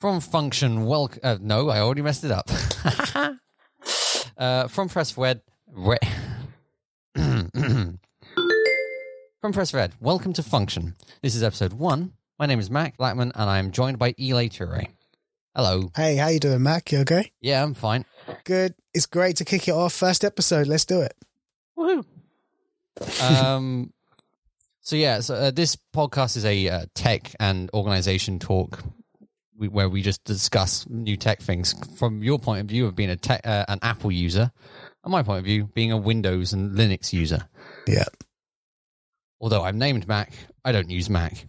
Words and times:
From 0.00 0.20
Function, 0.20 0.86
welcome. 0.86 1.18
Uh, 1.24 1.38
no, 1.40 1.70
I 1.70 1.80
already 1.80 2.02
messed 2.02 2.22
it 2.22 2.30
up. 2.30 2.48
uh, 4.38 4.68
from 4.68 4.88
Press 4.88 5.18
Red. 5.18 5.42
Re- 5.72 5.98
from 7.16 7.98
Press 9.52 9.74
Red, 9.74 9.94
welcome 9.98 10.32
to 10.34 10.42
Function. 10.44 10.94
This 11.20 11.34
is 11.34 11.42
episode 11.42 11.72
one. 11.72 12.12
My 12.38 12.46
name 12.46 12.60
is 12.60 12.70
Mac 12.70 12.96
Blackman, 12.96 13.32
and 13.34 13.50
I 13.50 13.58
am 13.58 13.72
joined 13.72 13.98
by 13.98 14.14
Eli 14.20 14.46
Turay. 14.46 14.86
Hello. 15.56 15.90
Hey, 15.96 16.14
how 16.14 16.28
you 16.28 16.38
doing, 16.38 16.62
Mac? 16.62 16.92
You 16.92 17.00
okay? 17.00 17.32
Yeah, 17.40 17.64
I'm 17.64 17.74
fine. 17.74 18.04
Good. 18.44 18.76
It's 18.94 19.06
great 19.06 19.34
to 19.38 19.44
kick 19.44 19.66
it 19.66 19.72
off. 19.72 19.94
First 19.94 20.24
episode. 20.24 20.68
Let's 20.68 20.84
do 20.84 21.00
it. 21.00 21.16
Woohoo. 21.76 22.04
um, 23.20 23.92
so 24.80 24.94
yeah, 24.94 25.18
so 25.18 25.34
uh, 25.34 25.50
this 25.50 25.74
podcast 25.92 26.36
is 26.36 26.44
a 26.44 26.68
uh, 26.68 26.86
tech 26.94 27.34
and 27.40 27.68
organization 27.74 28.38
talk 28.38 28.84
we, 29.58 29.68
where 29.68 29.88
we 29.88 30.02
just 30.02 30.24
discuss 30.24 30.86
new 30.88 31.16
tech 31.16 31.40
things 31.40 31.74
from 31.98 32.22
your 32.22 32.38
point 32.38 32.60
of 32.60 32.66
view 32.66 32.86
of 32.86 32.94
being 32.94 33.10
a 33.10 33.16
tech, 33.16 33.40
uh, 33.44 33.64
an 33.68 33.78
Apple 33.82 34.12
user, 34.12 34.52
and 35.04 35.12
my 35.12 35.22
point 35.22 35.40
of 35.40 35.44
view 35.44 35.64
being 35.74 35.92
a 35.92 35.96
Windows 35.96 36.52
and 36.52 36.76
Linux 36.76 37.12
user. 37.12 37.48
Yeah. 37.86 38.04
Although 39.40 39.62
I'm 39.62 39.78
named 39.78 40.06
Mac, 40.06 40.32
I 40.64 40.72
don't 40.72 40.90
use 40.90 41.10
Mac. 41.10 41.46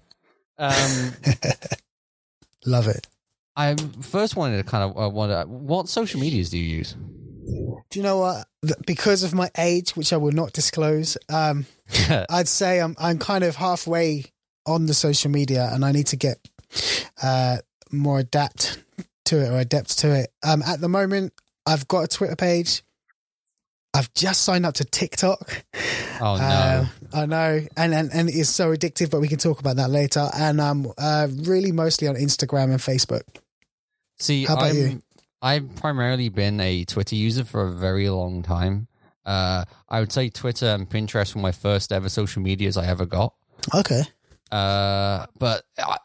Um, 0.57 1.13
Love 2.65 2.87
it. 2.87 3.07
I 3.55 3.75
first 4.01 4.35
wanted 4.35 4.57
to 4.57 4.63
kind 4.63 4.83
of 4.91 4.97
uh, 4.97 5.09
wonder 5.09 5.43
what 5.47 5.89
social 5.89 6.19
medias 6.19 6.49
do 6.49 6.57
you 6.57 6.77
use? 6.77 6.95
Do 7.89 7.99
you 7.99 8.03
know 8.03 8.19
what? 8.19 8.47
Because 8.85 9.23
of 9.23 9.33
my 9.33 9.49
age, 9.57 9.95
which 9.95 10.13
I 10.13 10.17
will 10.17 10.31
not 10.31 10.53
disclose, 10.53 11.17
um, 11.29 11.65
I'd 12.29 12.47
say 12.47 12.79
I'm 12.79 12.95
I'm 12.99 13.17
kind 13.17 13.43
of 13.43 13.55
halfway 13.55 14.25
on 14.65 14.85
the 14.85 14.93
social 14.93 15.31
media, 15.31 15.69
and 15.73 15.83
I 15.83 15.91
need 15.91 16.07
to 16.07 16.15
get 16.15 16.37
uh, 17.21 17.57
more 17.91 18.19
adapt 18.19 18.83
to 19.25 19.43
it 19.43 19.49
or 19.49 19.59
adept 19.59 19.99
to 19.99 20.13
it. 20.13 20.31
Um, 20.43 20.61
at 20.63 20.81
the 20.81 20.89
moment, 20.89 21.33
I've 21.65 21.87
got 21.87 22.03
a 22.03 22.07
Twitter 22.07 22.35
page. 22.35 22.83
I've 23.93 24.13
just 24.13 24.43
signed 24.43 24.65
up 24.65 24.75
to 24.75 24.85
TikTok. 24.85 25.63
oh 26.21 26.37
no. 26.37 26.43
Uh, 26.43 26.85
I 27.11 27.25
know, 27.25 27.65
and, 27.75 27.93
and 27.93 28.11
and 28.13 28.29
it's 28.29 28.49
so 28.49 28.75
addictive, 28.75 29.09
but 29.09 29.19
we 29.19 29.27
can 29.27 29.39
talk 29.39 29.59
about 29.59 29.77
that 29.77 29.89
later. 29.89 30.29
And 30.33 30.61
um, 30.61 30.93
uh, 30.97 31.27
really 31.31 31.71
mostly 31.71 32.07
on 32.07 32.15
Instagram 32.15 32.65
and 32.65 32.79
Facebook. 32.79 33.23
See, 34.19 34.45
How 34.45 34.55
about 34.55 34.71
I'm, 34.71 34.75
you? 34.75 35.01
I've 35.41 35.75
primarily 35.75 36.29
been 36.29 36.59
a 36.59 36.85
Twitter 36.85 37.15
user 37.15 37.45
for 37.45 37.65
a 37.65 37.71
very 37.71 38.09
long 38.09 38.43
time. 38.43 38.87
Uh, 39.25 39.65
I 39.87 39.99
would 39.99 40.11
say 40.11 40.29
Twitter 40.29 40.67
and 40.67 40.89
Pinterest 40.89 41.35
were 41.35 41.41
my 41.41 41.51
first 41.51 41.91
ever 41.91 42.09
social 42.09 42.41
medias 42.41 42.77
I 42.77 42.87
ever 42.87 43.05
got. 43.05 43.33
Okay. 43.73 44.01
Uh, 44.51 45.25
but 45.37 45.63
I, 45.77 45.97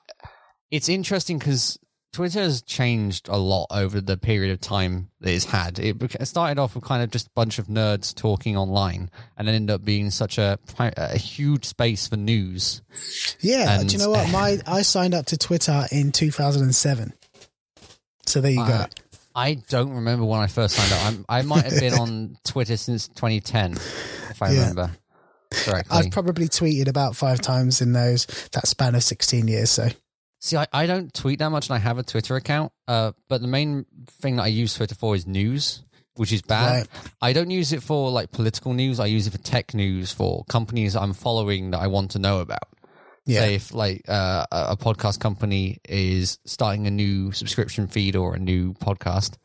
it's 0.71 0.89
interesting 0.89 1.39
because 1.39 1.79
Twitter 2.15 2.41
has 2.41 2.63
changed 2.63 3.29
a 3.29 3.37
lot 3.37 3.67
over 3.73 4.01
the 4.01 4.17
period 4.17 4.53
of 4.53 4.61
time 4.61 5.11
that 5.21 5.33
it's 5.35 5.45
had. 5.45 5.79
It 5.81 5.97
started 6.27 6.61
off 6.61 6.77
with 6.77 6.85
kind 6.85 7.03
of 7.03 7.11
just 7.11 7.27
a 7.27 7.31
bunch 7.35 7.59
of 7.59 7.67
nerds 7.67 8.15
talking 8.15 8.57
online, 8.57 9.11
and 9.37 9.49
then 9.49 9.55
ended 9.57 9.75
up 9.75 9.85
being 9.85 10.11
such 10.11 10.39
a 10.39 10.59
a 10.79 11.19
huge 11.19 11.65
space 11.65 12.07
for 12.07 12.17
news. 12.17 12.83
Yeah. 13.41 13.81
And- 13.81 13.89
do 13.89 13.95
you 13.97 13.99
know 13.99 14.11
what? 14.11 14.29
My 14.33 14.59
I 14.67 14.83
signed 14.83 15.13
up 15.13 15.27
to 15.27 15.37
Twitter 15.37 15.87
in 15.91 16.13
2007. 16.13 17.13
So 18.27 18.41
there 18.41 18.53
you 18.53 18.63
Uh, 18.63 18.69
go. 18.69 18.87
I 19.35 19.55
don't 19.69 19.91
remember 19.95 20.25
when 20.25 20.39
I 20.41 20.47
first 20.47 20.77
signed 20.77 20.93
up. 20.93 21.05
I'm, 21.05 21.25
I 21.29 21.43
might 21.43 21.65
have 21.65 21.81
been 21.81 21.95
on 21.99 22.39
Twitter 22.45 22.77
since 22.77 23.09
2010, 23.09 23.73
if 23.73 24.41
I 24.41 24.51
Yeah. 24.53 24.61
remember 24.61 24.91
correctly. 25.51 25.99
I've 25.99 26.11
probably 26.13 26.47
tweeted 26.49 26.87
about 26.89 27.17
five 27.17 27.41
times 27.41 27.81
in 27.81 27.93
those 27.93 28.27
that 28.53 28.69
span 28.69 28.95
of 28.95 29.03
16 29.03 29.49
years. 29.49 29.71
So 29.71 29.89
See, 30.45 30.59
I, 30.59 30.67
I 30.75 30.85
don't 30.87 31.13
tweet 31.15 31.39
that 31.39 31.49
much, 31.49 31.69
and 31.71 31.75
I 31.75 31.79
have 31.79 31.97
a 31.97 32.03
Twitter 32.03 32.37
account. 32.37 32.71
Uh, 32.87 33.13
but 33.31 33.41
the 33.41 33.49
main 33.49 33.87
thing 34.21 34.37
that 34.37 34.43
I 34.43 34.49
use 34.49 34.75
Twitter 34.75 34.95
for 34.95 35.15
is 35.15 35.27
news, 35.27 35.83
which 36.17 36.35
is 36.35 36.43
bad. 36.43 36.81
Right. 36.81 36.87
I 37.23 37.33
don't 37.33 37.51
use 37.51 37.73
it 37.73 37.83
for 37.83 38.11
like 38.11 38.31
political 38.31 38.75
news. 38.75 39.01
I 39.01 39.07
use 39.07 39.27
it 39.27 39.31
for 39.31 39.39
tech 39.39 39.73
news 39.73 40.13
for 40.13 40.45
companies 40.45 40.97
I'm 40.97 41.15
following 41.15 41.71
that 41.71 41.79
I 41.81 41.87
want 41.87 42.11
to 42.11 42.19
know 42.19 42.41
about. 42.41 42.69
yeah, 43.25 43.41
Say 43.41 43.55
if 43.55 43.73
like 43.73 44.05
uh, 44.07 44.45
a 44.53 44.77
podcast 44.77 45.19
company 45.19 45.79
is 45.89 46.39
starting 46.45 46.87
a 46.87 46.91
new 46.91 47.33
subscription 47.33 47.87
feed 47.87 48.15
or 48.15 48.35
a 48.35 48.39
new 48.39 48.75
podcast, 48.75 49.39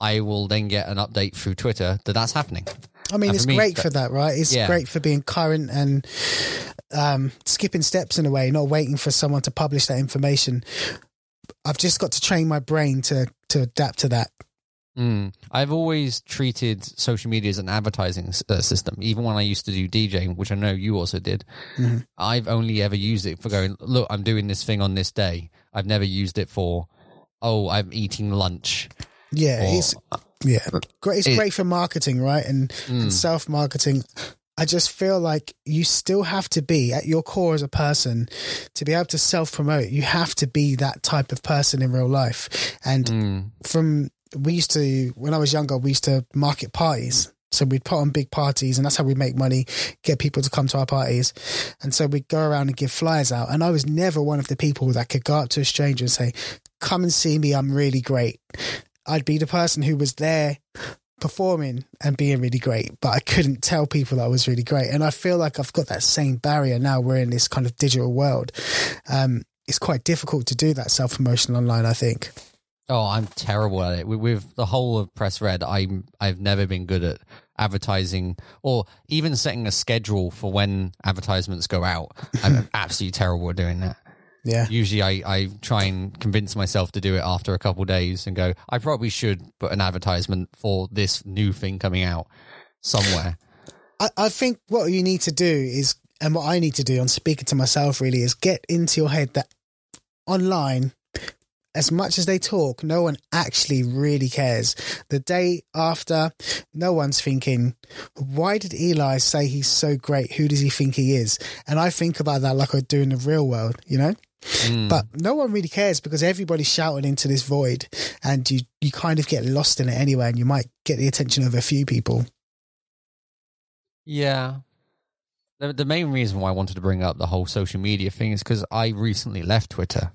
I 0.00 0.20
will 0.20 0.48
then 0.48 0.68
get 0.68 0.88
an 0.88 0.96
update 0.96 1.34
through 1.36 1.56
Twitter 1.56 1.98
that 2.06 2.12
that's 2.14 2.32
happening. 2.32 2.66
I 3.12 3.18
mean 3.18 3.28
and 3.30 3.36
it's 3.36 3.44
for 3.44 3.48
me, 3.50 3.56
great 3.56 3.78
for 3.78 3.90
that, 3.90 4.10
right? 4.10 4.38
It's 4.38 4.54
Yeah. 4.54 4.66
great 4.68 4.88
for 4.88 5.00
being 5.00 5.20
current 5.20 5.68
and 5.70 6.06
um, 6.92 7.32
skipping 7.44 7.82
steps 7.82 8.18
in 8.18 8.26
a 8.26 8.30
way, 8.30 8.50
not 8.50 8.68
waiting 8.68 8.96
for 8.96 9.10
someone 9.10 9.42
to 9.42 9.50
publish 9.50 9.86
that 9.86 9.98
information. 9.98 10.64
I've 11.64 11.78
just 11.78 11.98
got 12.00 12.12
to 12.12 12.20
train 12.20 12.48
my 12.48 12.58
brain 12.60 13.02
to 13.02 13.26
to 13.50 13.62
adapt 13.62 14.00
to 14.00 14.08
that. 14.10 14.30
Mm. 14.98 15.32
I've 15.50 15.72
always 15.72 16.20
treated 16.20 16.84
social 16.84 17.30
media 17.30 17.48
as 17.50 17.58
an 17.58 17.68
advertising 17.68 18.32
uh, 18.48 18.60
system, 18.60 18.96
even 19.00 19.24
when 19.24 19.36
I 19.36 19.42
used 19.42 19.64
to 19.66 19.72
do 19.72 19.88
DJing, 19.88 20.36
which 20.36 20.50
I 20.52 20.56
know 20.56 20.72
you 20.72 20.96
also 20.98 21.18
did. 21.20 21.44
Mhm. 21.78 22.04
I've 22.18 22.48
only 22.48 22.82
ever 22.82 22.96
used 22.96 23.24
it 23.24 23.38
for 23.40 23.48
going, 23.48 23.76
look, 23.80 24.06
I'm 24.10 24.22
doing 24.24 24.48
this 24.48 24.64
thing 24.64 24.82
on 24.82 24.94
this 24.96 25.12
day. 25.12 25.50
I've 25.72 25.86
never 25.86 26.04
used 26.04 26.38
it 26.38 26.50
for, 26.50 26.86
oh, 27.40 27.68
I'm 27.68 27.90
eating 27.92 28.32
lunch. 28.32 28.88
Yeah, 29.32 29.60
Or, 29.62 29.78
it's 29.78 29.94
yeah, 30.44 30.66
great. 31.00 31.18
It's 31.20 31.28
It- 31.28 31.36
great 31.36 31.54
for 31.54 31.64
marketing, 31.64 32.20
right? 32.20 32.44
And, 32.44 32.68
Mm. 32.88 33.02
and 33.02 33.12
self 33.12 33.48
marketing. 33.48 34.02
I 34.60 34.66
just 34.66 34.90
feel 34.90 35.18
like 35.18 35.54
you 35.64 35.84
still 35.84 36.22
have 36.22 36.48
to 36.50 36.60
be 36.60 36.92
at 36.92 37.06
your 37.06 37.22
core 37.22 37.54
as 37.54 37.62
a 37.62 37.68
person 37.68 38.28
to 38.74 38.84
be 38.84 38.92
able 38.92 39.06
to 39.06 39.18
self 39.18 39.52
promote. 39.52 39.88
You 39.88 40.02
have 40.02 40.34
to 40.36 40.46
be 40.46 40.76
that 40.76 41.02
type 41.02 41.32
of 41.32 41.42
person 41.42 41.80
in 41.80 41.90
real 41.92 42.06
life. 42.08 42.76
And 42.84 43.06
Mm. 43.06 43.50
from 43.64 44.10
we 44.36 44.52
used 44.52 44.70
to 44.72 45.12
when 45.16 45.32
I 45.34 45.38
was 45.38 45.52
younger, 45.52 45.78
we 45.78 45.90
used 45.92 46.04
to 46.04 46.24
market 46.34 46.72
parties. 46.74 47.32
So 47.52 47.64
we'd 47.64 47.84
put 47.84 47.98
on 47.98 48.10
big 48.10 48.30
parties, 48.30 48.78
and 48.78 48.84
that's 48.84 48.94
how 48.96 49.02
we 49.02 49.14
make 49.14 49.36
money, 49.36 49.66
get 50.04 50.20
people 50.20 50.40
to 50.40 50.50
come 50.50 50.68
to 50.68 50.78
our 50.78 50.86
parties. 50.86 51.32
And 51.82 51.92
so 51.92 52.06
we'd 52.06 52.28
go 52.28 52.38
around 52.46 52.68
and 52.68 52.76
give 52.76 52.92
flyers 52.92 53.32
out. 53.32 53.50
And 53.50 53.64
I 53.64 53.70
was 53.70 53.86
never 53.86 54.22
one 54.22 54.38
of 54.38 54.46
the 54.46 54.56
people 54.56 54.86
that 54.92 55.08
could 55.08 55.24
go 55.24 55.34
up 55.34 55.48
to 55.50 55.62
a 55.62 55.64
stranger 55.64 56.04
and 56.04 56.12
say, 56.12 56.32
"Come 56.80 57.02
and 57.02 57.12
see 57.12 57.38
me. 57.40 57.52
I'm 57.52 57.72
really 57.72 58.00
great." 58.02 58.40
I'd 59.06 59.24
be 59.24 59.38
the 59.38 59.48
person 59.48 59.82
who 59.82 59.96
was 59.96 60.12
there 60.14 60.58
performing 61.20 61.84
and 62.02 62.16
being 62.16 62.40
really 62.40 62.58
great, 62.58 62.98
but 63.00 63.10
I 63.10 63.20
couldn't 63.20 63.62
tell 63.62 63.86
people 63.86 64.18
that 64.18 64.24
I 64.24 64.28
was 64.28 64.48
really 64.48 64.62
great. 64.62 64.90
And 64.90 65.04
I 65.04 65.10
feel 65.10 65.36
like 65.36 65.58
I've 65.58 65.72
got 65.72 65.86
that 65.88 66.02
same 66.02 66.36
barrier 66.36 66.78
now. 66.78 67.00
We're 67.00 67.18
in 67.18 67.30
this 67.30 67.48
kind 67.48 67.66
of 67.66 67.76
digital 67.76 68.12
world. 68.12 68.52
Um, 69.08 69.42
it's 69.66 69.78
quite 69.78 70.04
difficult 70.04 70.46
to 70.46 70.56
do 70.56 70.74
that 70.74 70.90
self 70.90 71.16
promotion 71.16 71.54
online. 71.54 71.86
I 71.86 71.92
think. 71.92 72.30
Oh, 72.88 73.06
I'm 73.06 73.28
terrible 73.28 73.84
at 73.84 74.00
it. 74.00 74.08
With, 74.08 74.18
with 74.18 74.54
the 74.56 74.66
whole 74.66 74.98
of 74.98 75.14
Press 75.14 75.40
Red, 75.40 75.62
I'm 75.62 76.06
I've 76.20 76.40
never 76.40 76.66
been 76.66 76.86
good 76.86 77.04
at 77.04 77.20
advertising 77.56 78.36
or 78.62 78.84
even 79.08 79.36
setting 79.36 79.66
a 79.66 79.70
schedule 79.70 80.32
for 80.32 80.50
when 80.50 80.92
advertisements 81.04 81.68
go 81.68 81.84
out. 81.84 82.10
I'm 82.42 82.68
absolutely 82.74 83.12
terrible 83.12 83.50
at 83.50 83.56
doing 83.56 83.80
that. 83.80 83.96
Yeah. 84.44 84.66
Usually, 84.68 85.02
I, 85.02 85.22
I 85.26 85.48
try 85.60 85.84
and 85.84 86.18
convince 86.18 86.56
myself 86.56 86.92
to 86.92 87.00
do 87.00 87.14
it 87.16 87.22
after 87.24 87.54
a 87.54 87.58
couple 87.58 87.82
of 87.82 87.88
days 87.88 88.26
and 88.26 88.34
go, 88.34 88.54
I 88.68 88.78
probably 88.78 89.10
should 89.10 89.42
put 89.58 89.72
an 89.72 89.80
advertisement 89.80 90.48
for 90.56 90.88
this 90.90 91.24
new 91.26 91.52
thing 91.52 91.78
coming 91.78 92.02
out 92.02 92.26
somewhere. 92.80 93.36
I, 93.98 94.08
I 94.16 94.28
think 94.30 94.58
what 94.68 94.86
you 94.86 95.02
need 95.02 95.20
to 95.22 95.32
do 95.32 95.44
is, 95.44 95.94
and 96.20 96.34
what 96.34 96.46
I 96.46 96.58
need 96.58 96.74
to 96.74 96.84
do, 96.84 97.00
I'm 97.00 97.08
speaking 97.08 97.44
to 97.46 97.54
myself 97.54 98.00
really, 98.00 98.22
is 98.22 98.34
get 98.34 98.64
into 98.68 99.00
your 99.00 99.10
head 99.10 99.34
that 99.34 99.48
online, 100.26 100.92
as 101.74 101.92
much 101.92 102.18
as 102.18 102.26
they 102.26 102.38
talk, 102.38 102.82
no 102.82 103.02
one 103.02 103.16
actually 103.30 103.82
really 103.82 104.28
cares. 104.28 104.74
The 105.08 105.20
day 105.20 105.62
after, 105.74 106.32
no 106.74 106.92
one's 106.92 107.20
thinking, 107.20 107.76
why 108.16 108.58
did 108.58 108.74
Eli 108.74 109.18
say 109.18 109.46
he's 109.46 109.68
so 109.68 109.96
great? 109.96 110.32
Who 110.32 110.48
does 110.48 110.60
he 110.60 110.70
think 110.70 110.94
he 110.94 111.14
is? 111.14 111.38
And 111.66 111.78
I 111.78 111.90
think 111.90 112.20
about 112.20 112.40
that 112.40 112.56
like 112.56 112.74
I 112.74 112.80
do 112.80 113.02
in 113.02 113.10
the 113.10 113.16
real 113.16 113.46
world, 113.46 113.76
you 113.86 113.98
know? 113.98 114.14
Mm. 114.42 114.88
But 114.88 115.06
no 115.20 115.34
one 115.34 115.52
really 115.52 115.68
cares 115.68 116.00
because 116.00 116.22
everybody's 116.22 116.68
shouting 116.72 117.04
into 117.04 117.28
this 117.28 117.42
void 117.42 117.88
and 118.24 118.50
you, 118.50 118.60
you 118.80 118.90
kind 118.90 119.18
of 119.18 119.26
get 119.28 119.44
lost 119.44 119.80
in 119.80 119.88
it 119.88 119.94
anyway 119.94 120.28
and 120.28 120.38
you 120.38 120.44
might 120.46 120.66
get 120.84 120.96
the 120.98 121.06
attention 121.08 121.44
of 121.46 121.54
a 121.54 121.60
few 121.60 121.84
people. 121.84 122.24
Yeah. 124.04 124.56
The, 125.58 125.72
the 125.72 125.84
main 125.84 126.10
reason 126.10 126.40
why 126.40 126.48
I 126.48 126.52
wanted 126.52 126.74
to 126.76 126.80
bring 126.80 127.02
up 127.02 127.18
the 127.18 127.26
whole 127.26 127.46
social 127.46 127.80
media 127.80 128.10
thing 128.10 128.32
is 128.32 128.42
because 128.42 128.64
I 128.70 128.88
recently 128.88 129.42
left 129.42 129.70
Twitter. 129.70 130.12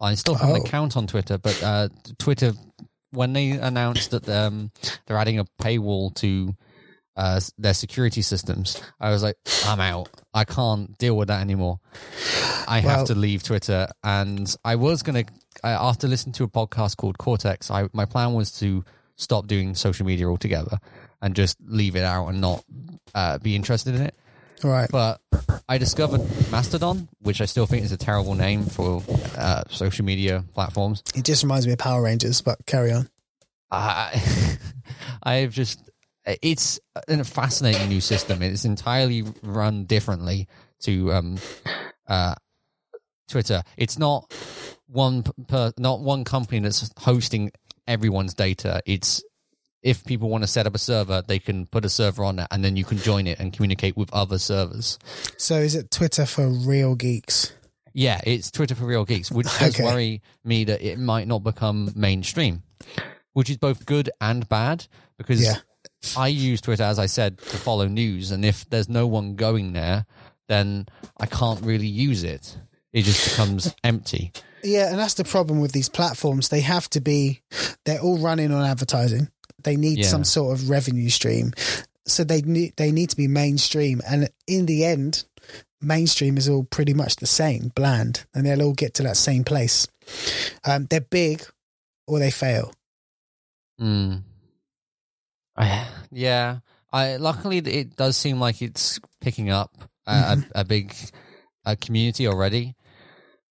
I 0.00 0.14
still 0.14 0.34
have 0.34 0.50
an 0.50 0.56
Oh. 0.62 0.64
account 0.64 0.96
on 0.96 1.06
Twitter, 1.06 1.38
but 1.38 1.62
uh, 1.62 1.88
Twitter, 2.18 2.52
when 3.10 3.32
they 3.32 3.50
announced 3.50 4.10
that 4.10 4.28
um, 4.28 4.70
they're 5.06 5.16
adding 5.18 5.38
a 5.38 5.44
paywall 5.60 6.14
to 6.16 6.54
uh, 7.16 7.40
their 7.58 7.74
security 7.74 8.22
systems, 8.22 8.80
I 9.00 9.10
was 9.10 9.22
like, 9.22 9.36
I'm 9.64 9.80
out. 9.80 10.08
I 10.34 10.44
can't 10.44 10.96
deal 10.98 11.16
with 11.16 11.28
that 11.28 11.40
anymore. 11.40 11.80
I 12.68 12.80
have 12.80 12.96
Well- 12.98 13.06
to 13.06 13.14
leave 13.14 13.42
Twitter. 13.42 13.88
And 14.04 14.54
I 14.64 14.76
was 14.76 15.02
going 15.02 15.24
to, 15.24 15.32
after 15.64 16.08
listening 16.08 16.34
to 16.34 16.44
a 16.44 16.48
podcast 16.48 16.96
called 16.96 17.18
Cortex, 17.18 17.70
I, 17.70 17.88
my 17.92 18.04
plan 18.04 18.34
was 18.34 18.52
to 18.60 18.84
stop 19.16 19.46
doing 19.46 19.74
social 19.74 20.04
media 20.04 20.28
altogether 20.28 20.78
and 21.22 21.34
just 21.34 21.56
leave 21.66 21.96
it 21.96 22.04
out 22.04 22.28
and 22.28 22.40
not 22.40 22.64
uh, 23.14 23.38
be 23.38 23.56
interested 23.56 23.94
in 23.94 24.02
it. 24.02 24.14
Right. 24.62 24.88
But 24.90 25.20
I 25.68 25.78
discovered 25.78 26.20
Mastodon, 26.50 27.08
which 27.20 27.40
I 27.40 27.44
still 27.44 27.66
think 27.66 27.84
is 27.84 27.92
a 27.92 27.96
terrible 27.96 28.34
name 28.34 28.64
for 28.64 29.02
uh, 29.36 29.62
social 29.70 30.04
media 30.04 30.44
platforms. 30.54 31.02
It 31.14 31.24
just 31.24 31.42
reminds 31.42 31.66
me 31.66 31.72
of 31.74 31.78
Power 31.78 32.02
Rangers, 32.02 32.40
but 32.40 32.64
carry 32.66 32.92
on. 32.92 33.08
I 33.70 34.22
I've 35.22 35.52
just 35.52 35.80
it's 36.42 36.80
a 37.08 37.24
fascinating 37.24 37.88
new 37.88 38.00
system. 38.00 38.42
It's 38.42 38.64
entirely 38.64 39.22
run 39.42 39.84
differently 39.84 40.48
to 40.80 41.12
um, 41.12 41.38
uh, 42.08 42.34
Twitter. 43.28 43.62
It's 43.76 43.98
not 43.98 44.32
one 44.86 45.22
per, 45.22 45.72
not 45.78 46.00
one 46.00 46.24
company 46.24 46.60
that's 46.60 46.90
hosting 46.98 47.52
everyone's 47.86 48.34
data. 48.34 48.82
It's 48.86 49.22
if 49.82 50.04
people 50.04 50.28
want 50.28 50.42
to 50.42 50.48
set 50.48 50.66
up 50.66 50.74
a 50.74 50.78
server, 50.78 51.22
they 51.26 51.38
can 51.38 51.66
put 51.66 51.84
a 51.84 51.88
server 51.88 52.24
on 52.24 52.40
it, 52.40 52.48
and 52.50 52.64
then 52.64 52.76
you 52.76 52.84
can 52.84 52.98
join 52.98 53.26
it 53.28 53.38
and 53.38 53.52
communicate 53.52 53.96
with 53.96 54.12
other 54.12 54.38
servers. 54.38 54.98
So, 55.36 55.56
is 55.56 55.76
it 55.76 55.90
Twitter 55.92 56.26
for 56.26 56.48
real 56.48 56.96
geeks? 56.96 57.52
Yeah, 57.92 58.20
it's 58.24 58.50
Twitter 58.50 58.74
for 58.74 58.84
real 58.84 59.04
geeks, 59.04 59.30
which 59.30 59.46
does 59.58 59.74
Okay. 59.74 59.84
worry 59.84 60.22
me 60.44 60.64
that 60.64 60.82
it 60.82 60.98
might 60.98 61.28
not 61.28 61.44
become 61.44 61.92
mainstream, 61.94 62.62
which 63.32 63.48
is 63.48 63.56
both 63.58 63.86
good 63.86 64.10
and 64.20 64.48
bad 64.48 64.86
because 65.18 65.40
Yeah. 65.42 65.56
I 66.16 66.28
use 66.28 66.60
Twitter, 66.60 66.82
as 66.82 66.98
I 66.98 67.06
said, 67.06 67.38
to 67.38 67.56
follow 67.56 67.88
news, 67.88 68.30
and 68.30 68.44
if 68.44 68.68
there's 68.68 68.88
no 68.88 69.06
one 69.06 69.34
going 69.36 69.72
there, 69.72 70.04
then 70.48 70.86
I 71.18 71.26
can't 71.26 71.60
really 71.62 71.86
use 71.86 72.22
it. 72.24 72.58
It 72.92 73.02
just 73.02 73.30
becomes 73.30 73.74
empty. 73.84 74.32
Yeah, 74.62 74.90
and 74.90 74.98
that's 74.98 75.14
the 75.14 75.24
problem 75.24 75.60
with 75.60 75.72
these 75.72 75.88
platforms. 75.88 76.48
They 76.48 76.60
have 76.60 76.88
to 76.90 77.00
be, 77.00 77.42
they're 77.84 78.00
all 78.00 78.18
running 78.18 78.52
on 78.52 78.64
advertising. 78.64 79.28
They 79.62 79.76
need 79.76 79.98
Yeah. 79.98 80.06
some 80.06 80.24
sort 80.24 80.58
of 80.58 80.68
revenue 80.70 81.08
stream. 81.08 81.52
So 82.06 82.24
they 82.24 82.42
need, 82.42 82.74
they 82.76 82.92
need 82.92 83.10
to 83.10 83.16
be 83.16 83.28
mainstream. 83.28 84.00
And 84.08 84.28
in 84.46 84.66
the 84.66 84.84
end, 84.84 85.24
mainstream 85.80 86.36
is 86.36 86.48
all 86.48 86.64
pretty 86.64 86.94
much 86.94 87.16
the 87.16 87.26
same, 87.26 87.70
bland, 87.74 88.24
and 88.34 88.46
they'll 88.46 88.62
all 88.62 88.72
get 88.74 88.94
to 88.94 89.02
that 89.04 89.16
same 89.16 89.44
place. 89.44 89.86
Um, 90.64 90.86
they're 90.88 91.00
big 91.00 91.42
or 92.06 92.18
they 92.18 92.30
fail. 92.30 92.72
Mm. 93.80 94.22
I, 95.56 95.86
yeah, 96.10 96.58
I 96.92 97.16
luckily 97.16 97.58
it 97.58 97.96
does 97.96 98.16
seem 98.16 98.38
like 98.40 98.62
it's 98.62 98.98
picking 99.20 99.50
up 99.50 99.72
a, 100.06 100.12
Mm-hmm. 100.12 100.40
a, 100.54 100.60
a 100.60 100.64
big 100.64 100.94
a 101.64 101.76
community 101.76 102.26
already. 102.28 102.74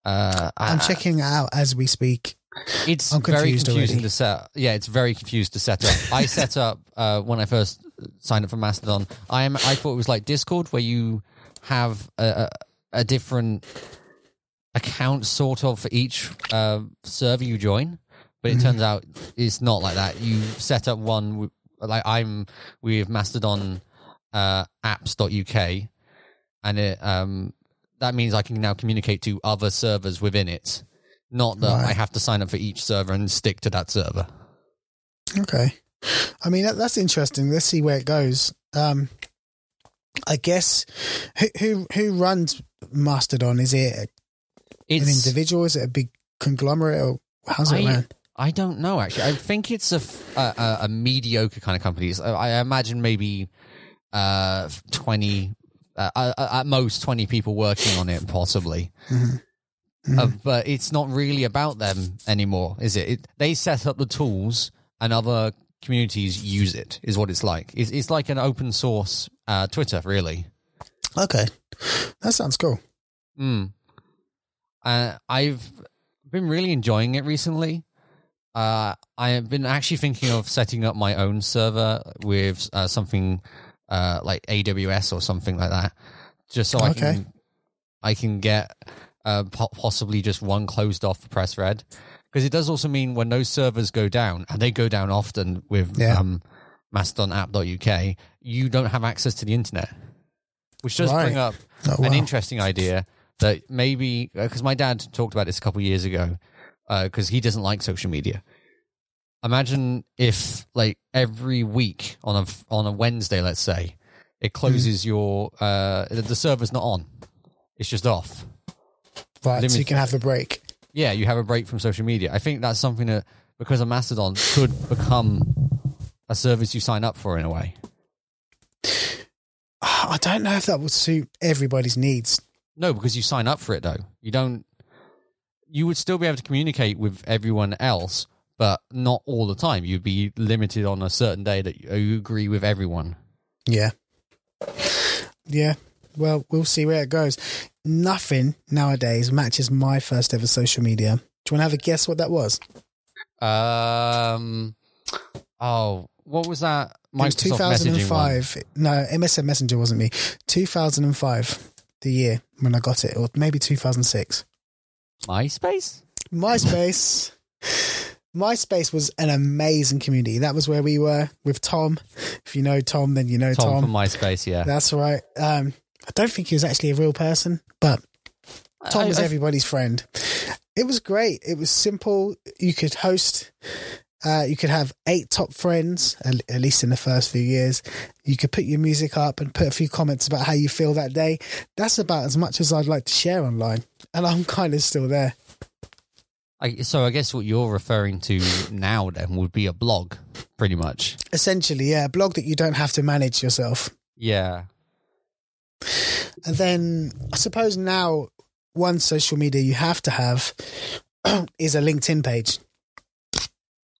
Uh, 0.05 0.51
I'm 0.57 0.79
I- 0.79 0.81
checking 0.83 1.19
it 1.19 1.23
out 1.23 1.49
as 1.53 1.75
we 1.75 1.87
speak. 1.87 2.35
It's 2.87 3.11
I'm 3.13 3.21
very 3.21 3.51
confusing 3.51 3.75
already. 3.75 4.01
to 4.03 4.09
set. 4.09 4.47
Yeah, 4.55 4.73
it's 4.75 4.87
very 4.87 5.13
confused 5.13 5.53
to 5.53 5.59
set 5.59 5.83
up. 5.83 6.13
I 6.13 6.25
set 6.25 6.55
up 6.67 6.79
uh, 6.95 7.21
when 7.21 7.41
I 7.41 7.45
first 7.45 7.83
signed 8.19 8.45
up 8.45 8.49
for 8.51 8.55
Mastodon. 8.57 9.07
I 9.29 9.43
am. 9.43 9.57
I 9.57 9.75
thought 9.75 9.91
it 9.91 9.97
was 9.97 10.07
like 10.07 10.23
Discord, 10.23 10.67
where 10.71 10.81
you 10.81 11.21
have 11.63 12.09
a, 12.17 12.23
a, 12.93 12.99
a 12.99 13.03
different 13.03 13.65
account, 14.73 15.25
sort 15.25 15.63
of, 15.63 15.79
for 15.79 15.89
each 15.91 16.29
uh, 16.53 16.81
server 17.03 17.43
you 17.43 17.57
join. 17.57 17.99
But 18.41 18.51
it 18.51 18.57
Mhm. 18.59 18.61
turns 18.61 18.81
out 18.81 19.05
it's 19.35 19.59
not 19.61 19.81
like 19.81 19.95
that. 19.95 20.21
You 20.21 20.39
set 20.41 20.87
up 20.87 20.99
one. 20.99 21.49
W- 21.85 21.89
Like 21.89 22.03
I'm 22.05 22.45
with 22.81 23.09
Mastodon 23.09 23.81
uh, 24.33 24.65
apps.uk, 24.83 25.87
and 26.63 26.79
it 26.79 26.99
um, 27.01 27.53
that 27.99 28.15
means 28.15 28.33
I 28.33 28.41
can 28.41 28.59
now 28.61 28.73
communicate 28.73 29.21
to 29.23 29.39
other 29.43 29.69
servers 29.69 30.21
within 30.21 30.47
it. 30.47 30.83
Not 31.31 31.59
that 31.61 31.67
Right. 31.83 31.89
I 31.89 31.93
have 31.93 32.11
to 32.11 32.19
sign 32.19 32.41
up 32.41 32.49
for 32.49 32.57
each 32.57 32.83
server 32.83 33.11
and 33.13 33.29
stick 33.31 33.61
to 33.61 33.69
that 33.71 33.89
server. 33.89 34.27
Okay. 35.37 35.73
I 36.43 36.49
mean, 36.49 36.65
that, 36.65 36.77
that's 36.77 36.97
interesting. 36.97 37.49
Let's 37.49 37.65
see 37.65 37.81
where 37.81 37.97
it 37.97 38.05
goes. 38.05 38.53
Um, 38.75 39.09
I 40.27 40.35
guess 40.37 40.85
who 41.39 41.47
who, 41.59 41.87
who 41.93 42.13
runs 42.13 42.61
Mastodon? 42.91 43.59
Is 43.59 43.73
it 43.73 44.09
an 44.89 45.09
individual? 45.09 45.65
Is 45.65 45.75
it 45.75 45.83
a 45.83 45.87
big 45.89 46.09
conglomerate? 46.39 47.01
Or 47.01 47.19
how's 47.47 47.71
it 47.71 47.77
I- 47.77 47.85
ran? 47.85 48.07
I 48.35 48.51
don't 48.51 48.79
know 48.79 48.99
actually. 48.99 49.23
I 49.23 49.31
think 49.33 49.71
it's 49.71 49.91
a 49.91 50.01
a 50.81 50.87
mediocre 50.89 51.59
kind 51.59 51.75
of 51.75 51.81
company. 51.83 52.09
It's- 52.09 52.19
I 52.19 52.59
imagine 52.59 53.01
maybe 53.01 53.49
uh, 54.13 54.69
twenty 54.91 55.55
uh, 55.95 56.09
uh, 56.15 56.33
at 56.51 56.65
most 56.65 57.01
twenty 57.01 57.25
people 57.27 57.55
working 57.55 57.97
on 57.97 58.09
it, 58.09 58.27
possibly. 58.27 58.91
Mhm. 59.09 59.41
Mhm. 60.07 60.19
Uh, 60.19 60.27
but 60.43 60.67
it's 60.67 60.91
not 60.91 61.09
really 61.09 61.45
about 61.45 61.79
them 61.79 62.17
anymore, 62.27 62.75
is 62.79 62.95
it? 62.95 63.09
it? 63.09 63.27
They 63.37 63.53
set 63.55 63.87
up 63.87 63.97
the 63.97 64.05
tools, 64.05 64.71
and 65.01 65.11
other 65.11 65.51
communities 65.81 66.43
use 66.43 66.75
it. 66.75 66.99
Is 67.01 67.17
what 67.17 67.29
it's 67.29 67.43
like. 67.43 67.71
It's, 67.75 67.89
it's 67.91 68.09
like 68.11 68.29
an 68.29 68.37
open 68.37 68.71
source 68.71 69.29
uh, 69.47 69.67
Twitter, 69.67 70.01
really. 70.05 70.45
Okay, 71.17 71.45
that 72.21 72.33
sounds 72.33 72.57
cool. 72.57 72.79
Mm. 73.39 73.71
Uh, 74.83 75.17
I've 75.27 75.63
been 76.29 76.47
really 76.47 76.71
enjoying 76.71 77.15
it 77.15 77.23
recently. 77.25 77.83
Uh, 78.55 78.95
I 79.17 79.31
have 79.31 79.49
been 79.49 79.65
actually 79.65 79.97
thinking 79.97 80.31
of 80.31 80.47
setting 80.49 80.85
up 80.85 80.95
my 80.95 81.15
own 81.15 81.41
server 81.41 82.01
with 82.23 82.69
uh, 82.71 82.87
something 82.87 83.41
uh, 83.89 84.21
like 84.23 84.45
AWS 84.47 85.11
or 85.13 85.21
something 85.21 85.57
like 85.57 85.69
that, 85.71 85.91
just 86.49 86.71
so 86.71 86.79
I 86.79 86.93
can 86.93 87.33
I 88.01 88.13
can 88.13 88.39
get 88.39 88.71
uh, 89.25 89.43
po- 89.43 89.67
possibly 89.73 90.21
just 90.21 90.41
one 90.41 90.67
closed 90.67 91.03
off 91.03 91.29
press 91.29 91.57
red. 91.57 91.83
Because 92.31 92.45
it 92.45 92.51
does 92.51 92.69
also 92.69 92.87
mean 92.87 93.13
when 93.13 93.29
those 93.29 93.49
servers 93.49 93.91
go 93.91 94.07
down, 94.09 94.45
and 94.49 94.61
they 94.61 94.71
go 94.71 94.87
down 94.89 95.09
often 95.11 95.63
with 95.69 95.97
Yeah. 95.99 96.17
um, 96.17 96.41
Mastodon 96.91 97.33
app.uk, 97.33 98.15
you 98.41 98.69
don't 98.69 98.85
have 98.87 99.03
access 99.03 99.33
to 99.35 99.45
the 99.45 99.53
internet, 99.53 99.89
which 100.81 100.95
does 100.97 101.11
bring 101.11 101.35
up 101.37 101.55
Oh, 101.87 102.03
an 102.03 102.13
interesting 102.13 102.61
idea 102.61 103.05
that 103.39 103.69
maybe 103.69 104.31
because 104.33 104.63
my 104.63 104.75
dad 104.75 105.05
talked 105.11 105.33
about 105.33 105.45
this 105.45 105.57
a 105.57 105.61
couple 105.61 105.79
of 105.79 105.85
years 105.85 106.05
ago 106.05 106.37
because 106.87 107.27
he 107.29 107.41
doesn't 107.41 107.61
like 107.61 107.81
social 107.81 108.09
media. 108.09 108.43
Imagine 109.43 110.03
if 110.17 110.65
like 110.73 110.97
every 111.13 111.63
week 111.63 112.17
on 112.23 112.35
a 112.35 112.73
on 112.73 112.87
a 112.87 112.91
Wednesday, 112.91 113.41
let's 113.41 113.59
say, 113.59 113.95
it 114.39 114.53
closes 114.53 115.05
your 115.05 115.51
uh 115.59 116.05
the 116.09 116.35
server's 116.35 116.73
not 116.73 116.83
on, 116.83 117.05
it's 117.77 117.89
just 117.89 118.05
off. 118.07 118.45
right, 119.43 119.69
so 119.69 119.77
you 119.77 119.85
can 119.85 119.97
have 119.97 120.13
a 120.13 120.19
break. 120.19 120.61
Yeah, 120.93 121.11
you 121.11 121.25
have 121.25 121.37
a 121.37 121.43
break 121.43 121.67
from 121.67 121.79
social 121.79 122.05
media. 122.05 122.31
I 122.33 122.39
think 122.39 122.61
that's 122.61 122.79
something 122.79 123.07
that 123.07 123.25
because 123.59 123.81
a 123.81 123.85
Mastodon 123.85 124.35
could 124.53 124.89
become 124.89 125.41
a 126.29 126.35
service 126.35 126.73
you 126.73 126.81
sign 126.81 127.03
up 127.03 127.17
for 127.17 127.37
in 127.37 127.45
a 127.45 127.49
way. 127.49 127.75
I 129.81 130.17
don't 130.21 130.43
know 130.43 130.53
if 130.53 130.65
that 130.65 130.79
would 130.79 130.91
suit 130.91 131.29
everybody's 131.41 131.97
needs. 131.97 132.41
No, 132.75 132.93
because 132.93 133.15
you 133.15 133.21
sign 133.21 133.47
up 133.47 133.59
for 133.59 133.75
it 133.75 133.83
though. 133.83 133.97
You 134.21 134.31
don't. 134.31 134.65
You 135.67 135.87
would 135.87 135.97
still 135.97 136.17
be 136.17 136.27
able 136.27 136.37
to 136.37 136.43
communicate 136.43 136.97
with 136.97 137.23
everyone 137.27 137.75
else, 137.79 138.27
but 138.57 138.81
not 138.91 139.21
all 139.25 139.47
the 139.47 139.55
time. 139.55 139.85
You'd 139.85 140.03
be 140.03 140.31
limited 140.37 140.85
on 140.85 141.01
a 141.01 141.09
certain 141.09 141.43
day 141.43 141.61
that 141.61 141.81
you, 141.81 142.15
agree 142.15 142.47
with 142.47 142.63
everyone. 142.63 143.15
Yeah. 143.67 143.91
Yeah. 145.45 145.75
Well, 146.17 146.45
we'll 146.49 146.65
see 146.65 146.85
where 146.85 147.03
it 147.03 147.09
goes. 147.09 147.37
Nothing 147.83 148.55
nowadays 148.71 149.31
matches 149.31 149.69
my 149.69 149.99
first 149.99 150.33
ever 150.33 150.47
social 150.47 150.83
media. 150.83 151.17
Do 151.45 151.53
you 151.53 151.57
want 151.57 151.59
to 151.59 151.63
have 151.63 151.73
a 151.73 151.77
guess 151.77 152.07
what 152.07 152.17
that 152.19 152.31
was? 152.31 152.59
Um. 153.41 154.75
Oh, 155.59 156.07
what 156.23 156.47
was 156.47 156.61
that? 156.61 156.95
It 157.13 157.17
was 157.17 157.35
Microsoft 157.35 157.59
messaging 157.59 157.93
2005. 157.95 158.63
No, 158.75 159.05
MSN 159.11 159.43
Messenger 159.45 159.77
wasn't 159.77 159.99
me. 159.99 160.09
2005, 160.47 161.71
the 162.01 162.11
year 162.11 162.41
when 162.59 162.75
I 162.75 162.79
got 162.79 163.05
it, 163.05 163.15
or 163.15 163.29
maybe 163.35 163.59
2006. 163.59 164.45
MySpace. 165.27 166.01
MySpace. 166.33 167.31
MySpace 168.35 168.91
was 168.93 169.09
an 169.17 169.29
amazing 169.29 169.99
community. 169.99 170.39
That 170.39 170.55
was 170.55 170.67
where 170.67 170.83
we 170.83 170.99
were 170.99 171.29
with 171.45 171.61
Tom. 171.61 171.97
If 172.45 172.55
you 172.55 172.61
know 172.63 172.81
Tom, 172.81 173.13
then 173.13 173.27
you 173.27 173.37
know 173.37 173.53
Tom, 173.53 173.73
Tom. 173.73 173.81
from 173.83 173.91
MySpace. 173.93 174.45
Yeah. 174.45 174.63
That's 174.63 174.91
right. 174.91 175.21
Um, 175.37 175.73
I 176.07 176.11
don't 176.15 176.31
think 176.31 176.49
he 176.49 176.55
was 176.55 176.63
actually 176.63 176.91
a 176.91 176.95
real 176.95 177.13
person, 177.13 177.61
but 177.79 178.01
Tom 178.89 179.03
I- 179.03 179.07
was 179.07 179.19
I- 179.19 179.23
everybody's 179.23 179.63
friend. 179.63 180.03
It 180.75 180.85
was 180.85 180.99
great. 180.99 181.41
It 181.47 181.57
was 181.57 181.69
simple. 181.71 182.35
You 182.59 182.73
could 182.73 182.95
host. 182.95 183.51
Uh, 184.25 184.43
you 184.43 184.55
could 184.55 184.71
have 184.71 184.91
eight 185.07 185.29
top 185.29 185.53
friends, 185.53 186.17
at, 186.25 186.59
least 186.59 186.83
in 186.83 186.89
the 186.89 186.97
first 186.97 187.31
few 187.31 187.41
years. 187.41 187.83
You 188.23 188.35
could 188.35 188.51
put 188.51 188.63
your 188.63 188.79
music 188.79 189.17
up 189.17 189.39
and 189.39 189.53
put 189.53 189.67
a 189.67 189.71
few 189.71 189.87
comments 189.87 190.27
about 190.27 190.45
how 190.45 190.53
you 190.53 190.67
feel 190.67 190.95
that 190.95 191.13
day. 191.13 191.37
That's 191.77 191.99
about 191.99 192.25
as 192.25 192.35
much 192.35 192.59
as 192.59 192.73
I'd 192.73 192.87
like 192.87 193.05
to 193.05 193.13
share 193.13 193.43
online, 193.43 193.83
and 194.13 194.25
I'm 194.25 194.43
kind 194.43 194.73
of 194.73 194.81
still 194.81 195.07
there. 195.07 195.35
I, 196.59 196.77
so 196.77 197.05
I 197.05 197.11
guess 197.11 197.33
what 197.33 197.45
you're 197.45 197.71
referring 197.71 198.19
to 198.21 198.41
now 198.71 199.11
then 199.11 199.35
would 199.35 199.51
be 199.51 199.67
a 199.67 199.73
blog, 199.73 200.15
pretty 200.57 200.75
much. 200.75 201.17
Essentially, 201.31 201.91
yeah, 201.91 202.05
a 202.05 202.09
blog 202.09 202.33
that 202.33 202.45
you 202.45 202.55
don't 202.55 202.73
have 202.73 202.93
to 202.93 203.03
manage 203.03 203.43
yourself. 203.43 203.89
Yeah. 204.15 204.63
And 206.45 206.55
then 206.55 207.11
I 207.31 207.37
suppose 207.37 207.77
now 207.77 208.29
one 208.73 208.99
social 208.99 209.37
media 209.37 209.61
you 209.61 209.73
have 209.73 210.01
to 210.03 210.11
have 210.11 210.53
is 211.59 211.75
a 211.75 211.81
LinkedIn 211.81 212.23
page. 212.23 212.59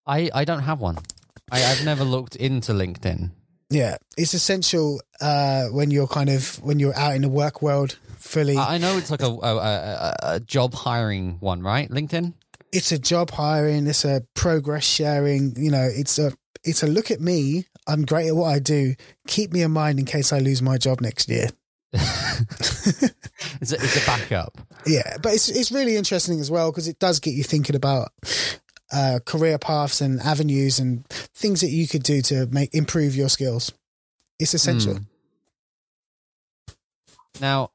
I, 0.06 0.30
I 0.34 0.46
don't 0.46 0.64
have 0.64 0.80
one. 0.80 0.98
I, 1.52 1.64
I've 1.64 1.86
never 1.86 2.04
looked 2.04 2.36
into 2.36 2.74
LinkedIn. 2.74 3.32
Yeah, 3.70 3.98
it's 4.18 4.34
essential 4.34 5.02
uh, 5.22 5.66
when 5.68 5.92
you're 5.92 6.08
kind 6.08 6.30
of 6.30 6.62
when 6.64 6.80
you're 6.80 6.96
out 6.96 7.16
in 7.16 7.24
the 7.24 7.30
work 7.30 7.62
world 7.62 7.98
fully. 8.18 8.58
I 8.58 8.76
I 8.76 8.78
know 8.78 8.98
it's 8.98 9.10
like 9.10 9.22
a, 9.22 9.28
a, 9.28 9.56
a, 9.58 10.16
a 10.24 10.40
job 10.40 10.74
hiring 10.74 11.38
one, 11.40 11.62
right? 11.64 11.90
LinkedIn. 11.90 12.34
it's 12.72 12.92
a 12.92 13.00
job 13.00 13.32
hiring, 13.32 13.88
it's 13.88 14.06
a 14.06 14.22
progress 14.36 14.84
sharing. 14.84 15.56
You 15.58 15.72
know, 15.72 15.90
it's 15.92 16.20
a 16.20 16.32
it's 16.64 16.84
a 16.84 16.88
look 16.88 17.10
at 17.10 17.22
me. 17.22 17.66
I'm 17.88 18.06
great 18.06 18.28
at 18.28 18.36
what 18.36 18.54
I 18.54 18.60
do. 18.60 18.94
Keep 19.28 19.52
me 19.54 19.62
in 19.64 19.72
mind 19.72 20.00
in 20.00 20.06
case 20.06 20.32
I 20.32 20.40
lose 20.40 20.62
my 20.62 20.78
job 20.78 21.02
next 21.02 21.30
year. 21.30 21.50
It's 23.62 23.72
a, 23.72 23.76
it's 23.76 24.04
a 24.04 24.06
backup. 24.06 24.58
Yeah, 24.86 25.18
but 25.22 25.34
it's 25.34 25.50
it's 25.50 25.72
really 25.72 25.96
interesting 25.96 26.40
as 26.40 26.52
well 26.52 26.72
because 26.72 26.88
it 26.88 27.00
does 27.00 27.20
get 27.20 27.34
you 27.34 27.44
thinking 27.44 27.76
about 27.76 28.10
uh, 28.96 29.20
career 29.26 29.58
paths 29.60 30.00
and 30.00 30.22
avenues 30.22 30.80
and 30.80 31.06
things 31.10 31.60
that 31.62 31.70
you 31.70 31.88
could 31.88 32.02
do 32.04 32.22
to 32.22 32.48
make 32.48 32.74
improve 32.74 33.16
your 33.16 33.28
skills. 33.30 33.72
It's 34.40 34.54
essential. 34.54 34.94
Mm. 34.96 35.06
Now, 37.42 37.72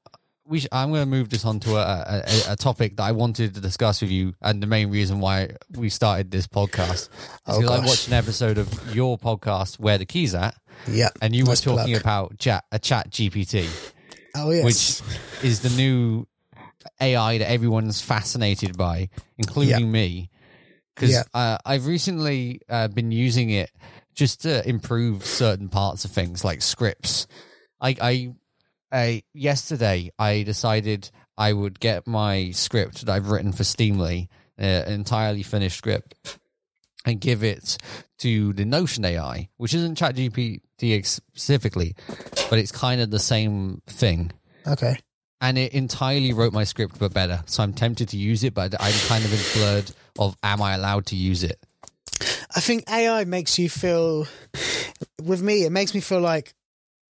we 0.46 0.60
sh- 0.60 0.66
I'm 0.72 0.88
going 0.90 1.02
to 1.02 1.06
move 1.06 1.28
this 1.28 1.44
on 1.44 1.60
to 1.60 1.76
a, 1.76 2.22
a, 2.26 2.52
a- 2.52 2.56
topic 2.56 2.96
that 2.96 3.02
I 3.04 3.12
wanted 3.12 3.54
to 3.54 3.60
discuss 3.60 4.00
with 4.00 4.10
you, 4.10 4.34
and 4.40 4.62
the 4.62 4.66
main 4.66 4.90
reason 4.90 5.20
why 5.20 5.56
we 5.76 5.88
started 5.90 6.30
this 6.30 6.46
podcast 6.46 6.92
is 6.94 7.08
Oh, 7.46 7.60
because 7.60 7.80
I 7.80 7.86
watched 7.86 8.08
an 8.08 8.14
episode 8.14 8.58
of 8.58 8.94
your 8.96 9.18
podcast, 9.18 9.78
Where 9.78 9.98
the 9.98 10.06
Keys 10.06 10.34
At, 10.34 10.54
Yeah, 10.88 11.10
and 11.20 11.36
you 11.36 11.44
Nice 11.44 11.64
were 11.66 11.76
talking 11.76 11.92
plug. 11.94 12.00
about 12.02 12.38
chat, 12.38 12.64
a 12.72 12.78
Chat 12.78 13.10
GPT, 13.10 13.68
oh 14.34 14.50
yes, 14.50 14.64
which 14.64 15.44
is 15.44 15.60
the 15.60 15.70
new 15.70 16.26
AI 17.00 17.38
that 17.38 17.50
everyone's 17.50 18.00
fascinated 18.00 18.76
by, 18.76 19.10
including 19.38 19.92
me, 19.92 20.30
because 20.94 21.10
Yeah. 21.10 21.22
uh, 21.34 21.58
I've 21.64 21.86
recently 21.86 22.60
uh, 22.68 22.88
been 22.88 23.12
using 23.12 23.50
it 23.50 23.70
just 24.14 24.42
to 24.42 24.66
improve 24.68 25.24
certain 25.24 25.68
parts 25.68 26.04
of 26.04 26.10
things 26.10 26.44
like 26.44 26.62
scripts. 26.62 27.26
I, 27.80 27.96
I, 28.00 28.34
I 28.92 29.22
yesterday 29.32 30.10
I 30.18 30.42
decided 30.42 31.10
I 31.38 31.52
would 31.52 31.80
get 31.80 32.06
my 32.06 32.50
script 32.50 33.06
that 33.06 33.12
I've 33.12 33.30
written 33.30 33.52
for 33.52 33.64
Steamly, 33.64 34.28
uh, 34.58 34.64
an 34.64 34.92
entirely 34.92 35.42
finished 35.42 35.78
script, 35.78 36.38
and 37.06 37.20
give 37.20 37.42
it 37.42 37.78
to 38.18 38.52
the 38.52 38.66
Notion 38.66 39.04
AI, 39.04 39.48
which 39.56 39.72
isn't 39.72 39.98
ChatGPT 39.98 40.60
specifically, 41.06 41.94
but 42.50 42.58
it's 42.58 42.72
kind 42.72 43.00
of 43.00 43.10
the 43.10 43.18
same 43.18 43.80
thing 43.86 44.32
okay. 44.66 44.96
And 45.40 45.56
it 45.58 45.72
entirely 45.72 46.32
wrote 46.32 46.52
my 46.52 46.64
script 46.64 46.98
but 46.98 47.12
better. 47.14 47.42
So 47.46 47.62
I'm 47.62 47.72
tempted 47.72 48.08
to 48.10 48.16
use 48.16 48.44
it, 48.44 48.54
but 48.54 48.74
I'm 48.80 48.92
kind 49.08 49.24
of 49.24 49.32
in 49.32 49.60
blurred 49.60 49.90
of 50.18 50.36
am 50.42 50.60
I 50.62 50.74
allowed 50.74 51.06
to 51.06 51.16
use 51.16 51.42
it? 51.44 51.58
I 52.54 52.60
think 52.60 52.90
AI 52.90 53.24
makes 53.24 53.58
you 53.58 53.70
feel, 53.70 54.26
with 55.22 55.40
me, 55.42 55.64
it 55.64 55.70
makes 55.70 55.94
me 55.94 56.00
feel 56.00 56.20
like 56.20 56.52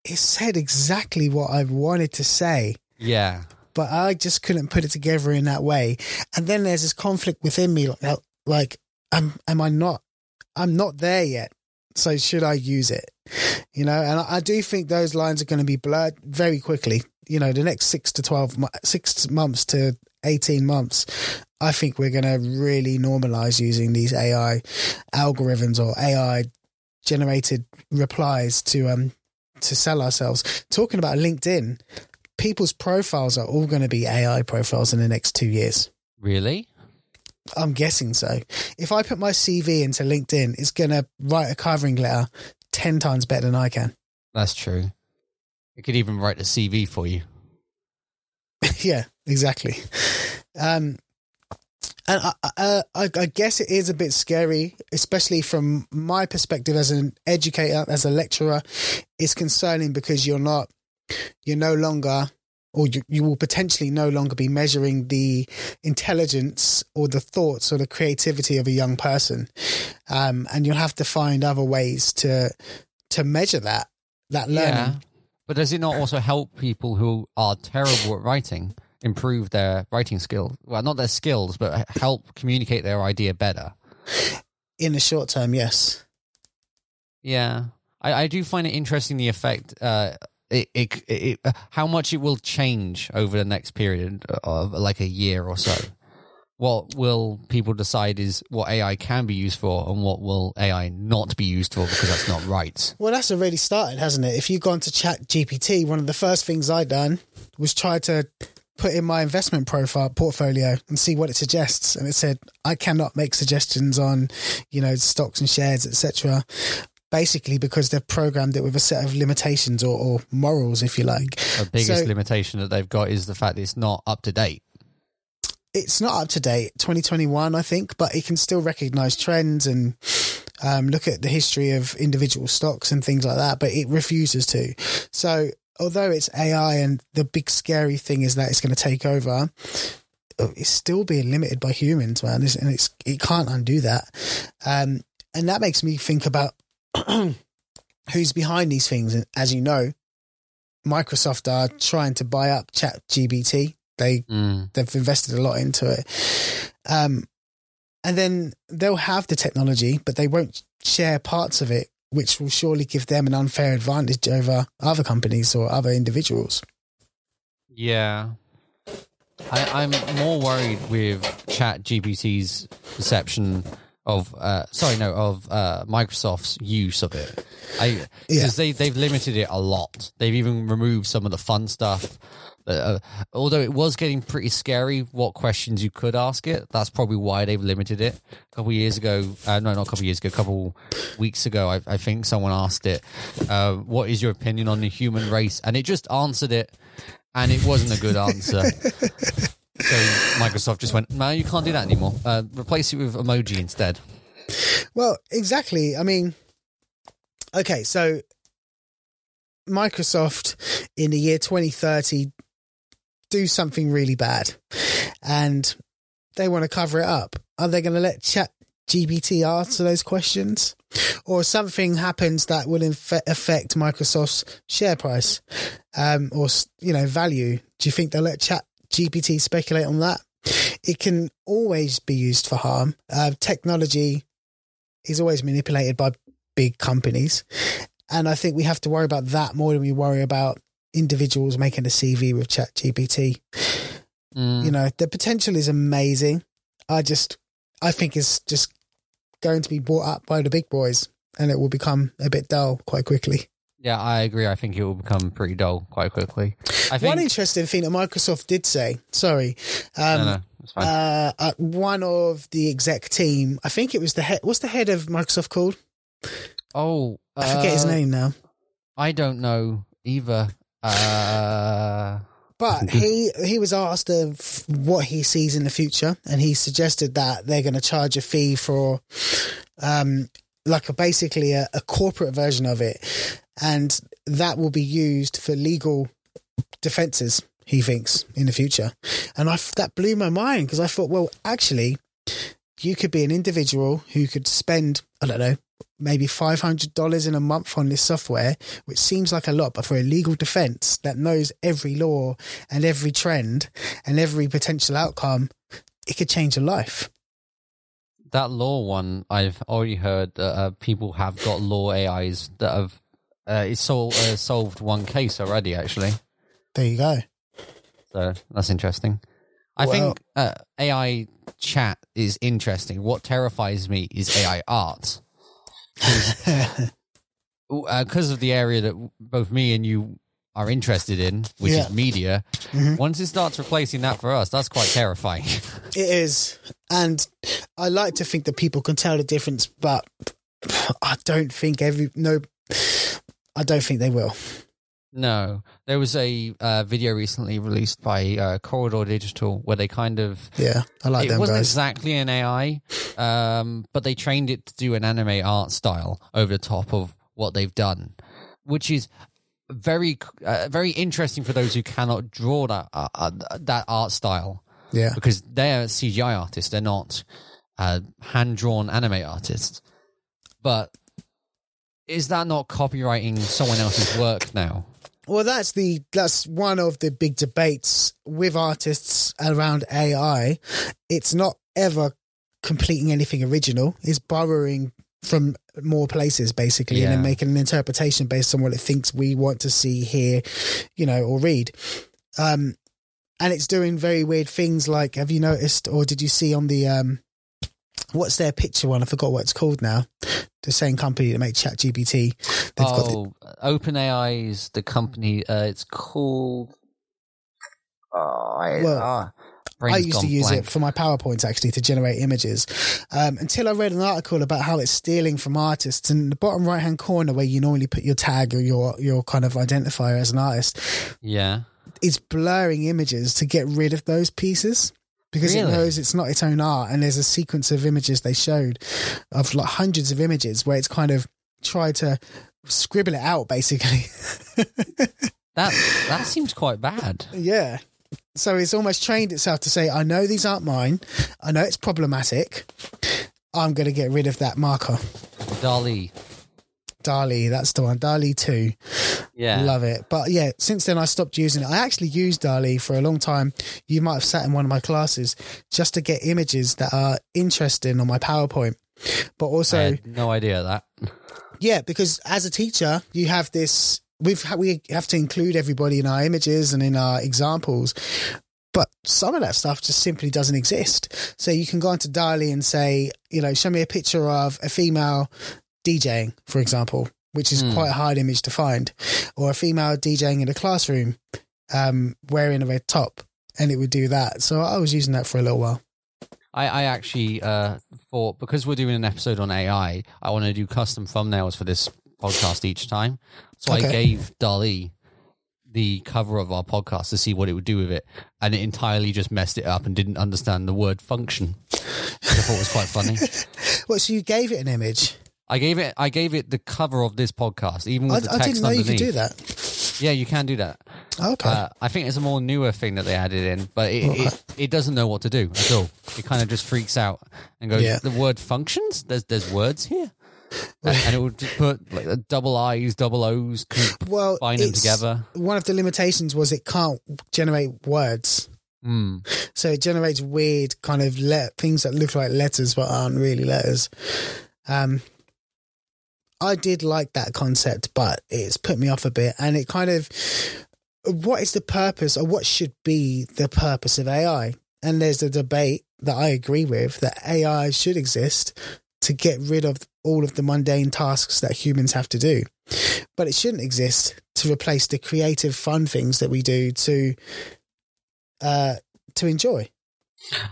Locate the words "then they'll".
158.16-158.94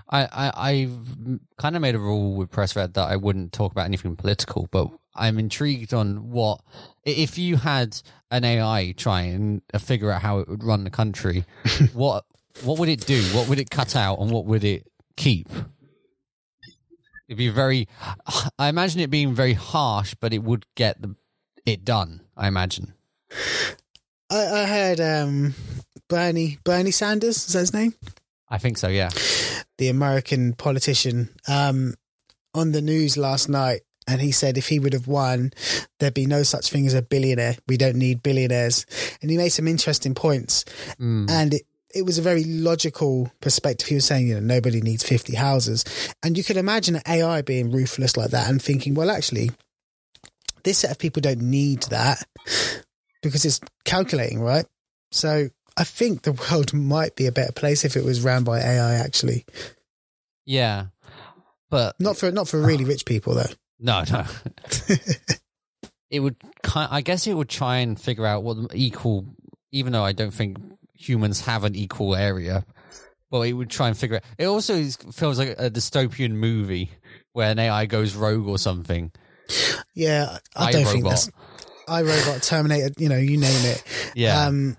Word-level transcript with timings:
I, 0.09 0.25
I 0.25 0.53
I've 0.71 1.17
kind 1.59 1.77
of 1.77 1.83
made 1.83 1.95
a 1.95 1.99
rule 1.99 2.35
with 2.35 2.51
Press 2.51 2.77
Red 2.77 2.95
that 2.95 3.09
I 3.09 3.17
wouldn't 3.17 3.53
talk 3.53 3.73
about 3.73 3.87
anything 3.87 4.17
political, 4.17 4.69
but 4.71 4.89
I'm 5.15 5.39
intrigued 5.39 5.93
on 5.93 6.31
what 6.31 6.61
if 7.05 7.39
you 7.39 7.57
had 7.57 8.01
an 8.31 8.45
AI 8.45 8.95
try 8.97 9.23
and 9.23 9.63
uh, 9.73 9.79
figure 9.79 10.11
out 10.11 10.23
how 10.23 10.39
it 10.39 10.49
would 10.49 10.63
run 10.63 10.85
the 10.85 10.91
country, 10.91 11.45
what 11.93 12.25
what 12.63 12.79
would 12.79 12.89
it 12.89 13.07
do? 13.07 13.23
What 13.35 13.49
would 13.49 13.59
it 13.59 13.71
cut 13.71 13.97
out, 13.97 14.19
and 14.19 14.31
what 14.31 14.47
would 14.47 14.65
it 14.65 14.87
keep? 15.17 15.49
It'd 17.29 17.39
be 17.39 17.49
very. 17.49 17.89
I 18.59 18.69
imagine 18.69 19.01
it 19.01 19.11
being 19.11 19.35
very 19.35 19.55
harsh, 19.55 20.15
but 20.19 20.33
it 20.33 20.43
would 20.43 20.67
get 20.75 21.01
the, 21.03 21.17
it 21.65 21.85
done. 21.85 22.21
I 22.37 22.49
imagine. 22.49 22.95
I, 24.31 24.47
I 24.47 24.65
heard 24.67 25.01
um, 25.01 25.55
Bernie 26.09 26.59
Bernie 26.65 26.91
Sanders 26.91 27.37
is 27.47 27.53
that 27.53 27.59
his 27.61 27.75
name, 27.75 27.95
I 28.49 28.59
think 28.59 28.79
so. 28.79 28.89
Yeah. 28.89 29.11
the 29.79 29.89
American 29.89 30.53
politician, 30.55 31.29
um, 31.49 31.95
on 32.55 32.73
the 32.73 32.81
news 32.83 33.17
last 33.17 33.49
night, 33.49 33.83
and 34.09 34.21
he 34.21 34.31
said 34.33 34.57
if 34.57 34.69
he 34.69 34.79
would 34.79 34.93
have 34.93 35.09
won, 35.09 35.51
there'd 35.99 36.15
be 36.15 36.27
no 36.27 36.43
such 36.45 36.71
thing 36.71 36.87
as 36.87 36.95
a 36.95 37.03
billionaire. 37.03 37.57
We 37.69 37.77
don't 37.77 37.97
need 37.97 38.23
billionaires, 38.23 38.87
and 39.21 39.31
he 39.31 39.37
made 39.37 39.49
some 39.51 39.67
interesting 39.69 40.15
points, 40.15 40.65
Mm. 41.01 41.29
and 41.31 41.55
it. 41.55 41.63
It 41.95 42.05
was 42.05 42.19
a 42.19 42.23
very 42.23 42.45
logical 42.45 43.33
perspective. 43.41 43.89
He 43.89 43.95
was 43.95 44.05
saying, 44.05 44.29
you 44.29 44.35
know, 44.35 44.41
nobody 44.41 44.83
needs 44.83 45.03
50 45.03 45.35
houses. 45.35 45.83
And 46.23 46.37
you 46.37 46.45
could 46.45 46.59
imagine 46.59 47.01
AI 47.09 47.41
being 47.41 47.71
ruthless 47.71 48.19
like 48.19 48.33
that 48.33 48.51
and 48.51 48.61
thinking, 48.61 48.93
well, 48.95 49.11
actually, 49.11 49.51
this 50.63 50.79
set 50.79 50.91
of 50.91 50.99
people 50.99 51.23
don't 51.23 51.41
need 51.41 51.85
that 51.85 52.23
because 53.23 53.47
it's 53.47 53.61
calculating, 53.87 54.41
right? 54.41 54.67
So 55.11 55.49
I 55.77 55.85
think 55.85 56.23
the 56.23 56.33
world 56.33 56.73
might 56.75 57.17
be 57.17 57.27
a 57.27 57.33
better 57.33 57.53
place 57.53 57.85
if 57.85 57.97
it 57.97 58.05
was 58.05 58.21
ran 58.23 58.45
by 58.45 58.61
AI. 58.61 58.95
Actually, 58.95 59.45
Yeah. 60.45 60.87
But 61.69 61.97
not 61.99 62.17
for 62.17 62.31
not 62.31 62.49
for 62.49 62.61
really 62.61 62.85
rich 62.93 63.05
people 63.05 63.35
though. 63.35 63.53
No, 63.79 64.05
no. 64.11 64.25
it 66.11 66.21
would 66.21 66.37
kind. 66.63 66.89
I 66.91 67.01
guess 67.01 67.27
it 67.27 67.35
would 67.35 67.49
try 67.49 67.79
and 67.79 68.01
figure 68.01 68.27
out 68.27 68.43
what 68.43 68.57
the 68.57 68.69
equal. 68.75 69.27
Even 69.73 69.93
though 69.93 70.05
I 70.05 70.13
don't 70.13 70.33
think 70.33 70.57
humans 70.95 71.43
have 71.43 71.65
an 71.65 71.75
equal 71.75 72.15
area, 72.15 72.65
but 73.31 73.41
it 73.43 73.53
would 73.53 73.69
try 73.69 73.89
and 73.89 73.99
figure 73.99 74.17
it. 74.17 74.25
It 74.39 74.47
also 74.47 74.83
feels 74.85 75.39
like 75.39 75.57
a 75.59 75.71
dystopian 75.71 76.33
movie 76.33 76.91
where 77.33 77.51
an 77.51 77.59
AI 77.59 77.87
goes 77.87 78.15
rogue 78.15 78.47
or 78.49 78.59
something. 78.59 79.13
Yeah, 79.95 80.39
I 80.55 80.73
don't 80.73 80.85
think 80.87 81.05
iRobot. 81.05 81.31
I 81.89 82.03
Robot, 82.03 82.43
Terminator. 82.43 82.91
You 82.97 83.09
know, 83.09 83.19
you 83.19 83.37
name 83.37 83.67
it. 83.67 83.83
Yeah. 84.15 84.47
Um, 84.47 84.77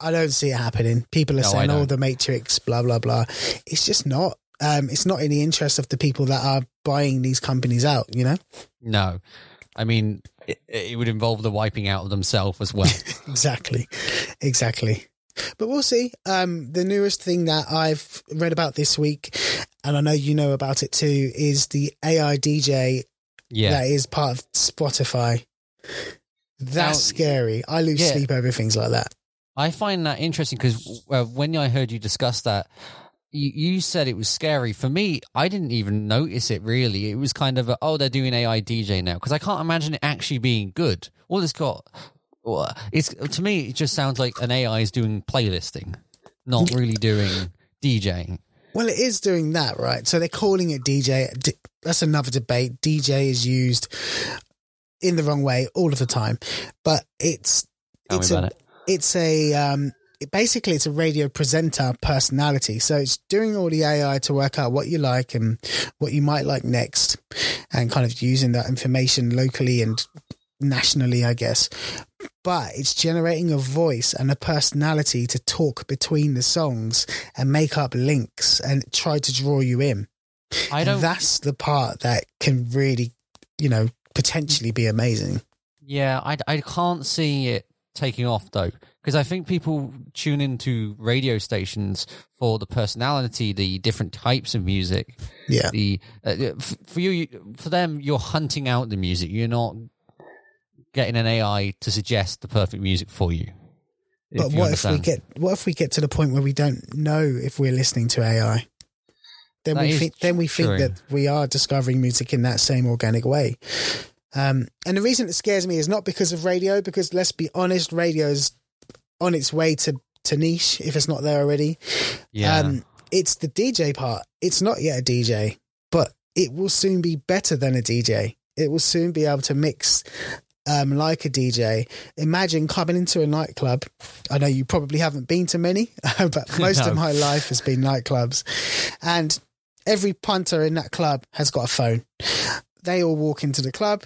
I 0.00 0.10
don't 0.10 0.30
see 0.30 0.50
it 0.50 0.56
happening. 0.56 1.06
People 1.10 1.38
are 1.38 1.42
No, 1.42 1.48
saying, 1.48 1.70
"Oh, 1.70 1.84
the 1.84 1.96
Matrix," 1.98 2.58
blah 2.58 2.82
blah 2.82 2.98
blah. 2.98 3.24
It's 3.66 3.84
just 3.84 4.06
not. 4.06 4.38
Um, 4.60 4.90
it's 4.90 5.06
not 5.06 5.20
in 5.22 5.30
the 5.30 5.42
interest 5.42 5.78
of 5.78 5.88
the 5.88 5.96
people 5.96 6.26
that 6.26 6.44
are 6.44 6.62
buying 6.84 7.22
these 7.22 7.40
companies 7.40 7.84
out. 7.84 8.06
You 8.14 8.24
know. 8.24 8.36
no. 8.80 9.18
I 9.76 9.84
mean, 9.84 10.22
it, 10.48 10.60
it 10.66 10.98
would 10.98 11.06
involve 11.06 11.42
the 11.42 11.52
wiping 11.52 11.86
out 11.86 12.02
of 12.02 12.10
themselves 12.10 12.60
as 12.60 12.74
well. 12.74 12.90
exactly 13.28 13.86
exactly 14.40 15.06
but 15.56 15.68
we'll 15.68 15.82
see 15.84 16.10
um 16.26 16.72
the 16.72 16.84
newest 16.84 17.22
thing 17.22 17.44
that 17.44 17.66
i've 17.70 18.24
read 18.34 18.50
about 18.52 18.74
this 18.74 18.98
week 18.98 19.38
and 19.84 19.96
i 19.96 20.00
know 20.00 20.10
you 20.10 20.34
know 20.34 20.50
about 20.52 20.82
it 20.82 20.90
too 20.90 21.30
is 21.34 21.68
the 21.68 21.92
ai 22.04 22.36
dj 22.38 23.02
yeah. 23.50 23.70
that 23.70 23.86
is 23.86 24.06
part 24.06 24.32
of 24.38 24.52
spotify 24.52 25.44
that's 26.58 26.74
Now- 26.74 26.92
scary 26.92 27.62
i 27.68 27.82
lose 27.82 28.00
Yeah. 28.00 28.12
sleep 28.12 28.30
over 28.32 28.50
things 28.50 28.76
like 28.76 28.90
that 28.90 29.14
I 29.58 29.72
find 29.72 30.06
that 30.06 30.20
interesting 30.20 30.56
because 30.56 31.04
uh, 31.10 31.24
when 31.24 31.56
I 31.56 31.68
heard 31.68 31.90
you 31.90 31.98
discuss 31.98 32.42
that, 32.42 32.68
you, 33.32 33.50
you 33.52 33.80
said 33.80 34.06
it 34.06 34.16
was 34.16 34.28
scary. 34.28 34.72
For 34.72 34.88
me, 34.88 35.20
I 35.34 35.48
didn't 35.48 35.72
even 35.72 36.06
notice 36.06 36.52
it 36.52 36.62
really. 36.62 37.10
It 37.10 37.16
was 37.16 37.32
kind 37.32 37.58
of 37.58 37.68
a, 37.68 37.76
oh, 37.82 37.96
they're 37.96 38.08
doing 38.08 38.32
AI 38.32 38.60
DJ 38.60 39.02
now 39.02 39.14
because 39.14 39.32
I 39.32 39.38
can't 39.38 39.60
imagine 39.60 39.94
it 39.94 40.00
actually 40.00 40.38
being 40.38 40.70
good. 40.74 41.08
All 41.26 41.42
it's 41.42 41.52
got, 41.52 41.84
it's 42.92 43.08
to 43.08 43.42
me, 43.42 43.68
it 43.68 43.74
just 43.74 43.94
sounds 43.94 44.20
like 44.20 44.40
an 44.40 44.52
AI 44.52 44.78
is 44.78 44.92
doing 44.92 45.22
playlisting, 45.22 45.96
not 46.46 46.70
really 46.70 46.94
doing 46.94 47.50
DJing. 47.82 48.38
well 48.74 48.88
it 48.88 48.98
is 48.98 49.20
doing 49.20 49.52
that 49.52 49.78
right 49.78 50.06
so 50.06 50.18
they're 50.18 50.28
calling 50.28 50.70
it 50.70 50.82
dj 50.82 51.28
that's 51.82 52.02
another 52.02 52.30
debate 52.30 52.80
dj 52.80 53.30
is 53.30 53.46
used 53.46 53.86
in 55.00 55.14
the 55.14 55.22
wrong 55.22 55.44
way 55.44 55.68
all 55.76 55.92
of 55.92 55.98
the 56.00 56.06
time 56.06 56.38
but 56.84 57.04
it's 57.20 57.66
Tell 58.08 58.18
it's 58.18 58.30
a, 58.32 58.46
it. 58.46 58.56
It's 58.88 59.14
a 59.14 59.54
um 59.54 59.92
it, 60.20 60.32
basically 60.32 60.72
it's 60.72 60.86
a 60.86 60.90
radio 60.90 61.28
presenter 61.28 61.94
personality. 62.02 62.80
So 62.80 62.96
it's 62.96 63.18
doing 63.28 63.56
all 63.56 63.70
the 63.70 63.84
ai 63.84 64.18
to 64.20 64.34
work 64.34 64.58
out 64.58 64.72
what 64.72 64.88
you 64.88 64.98
like 64.98 65.34
and 65.34 65.58
what 65.98 66.12
you 66.12 66.22
might 66.22 66.46
like 66.46 66.64
next 66.64 67.18
and 67.72 67.90
kind 67.90 68.04
of 68.04 68.20
using 68.20 68.52
that 68.52 68.68
information 68.68 69.36
locally 69.36 69.82
and 69.82 70.04
nationally 70.60 71.24
i 71.24 71.34
guess. 71.34 71.68
But 72.42 72.72
it's 72.74 72.94
generating 72.94 73.52
a 73.52 73.58
voice 73.58 74.14
and 74.14 74.30
a 74.30 74.36
personality 74.36 75.26
to 75.28 75.38
talk 75.38 75.86
between 75.86 76.34
the 76.34 76.42
songs 76.42 77.06
and 77.36 77.52
make 77.52 77.76
up 77.76 77.94
links 77.94 78.58
and 78.58 78.90
try 78.92 79.18
to 79.18 79.34
draw 79.34 79.60
you 79.60 79.80
in. 79.80 80.08
I 80.72 80.82
don't. 80.82 81.00
that's 81.00 81.40
the 81.40 81.52
part 81.52 82.00
that 82.00 82.24
can 82.40 82.70
really 82.70 83.12
you 83.58 83.68
know 83.68 83.88
potentially 84.14 84.72
be 84.72 84.86
amazing. 84.86 85.42
Yeah, 85.80 86.20
I, 86.24 86.36
I 86.46 86.60
can't 86.60 87.06
see 87.06 87.48
it 87.48 87.67
taking 87.98 88.26
off 88.26 88.50
though, 88.50 88.70
because 89.02 89.14
I 89.14 89.22
think 89.22 89.46
people 89.46 89.92
tune 90.14 90.40
into 90.40 90.94
radio 90.98 91.38
stations 91.38 92.06
for 92.38 92.58
the 92.58 92.66
personality, 92.66 93.52
the 93.52 93.78
different 93.78 94.12
types 94.12 94.54
of 94.54 94.64
music. 94.64 95.18
yeah 95.48 95.70
The 95.72 96.00
uh, 96.24 96.52
for 96.86 97.00
you, 97.00 97.26
for 97.56 97.68
them, 97.68 98.00
you're 98.00 98.18
hunting 98.18 98.68
out 98.68 98.88
the 98.88 98.96
music. 98.96 99.30
You're 99.30 99.48
not 99.48 99.76
getting 100.92 101.16
an 101.16 101.26
AI 101.26 101.74
to 101.80 101.90
suggest 101.90 102.40
the 102.40 102.48
perfect 102.48 102.82
music 102.82 103.10
for 103.10 103.32
you. 103.32 103.52
But 104.32 104.52
you 104.52 104.58
what 104.58 104.72
if 104.72 104.84
we 104.84 104.98
get 104.98 105.22
what 105.36 105.52
if 105.52 105.66
we 105.66 105.72
get 105.72 105.92
to 105.92 106.00
the 106.00 106.08
point 106.08 106.32
where 106.32 106.42
we 106.42 106.52
don't 106.52 106.82
know 106.94 107.22
if 107.22 107.58
we're 107.58 107.72
listening 107.72 108.08
to 108.08 108.22
AI? 108.22 108.66
Then 109.64 109.76
That 109.76 109.82
we 109.82 109.92
think 109.98 110.18
then 110.18 110.36
we 110.36 110.46
think 110.46 110.68
true. 110.68 110.78
that 110.78 111.02
we 111.10 111.28
are 111.28 111.46
discovering 111.46 112.00
music 112.00 112.32
in 112.32 112.42
that 112.42 112.60
same 112.60 112.86
organic 112.86 113.24
way. 113.24 113.56
Um, 114.34 114.68
and 114.86 114.96
the 114.96 115.02
reason 115.02 115.28
it 115.28 115.32
scares 115.34 115.66
me 115.66 115.78
is 115.78 115.88
not 115.88 116.04
because 116.04 116.32
of 116.32 116.44
radio, 116.44 116.80
because 116.82 117.14
let's 117.14 117.32
be 117.32 117.48
honest, 117.54 117.92
radio's 117.92 118.52
on 119.20 119.34
its 119.34 119.52
way 119.52 119.74
to, 119.74 119.94
to 120.24 120.36
niche 120.36 120.80
if 120.80 120.96
it's 120.96 121.08
not 121.08 121.22
there 121.22 121.40
already. 121.40 121.78
Yeah, 122.32 122.58
Um, 122.60 122.84
it's 123.10 123.36
the 123.36 123.48
DJ 123.48 123.96
part. 123.96 124.22
It's 124.40 124.60
not 124.62 124.82
yet 124.82 124.98
a 125.00 125.02
DJ, 125.02 125.58
but 125.90 126.12
it 126.34 126.52
will 126.52 126.68
soon 126.68 127.00
be 127.00 127.16
better 127.16 127.56
than 127.56 127.74
a 127.74 127.80
DJ. 127.82 128.36
It 128.56 128.70
will 128.70 128.78
soon 128.80 129.12
be 129.12 129.24
able 129.24 129.40
to 129.42 129.54
mix 129.54 130.04
um, 130.68 130.90
like 130.96 131.24
a 131.24 131.30
DJ. 131.30 131.88
Imagine 132.18 132.68
coming 132.68 132.96
into 132.96 133.22
a 133.22 133.26
nightclub. 133.26 133.84
I 134.30 134.36
know 134.38 134.46
you 134.46 134.64
probably 134.66 134.98
haven't 134.98 135.26
been 135.26 135.46
to 135.46 135.58
many, 135.58 135.90
but 136.18 136.36
most 136.58 136.80
No. 136.80 136.90
of 136.90 136.96
my 136.96 137.12
life 137.12 137.48
has 137.48 137.62
been 137.62 137.80
nightclubs. 137.80 138.44
And 139.00 139.38
every 139.86 140.12
punter 140.12 140.62
in 140.62 140.74
that 140.74 140.90
club 140.90 141.24
has 141.32 141.50
got 141.50 141.64
a 141.64 141.68
phone. 141.68 142.04
They 142.82 143.02
all 143.02 143.16
walk 143.16 143.42
into 143.42 143.62
the 143.62 143.72
club. 143.72 144.02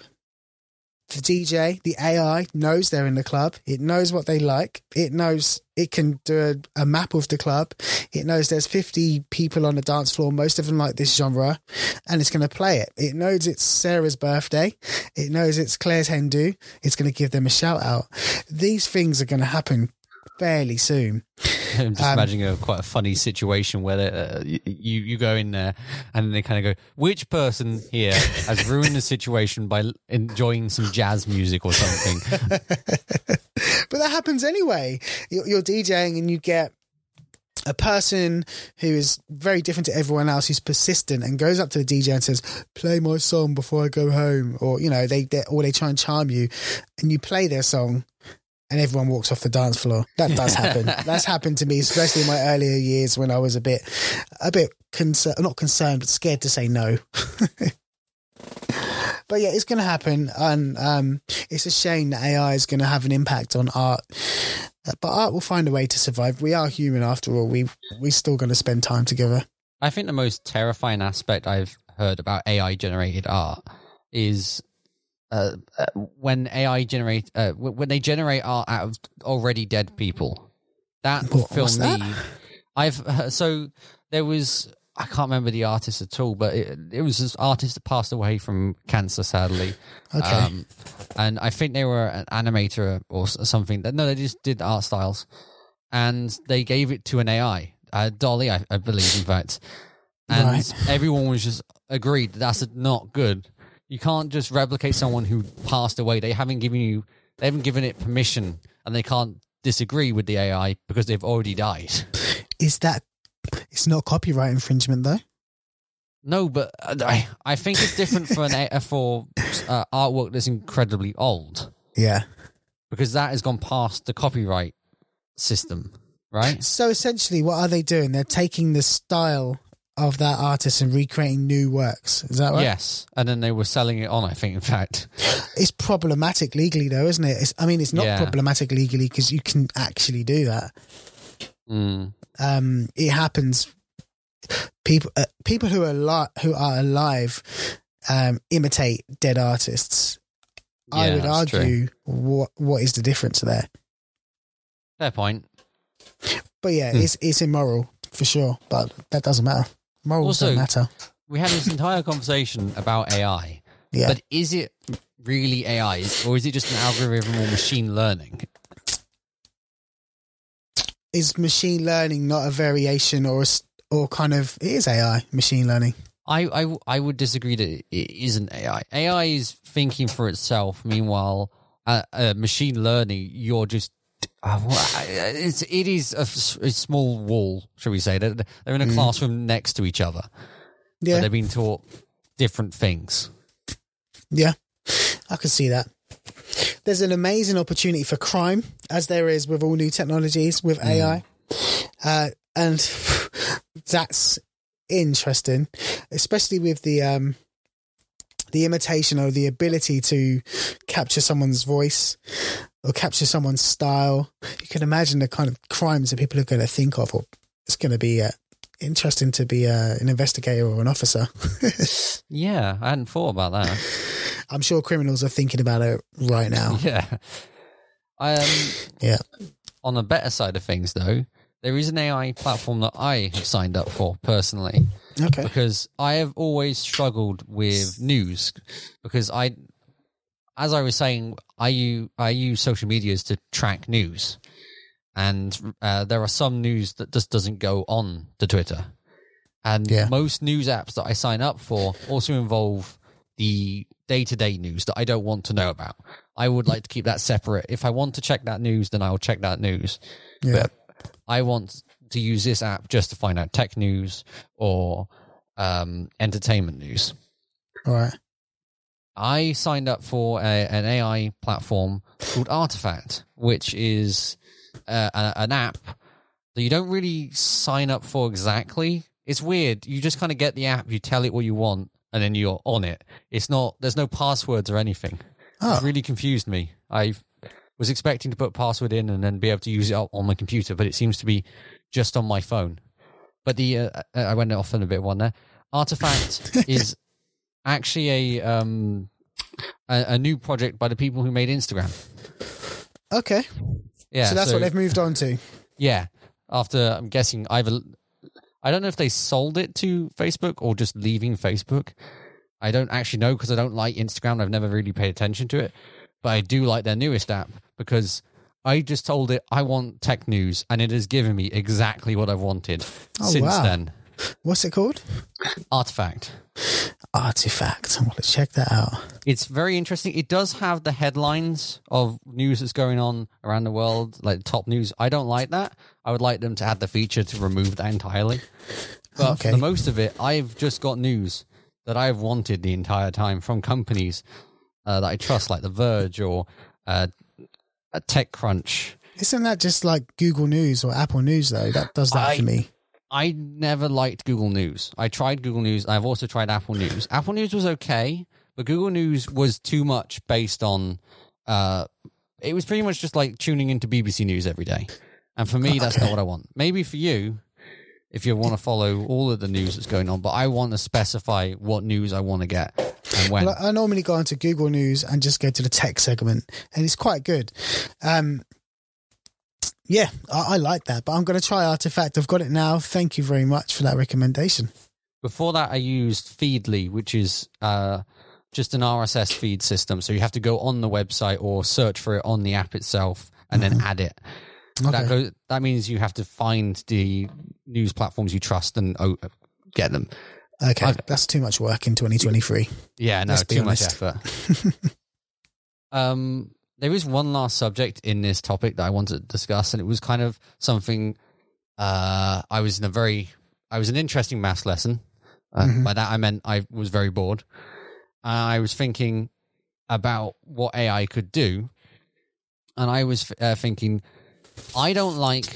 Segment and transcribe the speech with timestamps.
[1.13, 3.55] The DJ, the AI knows they're in the club.
[3.67, 4.83] It knows what they like.
[4.95, 6.39] It knows it can do
[6.77, 7.73] a, a, map of the club.
[8.13, 11.59] It knows there's 50 people on the dance floor, most of them like this genre,
[12.09, 12.91] and it's going to play it.
[12.97, 14.75] It knows it's Sarah's birthday.
[15.17, 16.53] It knows it's Claire's hen do.
[16.83, 18.07] It's going to give them a shout out.
[18.51, 19.91] These things are going to happen
[20.43, 21.23] fairly soon.
[21.79, 25.53] I'm just um, imagining a quite a funny situation where uh, you you go in
[25.53, 25.77] there
[26.13, 30.91] and they kind of go, which person here has ruined the situation by enjoying some
[30.91, 32.41] jazz music or something?
[33.29, 34.99] but that happens anyway.
[35.31, 36.73] You're, you're DJing and you get
[37.65, 38.45] a person
[38.79, 42.13] who is very different to everyone else who's persistent and goes up to the DJ
[42.15, 42.43] and says,
[42.75, 45.89] "Play my song before I go home," or you know, they, they or they try
[45.89, 46.49] and charm you,
[47.01, 48.05] and you play their song,
[48.73, 50.07] and everyone walks off the dance floor.
[50.17, 50.87] That does happen.
[50.87, 53.83] That's happened to me, especially in my earlier years when I was a bit,
[54.41, 56.97] a bit concerned, not concerned, but scared to say no.
[59.29, 62.81] but yeah, it's going to happen, and um, it's a shame that AI is going
[62.81, 64.01] to have an impact on art.
[65.01, 66.41] But art will find a way to survive.
[66.41, 67.47] We are human after all.
[67.47, 67.67] We
[68.01, 69.45] we still going to spend time together.
[69.83, 73.63] I think the most terrifying aspect I've heard about AI generated art
[74.13, 74.63] is
[75.33, 80.51] uh, uh, when AI generate uh, when they generate art out of already dead people.
[81.03, 82.15] That what, film me.
[82.77, 83.71] I've uh, so
[84.11, 87.75] there was I can't remember the artist at all, but it, it was this artist
[87.75, 89.73] that passed away from cancer, sadly.
[90.15, 90.29] Okay.
[90.29, 90.67] Um,
[91.17, 93.81] and I think they were an animator or something.
[93.81, 95.27] No, they just did art styles,
[95.91, 99.61] and they gave it to an AI, uh, DALL-E, I, I, believe, in fact.
[100.29, 100.89] And right.
[100.91, 103.49] everyone was just agreed that that's not good
[103.93, 106.19] you can't just replicate someone who passed away.
[106.19, 107.05] They haven't given you,
[107.37, 111.55] they haven't given it permission, and they can't disagree with the AI because they've already
[111.55, 111.93] died.
[112.59, 113.03] Is that?
[113.71, 115.19] It's not copyright infringement, though.
[116.25, 119.29] No, but I, I think it's different for an for
[119.69, 121.71] uh, artwork that's incredibly old.
[121.95, 122.23] Yeah,
[122.91, 124.75] because that has gone past the copyright
[125.37, 125.93] system,
[126.31, 126.65] right?
[126.65, 128.13] So essentially, what are they doing?
[128.13, 129.61] They're taking the style
[129.97, 132.25] of that artist and recreating new works.
[132.25, 132.63] Is that right?
[132.63, 134.25] Yes, and then they were selling it on.
[134.25, 135.09] I think, in fact,
[135.57, 137.37] it's problematic legally, though, isn't it?
[137.41, 138.19] It's, I mean, it's not yeah.
[138.19, 140.73] problematic legally because you can actually do that.
[141.71, 142.15] Mm.
[142.39, 143.73] Um, it happens.
[144.85, 147.43] People, uh, people who are li- who are alive,
[148.09, 150.19] um, imitate dead artists.
[150.93, 151.89] Yeah, I would argue true.
[152.05, 153.69] what what is the difference there?
[154.99, 155.45] Fair point.
[156.63, 156.99] But yeah, hmm.
[156.99, 158.59] it's it's immoral for sure.
[158.69, 159.69] But that doesn't matter.
[160.05, 160.89] Morals also, don't matter.
[161.29, 163.63] We had this entire conversation about AI.
[163.93, 164.09] Yeah.
[164.09, 164.73] But is it
[165.23, 168.43] really AI or is it just an algorithm or machine learning?
[171.13, 173.47] Is machine learning not a variation or a,
[173.91, 175.95] or kind of it is AI machine learning?
[176.27, 178.83] I, I I would disagree that it isn't AI.
[178.93, 180.85] AI is thinking for itself.
[180.85, 181.51] Meanwhile,
[181.87, 183.93] uh, uh, machine learning, you're just
[184.43, 184.61] uh,
[185.07, 186.23] it's it is a,
[186.65, 188.19] a, small wall, shall we say?
[188.19, 188.95] They're, they're in a mm.
[188.95, 190.23] classroom next to each other.
[191.01, 191.83] Yeah, they've been taught
[192.39, 193.31] different things.
[194.31, 194.53] Yeah,
[195.31, 195.89] I can see that.
[196.85, 200.87] There's an amazing opportunity for crime, as there is with all new technologies with mm.
[200.87, 201.25] AI,
[202.05, 202.81] uh, and
[203.87, 204.41] that's
[204.89, 205.69] interesting,
[206.11, 207.37] especially with the um,
[208.51, 210.41] the imitation or the ability to
[210.89, 212.17] capture someone's voice
[212.85, 214.31] or capture someone's style.
[214.61, 217.15] You can imagine the kind of crimes that people are going to think of.
[217.15, 217.25] Or
[217.67, 218.31] it's going to be uh,
[218.81, 221.29] interesting to be uh, an investigator or an officer.
[222.29, 223.79] yeah, I hadn't thought about that.
[224.51, 226.79] I'm sure criminals are thinking about it right now.
[226.83, 227.07] Yeah.
[228.19, 228.39] Um,
[229.01, 229.17] yeah.
[229.83, 231.25] On the better side of things, though,
[231.63, 234.87] there is an AI platform that I have signed up for personally.
[235.21, 235.43] Okay.
[235.43, 238.53] Because I have always struggled with news
[239.03, 239.57] because I
[240.63, 244.39] as I was saying, I use, I use social medias to track news,
[245.17, 248.85] and uh, there are some news that just doesn't go on to Twitter,
[249.65, 250.07] and yeah.
[250.09, 252.97] most news apps that I sign up for also involve
[253.39, 255.97] the day to day news that I don't want to know about.
[256.37, 257.67] I would like to keep that separate.
[257.69, 259.99] If I want to check that news, then I'll check that news.
[260.45, 260.53] Yeah.
[260.63, 264.23] But I want to use this app just to find out tech news
[264.55, 265.09] or
[265.57, 267.15] um, entertainment news.
[267.85, 268.15] All right.
[269.17, 274.37] I signed up for a, an AI platform called Artifact, which is
[274.89, 275.79] uh, a, an app
[276.55, 279.05] that you don't really sign up for exactly.
[279.27, 279.87] It's weird.
[279.87, 282.35] You just kind of get the app, you tell it what you want, and then
[282.35, 283.05] you're on it.
[283.31, 283.77] It's not.
[283.81, 285.19] There's no passwords or anything.
[285.61, 285.77] Oh.
[285.77, 286.73] It really confused me.
[286.91, 287.15] I
[287.79, 290.35] was expecting to put password in and then be able to use it on my
[290.35, 291.45] computer, but it seems to be
[291.91, 292.79] just on my phone.
[293.45, 295.33] But the uh, uh I went off on a bit of one there.
[295.73, 296.97] Artifact is
[297.65, 299.09] actually a um,
[299.89, 301.91] a, a new project by the people who made Instagram.
[303.13, 303.43] Okay,
[304.11, 305.37] Yeah, so that's what they've moved on to.
[305.77, 306.07] Yeah,
[306.51, 307.81] after I'm guessing either
[308.63, 311.93] I don't know if they sold it to Facebook or just leaving Facebook.
[312.61, 314.41] I don't actually know because I don't like Instagram.
[314.41, 315.73] I've never really paid attention to it,
[316.23, 318.23] but I do like their newest app because
[318.65, 322.31] I just told it I want tech news and it has given me exactly what
[322.31, 322.85] I've wanted
[323.21, 323.63] Oh, since wow.
[323.65, 323.91] then.
[324.43, 325.03] What's it called?
[325.71, 326.33] Artifact.
[327.15, 327.99] Artifact.
[328.01, 328.93] I want to check that out.
[329.27, 330.15] It's very interesting.
[330.15, 334.67] It does have the headlines of news that's going on around the world, like top
[334.67, 334.93] news.
[334.99, 335.77] I don't like that.
[336.05, 338.41] I would like them to add the feature to remove that entirely.
[339.17, 339.51] But Okay.
[339.51, 341.45] for the most of it, I've just got news
[341.85, 344.23] that I've wanted the entire time from companies
[344.87, 346.47] uh, that I trust, like The Verge or
[346.87, 347.09] uh,
[347.93, 348.95] uh, TechCrunch.
[349.17, 351.71] Isn't that just like Google News or Apple News though?
[351.71, 352.69] That does that I- for me.
[353.13, 354.91] I never liked Google News.
[354.97, 355.85] I tried Google News.
[355.85, 357.07] I've also tried Apple News.
[357.11, 360.99] Apple News was okay, but Google News was too much based on.
[361.47, 361.85] Uh,
[362.41, 364.87] it was pretty much just like tuning into BBC News every day,
[365.37, 366.49] and for me, that's not what I want.
[366.57, 367.39] Maybe for you,
[368.11, 370.73] if you want to follow all of the news that's going on, but I want
[370.73, 372.73] to specify what news I want to get
[373.19, 373.45] and when.
[373.45, 376.85] Well, I normally go onto Google News and just go to the tech segment, and
[376.85, 377.53] it's quite good.
[378.03, 378.43] Um,
[379.87, 382.19] yeah, I, I like that, but I'm going to try Artifact.
[382.19, 382.79] I've got it now.
[382.79, 384.71] Thank you very much for that recommendation.
[385.23, 388.03] Before that, I used Feedly, which is uh,
[388.53, 390.01] just an RSS feed system.
[390.01, 392.75] So you have to go on the website or search for it on the app
[392.75, 394.19] itself and then add it.
[394.83, 397.29] That goes, that means you have to find the
[397.67, 399.17] news platforms you trust and oh,
[399.75, 400.09] get them.
[400.63, 402.69] Okay, I've- that's too much work in 2023.
[402.99, 404.03] Yeah, no, too much honest.
[404.03, 404.75] effort.
[405.93, 406.51] um,
[406.83, 409.85] there is one last subject in this topic that I wanted to discuss, and it
[409.85, 411.17] was kind of something.
[411.79, 413.31] Uh, I was in a very,
[413.71, 414.99] I was an interesting maths lesson.
[415.55, 415.85] Uh, Mhm.
[415.85, 417.45] By that I meant I was very bored.
[418.25, 419.31] I was thinking
[419.89, 421.71] about what AI could do,
[422.77, 424.03] and I was uh, thinking,
[424.77, 425.47] I don't like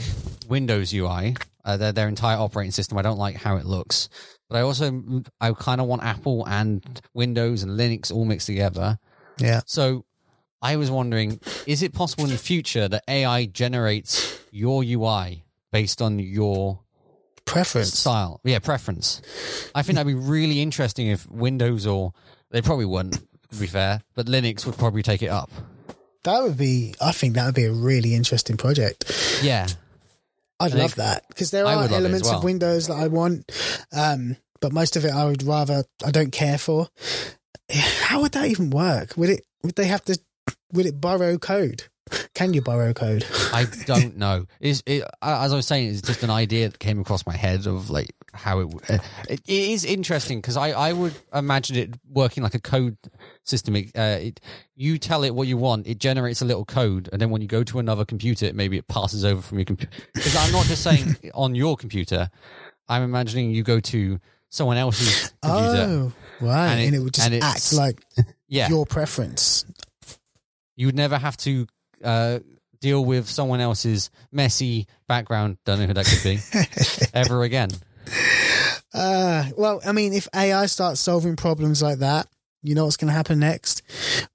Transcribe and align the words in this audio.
Windows 0.48 0.92
UI, 0.94 1.34
uh, 1.64 1.76
their 1.76 1.92
their 1.92 2.08
entire 2.08 2.36
operating 2.36 2.72
system. 2.72 2.98
I 2.98 3.02
don't 3.02 3.18
like 3.18 3.36
how 3.36 3.56
it 3.56 3.66
looks, 3.66 4.08
but 4.48 4.58
I 4.58 4.60
also 4.62 5.22
I 5.40 5.52
kind 5.52 5.80
of 5.80 5.88
want 5.88 6.02
Apple 6.04 6.44
and 6.46 6.84
Windows 7.14 7.62
and 7.64 7.72
Linux 7.78 8.12
all 8.12 8.24
mixed 8.24 8.46
together. 8.46 8.98
Yeah. 9.38 9.62
So 9.66 10.04
I 10.62 10.76
was 10.76 10.90
wondering, 10.90 11.40
is 11.66 11.82
it 11.82 11.92
possible 11.92 12.24
in 12.24 12.30
the 12.30 12.38
future 12.38 12.88
that 12.88 13.04
AI 13.08 13.46
generates 13.46 14.40
your 14.50 14.82
UI 14.82 15.44
based 15.70 16.00
on 16.00 16.18
your 16.18 16.80
Preference. 17.44 17.98
style? 17.98 18.40
Yeah, 18.44 18.58
preference. 18.58 19.22
I 19.74 19.82
think 19.82 19.96
that'd 19.96 20.06
be 20.06 20.14
really 20.14 20.60
interesting 20.62 21.08
if 21.08 21.28
Windows 21.30 21.86
or 21.86 22.12
they 22.50 22.62
probably 22.62 22.86
wouldn't, 22.86 23.14
to 23.50 23.56
be 23.60 23.66
fair, 23.66 24.00
but 24.14 24.26
Linux 24.26 24.66
would 24.66 24.78
probably 24.78 25.02
take 25.02 25.22
it 25.22 25.28
up. 25.28 25.50
That 26.24 26.42
would 26.42 26.56
be, 26.56 26.94
I 27.00 27.12
think 27.12 27.34
that 27.34 27.46
would 27.46 27.54
be 27.54 27.66
a 27.66 27.72
really 27.72 28.14
interesting 28.14 28.56
project. 28.56 29.04
Yeah. 29.42 29.68
I'd 30.58 30.74
I 30.74 30.78
love 30.78 30.94
that 30.96 31.28
because 31.28 31.50
there 31.50 31.66
are 31.66 31.76
would 31.76 31.82
love 31.82 31.90
it 31.90 31.94
as 31.94 32.00
elements 32.00 32.28
well. 32.28 32.38
of 32.38 32.44
Windows 32.44 32.86
that 32.88 32.94
I 32.96 33.08
want, 33.08 33.52
um, 33.92 34.36
but 34.60 34.72
most 34.72 34.96
of 34.96 35.04
it 35.04 35.12
I 35.12 35.26
would 35.26 35.42
rather, 35.42 35.84
I 36.04 36.10
don't 36.10 36.32
care 36.32 36.58
for. 36.58 36.88
How 37.70 38.22
would 38.22 38.32
that 38.32 38.46
even 38.48 38.70
work? 38.70 39.16
Would 39.16 39.28
it, 39.30 39.46
would 39.62 39.76
they 39.76 39.86
have 39.86 40.04
to, 40.06 40.18
would 40.72 40.86
it 40.86 41.00
borrow 41.00 41.38
code? 41.38 41.84
Can 42.34 42.54
you 42.54 42.62
borrow 42.62 42.92
code? 42.92 43.24
I 43.52 43.66
don't 43.86 44.16
know. 44.16 44.46
Is 44.60 44.82
it, 44.86 45.02
as 45.22 45.52
I 45.52 45.56
was 45.56 45.66
saying, 45.66 45.88
it's 45.90 46.02
just 46.02 46.22
an 46.22 46.30
idea 46.30 46.68
that 46.68 46.78
came 46.78 47.00
across 47.00 47.26
my 47.26 47.36
head 47.36 47.66
of 47.66 47.90
like 47.90 48.14
how 48.32 48.60
it. 48.60 48.68
Uh, 48.88 48.98
it, 49.28 49.40
it 49.46 49.70
is 49.70 49.84
interesting 49.84 50.38
because 50.40 50.56
I 50.56 50.70
I 50.70 50.92
would 50.92 51.14
imagine 51.34 51.76
it 51.76 51.94
working 52.08 52.44
like 52.44 52.54
a 52.54 52.60
code 52.60 52.96
system. 53.42 53.74
It, 53.74 53.90
uh, 53.96 54.18
it 54.20 54.40
you 54.76 54.98
tell 54.98 55.24
it 55.24 55.34
what 55.34 55.48
you 55.48 55.56
want, 55.56 55.88
it 55.88 55.98
generates 55.98 56.42
a 56.42 56.44
little 56.44 56.64
code, 56.64 57.08
and 57.12 57.20
then 57.20 57.30
when 57.30 57.42
you 57.42 57.48
go 57.48 57.64
to 57.64 57.78
another 57.80 58.04
computer, 58.04 58.52
maybe 58.52 58.76
it 58.78 58.86
passes 58.86 59.24
over 59.24 59.42
from 59.42 59.58
your 59.58 59.64
computer. 59.64 59.92
Because 60.14 60.36
I'm 60.36 60.52
not 60.52 60.66
just 60.66 60.84
saying 60.84 61.16
on 61.34 61.54
your 61.56 61.76
computer. 61.76 62.30
I'm 62.88 63.02
imagining 63.02 63.50
you 63.50 63.64
go 63.64 63.80
to 63.80 64.20
someone 64.48 64.76
else's 64.76 65.32
computer. 65.42 65.86
Oh, 65.88 66.12
right. 66.40 66.68
And 66.68 66.80
And 66.82 66.94
it- 66.94 66.98
it, 66.98 67.00
would 67.02 67.14
just 67.14 67.32
act 67.32 67.72
like 67.72 68.00
yeah, 68.46 68.68
your 68.68 68.86
preference. 68.86 69.64
You 70.76 70.86
would 70.86 70.94
never 70.94 71.18
have 71.18 71.36
to 71.38 71.66
uh, 72.04 72.38
deal 72.80 73.04
with 73.04 73.28
someone 73.28 73.60
else's 73.60 74.10
messy 74.30 74.86
background. 75.08 75.58
Don't 75.64 75.80
know 75.80 75.86
who 75.86 75.94
that 75.94 76.06
could 76.06 76.22
be 76.22 76.38
ever 77.14 77.42
again. 77.42 77.70
Uh, 78.94 79.44
well, 79.56 79.80
I 79.84 79.92
mean, 79.92 80.12
if 80.12 80.28
AI 80.34 80.66
starts 80.66 81.00
solving 81.00 81.36
problems 81.36 81.82
like 81.82 81.98
that, 81.98 82.28
you 82.62 82.74
know 82.74 82.84
what's 82.84 82.96
going 82.96 83.08
to 83.08 83.14
happen 83.14 83.38
next? 83.40 83.82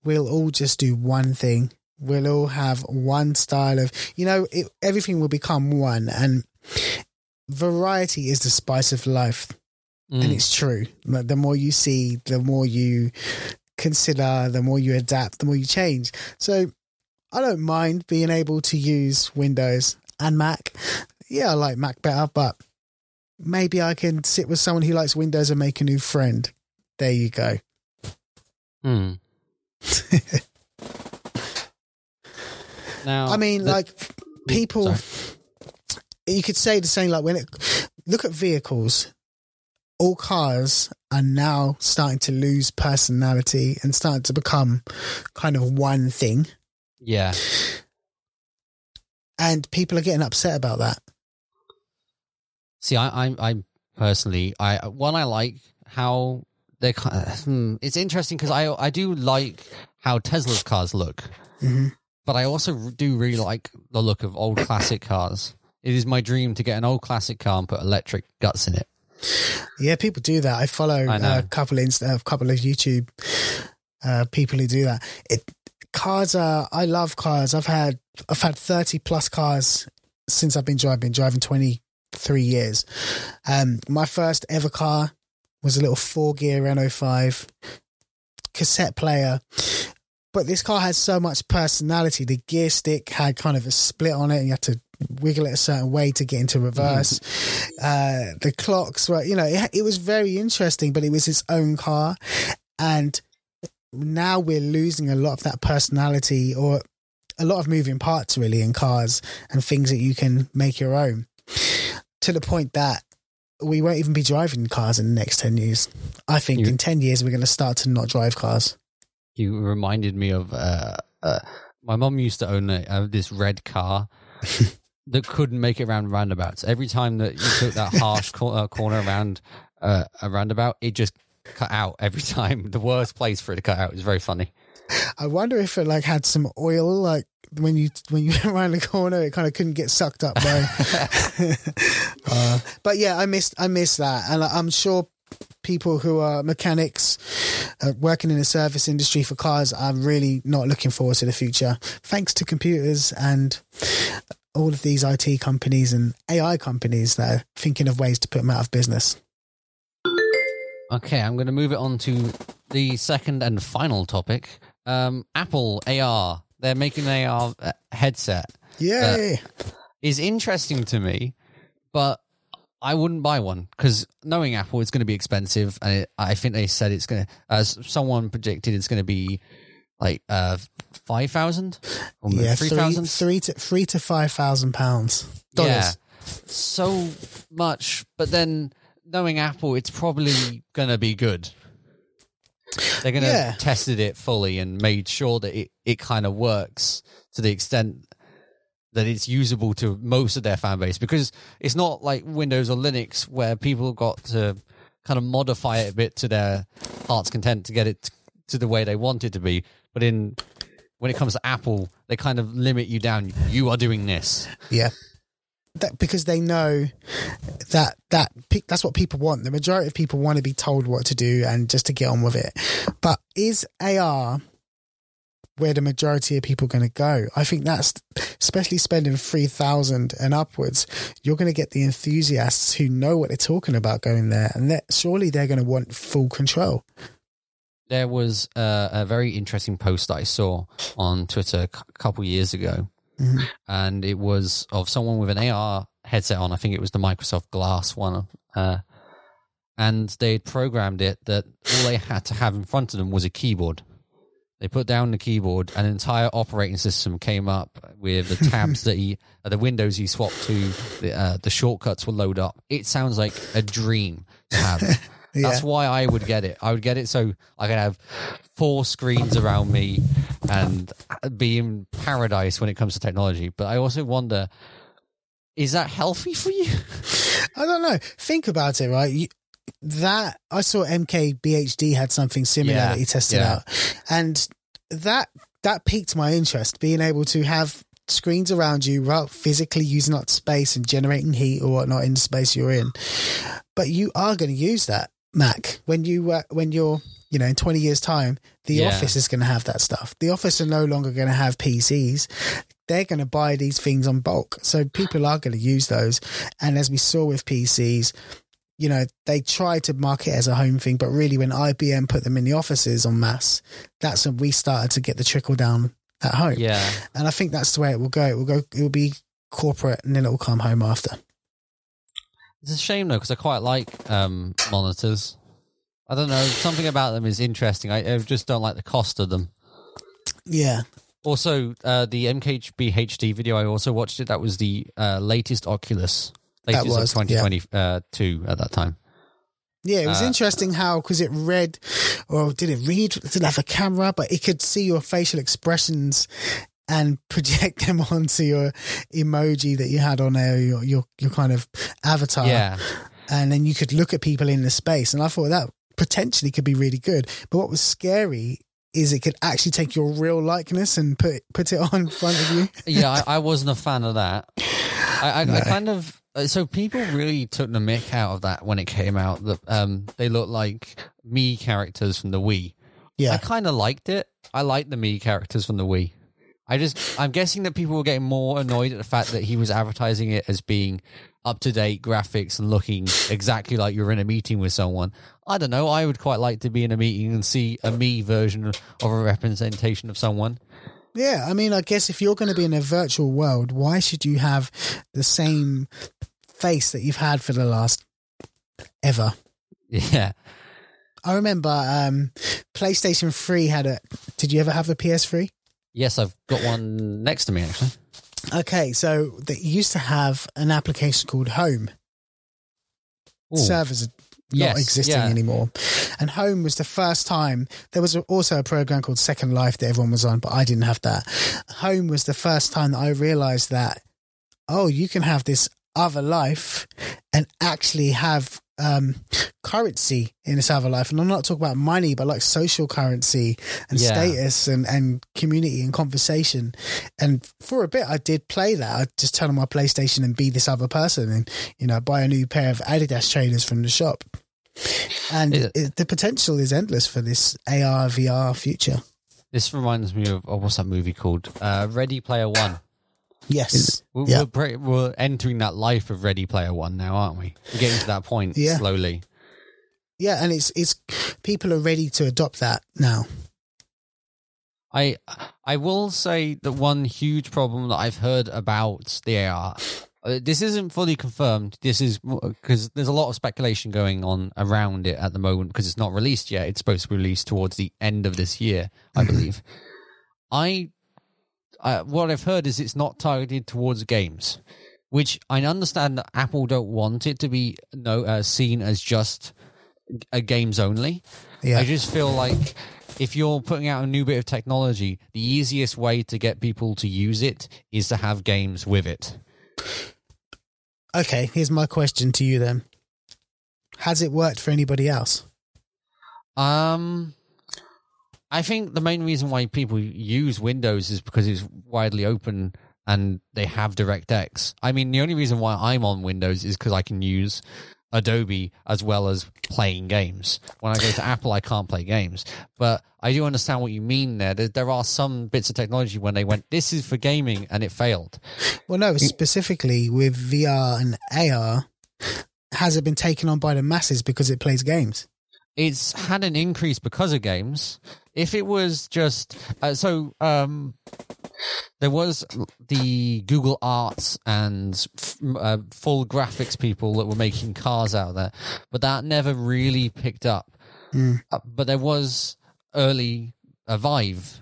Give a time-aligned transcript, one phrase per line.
[0.04, 1.72] We'll all just do one thing.
[2.00, 6.10] We'll all have one style of, you know, it, everything will become one.
[6.10, 6.44] And
[7.50, 9.52] variety is the spice of life.
[10.12, 10.24] Mm.
[10.24, 10.86] And it's true.
[11.06, 13.12] The more you see, the more you
[13.82, 16.12] consider, the more you adapt, the more you change.
[16.38, 16.72] So
[17.34, 20.74] I don't mind being able to use Windows and Mac.
[21.30, 22.56] Yeah, I like Mac better, but
[23.39, 26.50] maybe I can sit with someone who likes Windows and make a new friend.
[27.00, 27.58] There you go.
[28.86, 29.20] Mm.
[33.06, 33.89] now, I mean, the- like
[34.48, 35.38] people, Sorry.
[36.28, 37.10] you could say the same.
[37.10, 37.46] Like when it
[38.06, 39.13] look at vehicles,
[40.02, 44.82] all cars are now starting to lose personality and starting to become
[45.36, 46.48] kind of one thing,
[47.00, 47.34] yeah,
[49.38, 50.98] and people are getting upset about that.
[52.80, 53.64] see, I, I, I
[53.96, 56.48] personally, I one, I like how
[56.80, 56.94] they're.
[56.94, 59.64] Hmm, it's interesting because I, I do like
[60.00, 61.24] how Tesla's cars look,
[61.60, 61.90] hmm
[62.26, 65.56] but I also do really like the look of old classic cars.
[65.84, 68.76] It is my dream to get an old classic car and put electric guts in
[68.76, 68.88] it.
[69.80, 70.55] Yeah, people do that.
[70.55, 71.39] I follow I know.
[71.39, 73.09] a couple of Insta, a couple of YouTube
[74.03, 75.03] uh, people who do that.
[75.30, 75.43] It
[75.93, 76.67] cars are.
[76.72, 77.53] I love cars.
[77.53, 77.99] I've had
[78.30, 79.88] I've had thirty plus cars
[80.28, 81.11] since I've been driving.
[81.11, 81.82] Driving twenty
[82.13, 82.86] three years.
[83.47, 85.11] Um, my first ever car
[85.63, 87.47] was a little four gear Renault five.
[88.53, 89.39] cassette player.
[90.34, 92.24] But this car had so much personality.
[92.24, 94.80] The gear stick had kind of a split on it, and you had to
[95.20, 97.20] wiggle it a certain way to get into reverse.
[97.82, 101.43] uh, the clocks were, you know, it, it was very interesting, but it was its
[101.49, 102.16] own car.
[102.80, 103.20] And
[103.93, 106.82] now we're losing a lot of that personality or
[107.39, 110.95] a lot of moving parts really in cars and things that you can make your
[110.95, 111.26] own
[112.22, 113.04] to the point that
[113.64, 115.88] we won't even be driving cars in the next 10 years.
[116.28, 118.78] I think You- in 10 years, we're going to start to not drive cars.
[119.36, 121.39] You reminded me of uh, uh,
[121.84, 124.08] my mom used to own a, uh, this red car
[125.12, 126.64] that couldn't make it around roundabouts.
[126.64, 129.41] Every time that you took that harsh cor- uh, corner around
[129.82, 132.72] uh, a roundabout, it just cut out every time.
[132.72, 133.91] The worst place for it to cut out.
[133.91, 134.51] It was very funny.
[135.18, 137.26] I wonder if it like had some oil, like
[137.59, 140.36] when you when you went around the corner, it kind of couldn't get sucked up
[140.36, 140.66] by.
[142.32, 145.07] uh, but yeah, I missed I missed that, and I'm sure
[145.64, 147.18] people who are mechanics
[147.82, 151.32] uh, working in the service industry for cars are really not looking forward to the
[151.34, 153.62] future, thanks to computers and
[154.53, 158.39] all of these IT companies and AI companies that are thinking of ways to put
[158.39, 159.22] them out of business.
[160.91, 162.34] Okay, I'm going to move it on to
[162.70, 164.59] the second and final topic.
[164.86, 166.43] Um, Apple AR.
[166.59, 168.45] They're making an AR uh, headset.
[168.78, 169.39] Yay!
[170.01, 171.34] Is interesting to me,
[171.93, 172.20] but
[172.82, 176.36] I wouldn't buy one because knowing Apple, it's going to be expensive, and it, I
[176.36, 177.32] think they said it's going to.
[177.50, 179.40] As someone predicted, it's going to be
[180.00, 180.58] like uh
[181.06, 181.78] five thousand
[182.22, 183.06] or yeah, three three, thousand.
[183.42, 185.70] to three to five thousand pounds dollars.
[185.72, 185.92] Yeah,
[186.48, 187.08] so
[187.52, 188.04] much.
[188.18, 188.74] But then
[189.06, 191.50] knowing Apple, it's probably going to be good.
[193.04, 193.56] They're going to Yeah.
[193.60, 197.04] tested it fully and made sure that it, it kind of works
[197.34, 198.08] to the extent
[198.94, 202.76] that it's usable to most of their fan base because it's not like Windows or
[202.76, 204.58] Linux where people got to
[205.06, 206.66] kind of modify it a bit to their
[207.08, 208.10] heart's content to get it
[208.48, 209.64] to the way they want it to be.
[209.94, 210.36] But in
[211.00, 213.34] when it comes to Apple, they kind of limit you down.
[213.50, 214.48] You are doing this.
[214.70, 214.89] Yeah.
[215.76, 216.86] That, because they know
[217.72, 218.32] that that
[218.68, 219.46] that's what people want.
[219.46, 222.10] The majority of people want to be told what to do and just to get
[222.10, 222.54] on with it.
[223.00, 224.42] But is AR
[225.62, 227.28] where the majority of people are going to go?
[227.36, 227.93] I think that's
[228.41, 230.88] especially spending three thousand and upwards.
[231.24, 234.70] You're going to get the enthusiasts who know what they're talking about going there, and
[234.72, 236.84] that surely they're going to want full control.
[237.89, 240.64] there was uh, a very interesting post that I saw
[240.97, 242.88] on Twitter a couple years ago,
[243.20, 243.43] Mhm.
[243.68, 246.51] and it was of someone with an AR headset on.
[246.53, 248.78] I think it was the Microsoft Glass one, uh,
[249.78, 253.26] and they programmed it that all they had to have in front of them was
[253.26, 253.84] a keyboard.
[254.62, 258.95] They put down the keyboard, an entire operating system came up with the tabs that
[258.95, 260.53] he, uh, the windows he swapped to,
[261.01, 262.62] the, uh, the shortcuts will load up.
[262.70, 264.99] It sounds like a dream to have.
[265.34, 265.47] Yeah.
[265.47, 266.57] That's why I would get it.
[266.62, 267.97] I would get it so I could have
[268.57, 269.99] four screens around me
[270.49, 270.91] and
[271.38, 273.47] be in paradise when it comes to technology.
[273.47, 274.49] But I also wonder,
[275.55, 276.66] is that healthy for you?
[277.55, 277.97] I don't know.
[278.01, 279.09] Think about it, right?
[279.09, 279.28] You,
[279.84, 283.53] that I saw MKBHD had something similar Yeah, that he tested yeah.
[283.55, 284.47] out, and
[284.89, 285.30] that
[285.64, 286.80] that piqued my interest.
[286.80, 291.72] Being able to have screens around you, physically using up space and generating heat or
[291.72, 292.91] whatnot in the space you're in,
[293.76, 297.45] but you are going to use that Mac when you uh, when you're you know
[297.45, 298.88] in 20 years time the Yeah.
[298.89, 301.57] office is going to have that stuff the office are no longer going to have
[301.57, 302.28] pcs
[302.89, 306.20] they're going to buy these things on bulk so people are going to use those
[306.59, 308.12] and as we saw with pcs
[308.82, 312.08] you know they try to market it as a home thing but really when ibm
[312.10, 313.62] put them in the offices en masse
[314.00, 316.82] that's when we started to get the trickle down at home Yeah.
[317.16, 319.14] and i think that's the way it will go it will go it will be
[319.52, 321.12] corporate and then it will come home after
[322.64, 325.36] It's a shame though, because I quite like um, monitors.
[326.08, 326.44] I don't know.
[326.44, 327.90] Something about them is interesting.
[327.92, 329.50] I, I just don't like the cost of them.
[330.46, 330.82] yeah
[331.24, 334.28] Also, uh, the MKHB HD video, I also watched it.
[334.28, 336.32] That was the uh, latest Oculus.
[336.68, 338.97] Latest was, of 2022 at that time.
[339.84, 341.80] Yeah, it was Uh, interesting how because it read,
[342.30, 343.18] or did it read?
[343.18, 344.14] It Did it have a camera?
[344.16, 346.28] But it could see your facial expressions
[346.88, 348.72] and project them onto your
[349.14, 351.68] emoji that you had on there, your your, your kind of
[352.05, 352.45] avatar.
[352.45, 352.78] Yeah.
[353.30, 355.14] and then you could look at people in the space.
[355.16, 357.28] And I thought that potentially could be really good.
[357.49, 358.59] But what was scary
[358.93, 362.51] is it could actually take your real likeness and put put it on front of
[362.51, 362.68] you.
[362.86, 364.45] yeah, I, I wasn't a fan of that.
[365.24, 368.66] I, I, I kind of uh, so people really took the mick out of that
[368.66, 369.44] when it came out.
[369.44, 372.74] That um, they looked like me characters from the Wii.
[373.18, 374.28] Yeah, I kind of liked it.
[374.54, 376.12] I liked the me characters from the Wii.
[376.68, 379.58] I just, I'm guessing that people were getting more annoyed at the fact that he
[379.58, 381.02] was advertising it as being
[381.44, 385.12] up to date graphics and looking exactly like you're in a meeting with someone.
[385.46, 385.90] I don't know.
[385.90, 388.82] I would quite like to be in a meeting and see a me version of
[389.04, 390.60] a representation of someone.
[391.14, 393.99] Yeah, I mean, I guess if you're going to be in a virtual world, why
[393.99, 394.72] should you have
[395.14, 395.88] the same
[396.47, 398.05] face that you've had for the last
[399.03, 399.34] ever?
[399.89, 400.32] Yeah.
[401.24, 402.32] I remember um,
[402.74, 403.99] PlayStation 3 had a.
[404.38, 405.49] Did you ever have a PS3?
[405.93, 407.89] Yes, I've got one next to me actually.
[408.53, 411.89] Okay, so they used to have an application called Home.
[413.53, 413.57] Ooh.
[413.57, 414.07] Servers
[414.54, 415.28] are not existing yeah.
[415.28, 415.70] anymore.
[416.20, 417.68] And Home was the first time.
[417.91, 420.84] There was also a program called Second Life that everyone was on, but I didn't
[420.84, 421.26] have that.
[421.78, 424.02] Home was the first time that I realized that,
[424.68, 426.88] oh, you can have this other life
[427.34, 429.16] and actually have um,
[429.64, 431.12] currency in this other life.
[431.12, 433.58] And I'm not talking about money, but like social currency
[433.89, 434.08] and Yeah.
[434.08, 436.74] status and, and community and conversation.
[437.20, 438.95] And for a bit, I did play that.
[438.95, 442.22] I'd just turn on my PlayStation and be this other person and, you know, buy
[442.22, 444.24] a new pair of Adidas trainers from the shop.
[445.32, 449.01] And it- it, the potential is endless for this AR, VR future.
[449.51, 451.49] This reminds me of oh, what's that movie called?
[451.59, 452.80] Uh, Ready Player One.
[453.47, 454.03] Yes.
[454.13, 454.43] We're, Yeah.
[454.53, 457.53] we're, we're entering that life of Ready Player One now, aren't we?
[457.74, 458.78] We're getting to that point Yeah.
[458.78, 459.22] slowly.
[460.19, 460.41] Yeah.
[460.41, 460.95] And it's, it's,
[461.43, 463.26] people are ready to adopt that now.
[464.93, 465.15] I
[465.65, 469.76] I will say that one huge problem that I've heard about the AR.
[470.24, 471.78] Uh, This isn't fully confirmed.
[471.82, 475.69] This is because there's a lot of speculation going on around it at the moment
[475.72, 476.67] because it's not released yet.
[476.67, 479.61] It's supposed to be released towards the end of this year, I believe.
[480.51, 480.89] I,
[481.82, 484.59] I what I've heard is it's not targeted towards games,
[485.09, 489.53] which I understand that Apple don't want it to be no uh, seen as just
[490.32, 491.24] a games only.
[491.63, 491.80] Yeah.
[491.80, 492.76] I just feel like
[493.19, 496.95] if you're putting out a new bit of technology, the easiest way to get people
[496.95, 499.38] to use it is to have games with it.
[501.16, 501.50] Okay.
[501.54, 502.84] Here's my question to you then.
[503.98, 505.46] Has it worked for anybody else?
[506.58, 507.34] Um,
[508.50, 512.74] I think the main reason why people use Windows is because it's widely open
[513.08, 514.74] and they have DirectX.
[514.82, 517.62] I mean, the only reason why I'm on Windows is because I can use
[518.12, 520.59] Adobe as well as playing games.
[520.80, 522.45] When I go to Apple, I can't play games.
[522.78, 524.53] But I do understand what you mean there.
[524.53, 527.84] There, there are some bits of technology when they went, this is for gaming, and
[527.84, 528.39] it failed.
[528.88, 531.86] Well, no, specifically with VR and AR,
[532.74, 535.28] has it been taken on by the masses because it plays games?
[535.76, 537.99] it's had an increase because of games.
[538.34, 540.93] If it was just uh, so, um,
[541.99, 542.45] there was
[542.88, 545.05] the Google Arts and
[545.57, 548.51] uh, full graphics people that were making cars out there,
[548.91, 550.78] but that never really picked up.
[551.12, 551.36] Hmm.
[551.51, 552.57] Uh, but there was
[552.95, 553.53] early
[553.88, 554.59] uh, Vive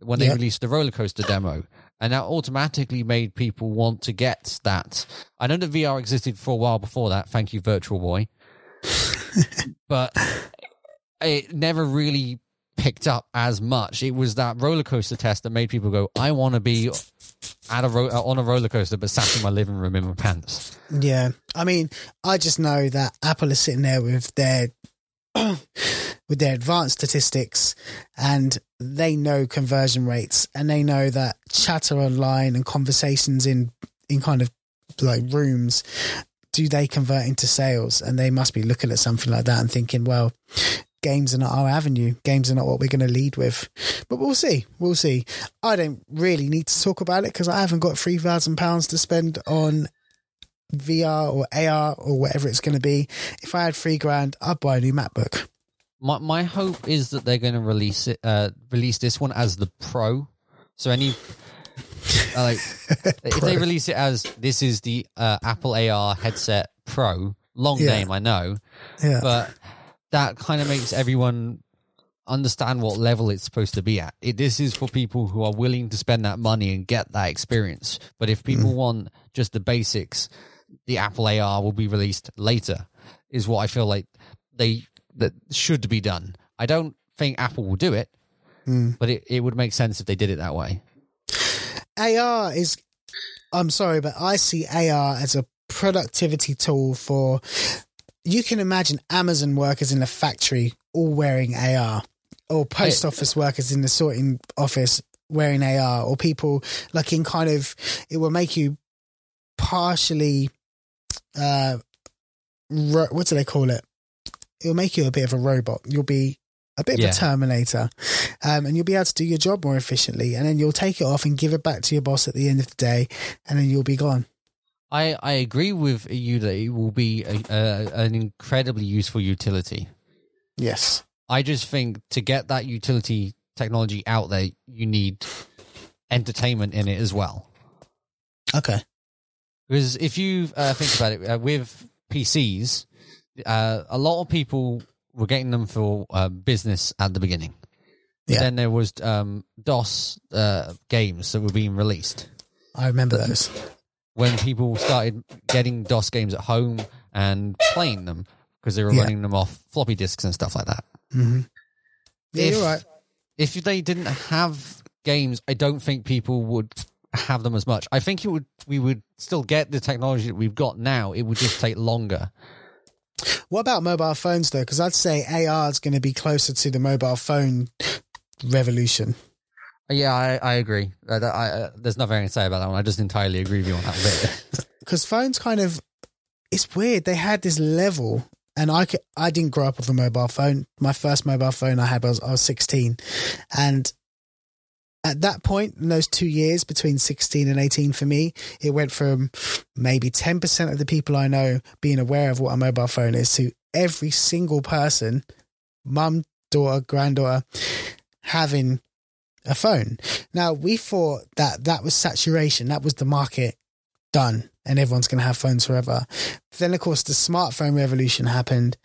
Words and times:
when 0.00 0.18
they 0.18 0.26
Yeah. 0.26 0.32
released 0.34 0.60
the 0.60 0.68
roller 0.68 0.90
coaster 0.90 1.22
demo. 1.22 1.64
And 2.00 2.12
that 2.12 2.22
automatically 2.22 3.02
made 3.02 3.34
people 3.34 3.70
want 3.70 4.02
to 4.02 4.12
get 4.12 4.60
that. 4.62 5.04
I 5.40 5.48
know 5.48 5.56
that 5.56 5.72
VR 5.72 5.98
existed 5.98 6.38
for 6.38 6.52
a 6.52 6.56
while 6.56 6.78
before 6.78 7.08
that. 7.10 7.28
Thank 7.28 7.52
you, 7.52 7.60
Virtual 7.60 7.98
Boy 7.98 8.28
but 9.88 10.16
it 11.20 11.52
never 11.52 11.84
really 11.84 12.38
picked 12.78 13.06
up 13.06 13.26
as 13.34 13.60
much. 13.60 14.02
It 14.02 14.12
was 14.12 14.36
that 14.36 14.56
roller 14.60 14.82
coaster 14.82 15.16
test 15.16 15.42
that 15.42 15.50
made 15.50 15.68
people 15.68 15.90
go, 15.90 16.08
"I 16.16 16.32
want 16.32 16.54
to 16.54 16.60
be 16.60 16.90
at 17.70 17.84
a 17.84 17.88
ro- 17.88 18.08
uh, 18.08 18.22
on 18.22 18.38
a 18.38 18.42
roller 18.42 18.70
coaster, 18.70 18.96
but 18.96 19.10
sat 19.10 19.36
in 19.36 19.42
my 19.42 19.50
living 19.50 19.74
room 19.74 19.94
in 19.94 20.06
my 20.06 20.14
pants." 20.14 20.78
Yeah. 20.90 21.30
I 21.54 21.64
mean, 21.64 21.90
I 22.24 22.38
just 22.38 22.58
know 22.58 22.88
that 22.88 23.18
Apple 23.22 23.50
is 23.50 23.60
sitting 23.60 23.82
there 23.82 24.00
with 24.00 24.34
their 24.36 24.68
with 25.34 26.38
their 26.38 26.54
advanced 26.54 26.98
statistics 26.98 27.74
and 28.16 28.58
they 28.80 29.16
know 29.16 29.46
conversion 29.46 30.06
rates 30.06 30.48
and 30.54 30.68
they 30.68 30.82
know 30.82 31.10
that 31.10 31.36
chatter 31.50 31.96
online 31.96 32.54
and 32.54 32.64
conversations 32.64 33.46
in 33.46 33.70
in 34.08 34.20
kind 34.20 34.42
of 34.42 34.50
like 35.00 35.22
rooms 35.30 35.84
do 36.52 36.68
they 36.68 36.86
convert 36.86 37.26
into 37.26 37.46
sales 37.46 38.00
and 38.02 38.18
they 38.18 38.30
must 38.30 38.54
be 38.54 38.62
looking 38.62 38.90
at 38.90 38.98
something 38.98 39.32
like 39.32 39.44
that 39.44 39.60
and 39.60 39.70
thinking 39.70 40.04
well 40.04 40.32
games 41.02 41.34
are 41.34 41.38
not 41.38 41.52
our 41.52 41.68
avenue 41.68 42.14
games 42.24 42.50
are 42.50 42.54
not 42.54 42.66
what 42.66 42.80
we're 42.80 42.88
going 42.88 43.06
to 43.06 43.12
lead 43.12 43.36
with 43.36 43.68
but 44.08 44.16
we'll 44.18 44.34
see 44.34 44.66
we'll 44.80 44.94
see 44.96 45.24
i 45.62 45.76
don't 45.76 46.02
really 46.10 46.48
need 46.48 46.66
to 46.66 46.82
talk 46.82 47.00
about 47.00 47.24
it 47.24 47.32
because 47.32 47.46
i 47.48 47.60
haven't 47.60 47.78
got 47.78 47.96
3000 47.96 48.56
pounds 48.56 48.88
to 48.88 48.98
spend 48.98 49.38
on 49.46 49.86
VR 50.74 51.32
or 51.32 51.46
AR 51.50 51.94
or 51.96 52.20
whatever 52.20 52.46
it's 52.46 52.60
going 52.60 52.74
to 52.74 52.80
be. 52.80 53.08
If 53.42 53.54
I 53.54 53.64
had 53.64 53.74
three 53.74 53.96
grand, 53.96 54.36
I'd 54.42 54.60
buy 54.60 54.76
a 54.76 54.80
new 54.82 54.92
MacBook. 54.92 55.48
My 55.98 56.18
my 56.18 56.42
hope 56.42 56.86
is 56.86 57.08
that 57.10 57.24
they're 57.24 57.38
going 57.38 57.54
to 57.54 57.60
release 57.60 58.06
it, 58.06 58.18
uh, 58.22 58.50
release 58.70 58.98
this 58.98 59.18
one 59.18 59.32
as 59.32 59.56
the 59.56 59.70
Pro. 59.80 60.28
So 60.76 60.90
any. 60.90 61.14
uh, 62.36 62.42
like 62.42 62.58
if 63.24 63.40
they 63.40 63.56
release 63.56 63.88
it 63.88 63.96
as 63.96 64.24
this 64.38 64.62
is 64.62 64.82
the 64.82 65.06
uh, 65.16 65.38
Apple 65.42 65.74
AR 65.74 66.14
headset 66.14 66.66
Pro, 66.84 67.34
long 67.54 67.78
Yeah. 67.78 67.86
name 67.86 68.10
I 68.10 68.18
know, 68.18 68.56
Yeah. 69.02 69.20
but 69.22 69.54
that 70.10 70.36
kind 70.36 70.60
of 70.60 70.68
makes 70.68 70.92
everyone 70.92 71.62
understand 72.26 72.82
what 72.82 72.98
level 72.98 73.30
it's 73.30 73.42
supposed 73.44 73.74
to 73.74 73.82
be 73.82 74.00
at. 74.00 74.14
It, 74.20 74.36
this 74.36 74.60
is 74.60 74.74
for 74.74 74.88
people 74.88 75.26
who 75.26 75.42
are 75.42 75.52
willing 75.52 75.88
to 75.90 75.96
spend 75.96 76.24
that 76.24 76.38
money 76.38 76.74
and 76.74 76.86
get 76.86 77.12
that 77.12 77.30
experience. 77.30 77.98
But 78.18 78.28
if 78.28 78.44
people 78.44 78.72
mm. 78.72 78.76
want 78.76 79.08
just 79.32 79.52
the 79.52 79.60
basics, 79.60 80.28
the 80.86 80.98
Apple 80.98 81.26
AR 81.26 81.62
will 81.62 81.72
be 81.72 81.88
released 81.88 82.30
later. 82.36 82.86
Is 83.30 83.48
what 83.48 83.58
I 83.58 83.66
feel 83.66 83.86
like 83.86 84.06
they 84.54 84.86
that 85.16 85.32
should 85.50 85.88
be 85.88 86.00
done. 86.00 86.36
I 86.58 86.66
don't 86.66 86.96
think 87.16 87.38
Apple 87.38 87.64
will 87.64 87.76
do 87.76 87.92
it, 87.92 88.08
mm. 88.66 88.98
but 88.98 89.10
it, 89.10 89.24
it 89.26 89.40
would 89.40 89.56
make 89.56 89.72
sense 89.72 90.00
if 90.00 90.06
they 90.06 90.14
did 90.14 90.30
it 90.30 90.38
that 90.38 90.54
way. 90.54 90.82
AR 91.98 92.54
is, 92.54 92.78
I'm 93.52 93.70
sorry, 93.70 94.00
but 94.00 94.14
I 94.18 94.36
see 94.36 94.66
AR 94.66 95.16
as 95.16 95.36
a 95.36 95.44
productivity 95.68 96.54
tool 96.54 96.94
for, 96.94 97.40
you 98.28 98.42
can 98.42 98.58
imagine 98.60 99.00
Amazon 99.10 99.56
workers 99.56 99.90
in 99.92 100.02
a 100.02 100.06
factory 100.06 100.74
all 100.92 101.12
wearing 101.12 101.54
AR, 101.54 102.02
or 102.50 102.66
post 102.66 103.04
office 103.04 103.34
workers 103.36 103.72
in 103.72 103.80
the 103.82 103.88
sorting 103.88 104.38
office 104.56 105.02
wearing 105.30 105.62
AR, 105.62 106.02
or 106.04 106.16
people 106.16 106.62
like 106.92 107.12
in 107.12 107.24
kind 107.24 107.50
of, 107.50 107.74
it 108.10 108.16
will 108.18 108.30
make 108.30 108.56
you 108.56 108.76
partially, 109.56 110.50
uh, 111.38 111.78
ro- 112.70 113.08
what 113.10 113.26
do 113.26 113.34
they 113.34 113.44
call 113.44 113.70
it? 113.70 113.84
It'll 114.62 114.74
make 114.74 114.96
you 114.96 115.06
a 115.06 115.10
bit 115.10 115.24
of 115.24 115.32
a 115.32 115.38
robot. 115.38 115.80
You'll 115.86 116.02
be 116.02 116.38
a 116.76 116.84
bit 116.84 116.98
Yeah. 116.98 117.08
of 117.08 117.14
a 117.14 117.18
Terminator, 117.18 117.90
um, 118.42 118.66
and 118.66 118.76
you'll 118.76 118.84
be 118.84 118.94
able 118.94 119.04
to 119.04 119.14
do 119.14 119.24
your 119.24 119.38
job 119.38 119.64
more 119.64 119.76
efficiently. 119.76 120.34
And 120.34 120.46
then 120.46 120.58
you'll 120.58 120.72
take 120.72 121.00
it 121.00 121.04
off 121.04 121.24
and 121.24 121.36
give 121.36 121.52
it 121.52 121.62
back 121.62 121.82
to 121.82 121.94
your 121.94 122.02
boss 122.02 122.28
at 122.28 122.34
the 122.34 122.48
end 122.48 122.60
of 122.60 122.66
the 122.68 122.74
day, 122.76 123.08
and 123.46 123.58
then 123.58 123.68
you'll 123.68 123.82
be 123.82 123.96
gone. 123.96 124.26
I, 124.90 125.16
I 125.22 125.32
agree 125.32 125.72
with 125.72 126.10
you 126.10 126.38
that 126.40 126.54
it 126.54 126.70
will 126.70 126.90
be 126.90 127.24
a, 127.24 127.40
a, 127.50 128.04
an 128.04 128.14
incredibly 128.14 128.84
useful 128.84 129.20
utility. 129.20 129.88
Yes. 130.56 131.04
I 131.28 131.42
just 131.42 131.68
think 131.68 132.00
to 132.10 132.20
get 132.20 132.48
that 132.48 132.64
utility 132.64 133.34
technology 133.54 134.02
out 134.06 134.30
there, 134.30 134.48
you 134.66 134.86
need 134.86 135.24
entertainment 136.10 136.72
in 136.74 136.88
it 136.88 136.98
as 136.98 137.12
well. 137.12 137.46
Okay. 138.54 138.78
Because 139.68 139.96
if 139.96 140.16
you 140.16 140.48
uh, 140.56 140.72
think 140.72 140.94
about 140.96 141.12
it, 141.12 141.30
uh, 141.30 141.38
with 141.38 141.88
PCs, 142.10 142.86
uh, 143.44 143.84
a 143.90 143.98
lot 143.98 144.22
of 144.22 144.28
people 144.30 144.82
were 145.12 145.26
getting 145.26 145.50
them 145.50 145.66
for 145.66 146.06
uh, 146.10 146.30
business 146.30 146.94
at 146.98 147.12
the 147.12 147.20
beginning. 147.20 147.54
Yeah. 148.26 148.40
Then 148.40 148.56
there 148.56 148.70
was 148.70 148.92
um, 149.02 149.44
DOS 149.62 150.18
uh, 150.32 150.72
games 150.88 151.32
that 151.32 151.40
were 151.40 151.52
being 151.52 151.76
released. 151.76 152.28
I 152.74 152.86
remember 152.86 153.18
those. 153.18 153.50
When 154.18 154.36
people 154.38 154.74
started 154.74 155.22
getting 155.46 155.84
DOS 155.84 156.10
games 156.10 156.34
at 156.34 156.40
home 156.40 156.80
and 157.12 157.56
playing 157.72 158.04
them 158.04 158.26
because 158.60 158.74
they 158.74 158.82
were 158.82 158.92
Yeah. 158.92 159.02
running 159.02 159.22
them 159.22 159.32
off 159.32 159.60
floppy 159.70 159.94
disks 159.94 160.24
and 160.24 160.34
stuff 160.34 160.56
like 160.56 160.66
that. 160.66 160.84
hmm 161.12 161.42
Yeah, 162.32 162.44
If- 162.46 162.54
you're 162.54 162.64
right. 162.64 162.84
If 163.38 163.54
they 163.54 163.80
didn't 163.80 164.06
have 164.06 164.82
games, 165.04 165.40
I 165.46 165.54
don't 165.54 165.78
think 165.78 166.04
people 166.04 166.42
would 166.46 166.72
have 167.14 167.44
them 167.44 167.54
as 167.54 167.64
much. 167.68 167.86
I 167.92 168.00
think 168.00 168.24
it 168.24 168.28
would 168.28 168.44
we 168.66 168.80
would 168.80 169.02
still 169.18 169.44
get 169.44 169.70
the 169.70 169.78
technology 169.78 170.26
that 170.26 170.34
we've 170.34 170.54
got 170.56 170.76
now. 170.80 171.12
It 171.12 171.22
would 171.22 171.38
just 171.38 171.60
take 171.60 171.76
longer. 171.76 172.32
What 173.48 173.60
about 173.60 173.84
mobile 173.84 174.14
phones 174.14 174.50
though? 174.50 174.60
Because 174.62 174.80
I'd 174.80 174.94
say 174.94 175.24
AR 175.46 175.70
is 175.70 175.78
going 175.78 175.94
to 175.94 176.00
be 176.00 176.12
closer 176.12 176.52
to 176.52 176.70
the 176.72 176.80
mobile 176.80 177.14
phone 177.16 177.68
revolution. 178.44 179.14
Yeah, 179.90 180.12
I, 180.14 180.36
I 180.36 180.54
agree. 180.54 180.92
That- 181.04 181.22
I, 181.24 181.48
uh, 181.48 181.70
there's 181.76 181.96
nothing 181.96 182.16
I 182.16 182.20
can 182.20 182.28
say 182.28 182.46
about 182.46 182.60
that 182.60 182.68
one. 182.68 182.76
I 182.76 182.82
just 182.82 182.98
entirely 182.98 183.40
agree 183.40 183.58
with 183.58 183.68
you 183.68 183.74
on 183.74 183.82
that 183.82 183.94
bit. 183.94 184.64
Because 184.80 185.04
phones 185.04 185.38
kind 185.38 185.60
of, 185.60 185.78
it's 186.50 186.74
weird. 186.74 187.04
They 187.04 187.14
had 187.14 187.42
this 187.42 187.58
level, 187.58 188.26
and 188.56 188.70
I 188.70 188.86
I 189.18 189.30
didn't 189.30 189.50
grow 189.50 189.68
up 189.68 189.76
with 189.76 189.90
a 189.90 189.92
mobile 189.92 190.28
phone. 190.28 190.66
My 190.80 190.94
first 190.94 191.26
mobile 191.26 191.52
phone 191.52 191.78
I 191.78 191.84
had 191.84 192.02
was 192.02 192.18
I 192.20 192.30
was 192.30 192.40
16, 192.40 192.96
and 193.54 193.92
at 195.04 195.20
that 195.20 195.42
point 195.42 195.76
in 195.76 195.90
those 195.90 196.06
two 196.06 196.26
years 196.26 196.64
between 196.64 196.96
16 196.96 197.48
and 197.48 197.60
18 197.60 197.92
for 197.92 198.06
me, 198.06 198.32
it 198.62 198.70
went 198.70 198.90
from 198.90 199.30
maybe 199.76 200.10
10% 200.10 200.72
of 200.72 200.78
the 200.78 200.86
people 200.86 201.16
I 201.16 201.28
know 201.28 201.60
being 201.82 201.98
aware 201.98 202.30
of 202.30 202.40
what 202.40 202.54
a 202.54 202.56
mobile 202.56 202.88
phone 202.88 203.14
is 203.14 203.34
to 203.34 203.52
every 203.74 204.10
single 204.10 204.62
person, 204.62 205.22
mum, 205.84 206.24
daughter, 206.50 206.80
granddaughter, 206.80 207.44
having 208.22 208.80
a 209.48 209.54
phone. 209.54 209.98
Now, 210.34 210.52
we 210.52 210.76
thought 210.76 211.22
that 211.36 211.64
that 211.64 211.82
was 211.82 211.94
saturation, 211.94 212.68
that 212.68 212.82
was 212.82 212.94
the 212.94 213.04
market 213.04 213.56
done, 214.12 214.50
and 214.64 214.78
everyone's 214.78 215.08
going 215.08 215.18
to 215.18 215.26
have 215.26 215.36
phones 215.36 215.66
forever. 215.66 216.04
Then, 216.58 216.74
of 216.74 216.80
course, 216.80 217.02
the 217.02 217.12
smartphone 217.12 217.76
revolution 217.76 218.26
happened. 218.26 218.76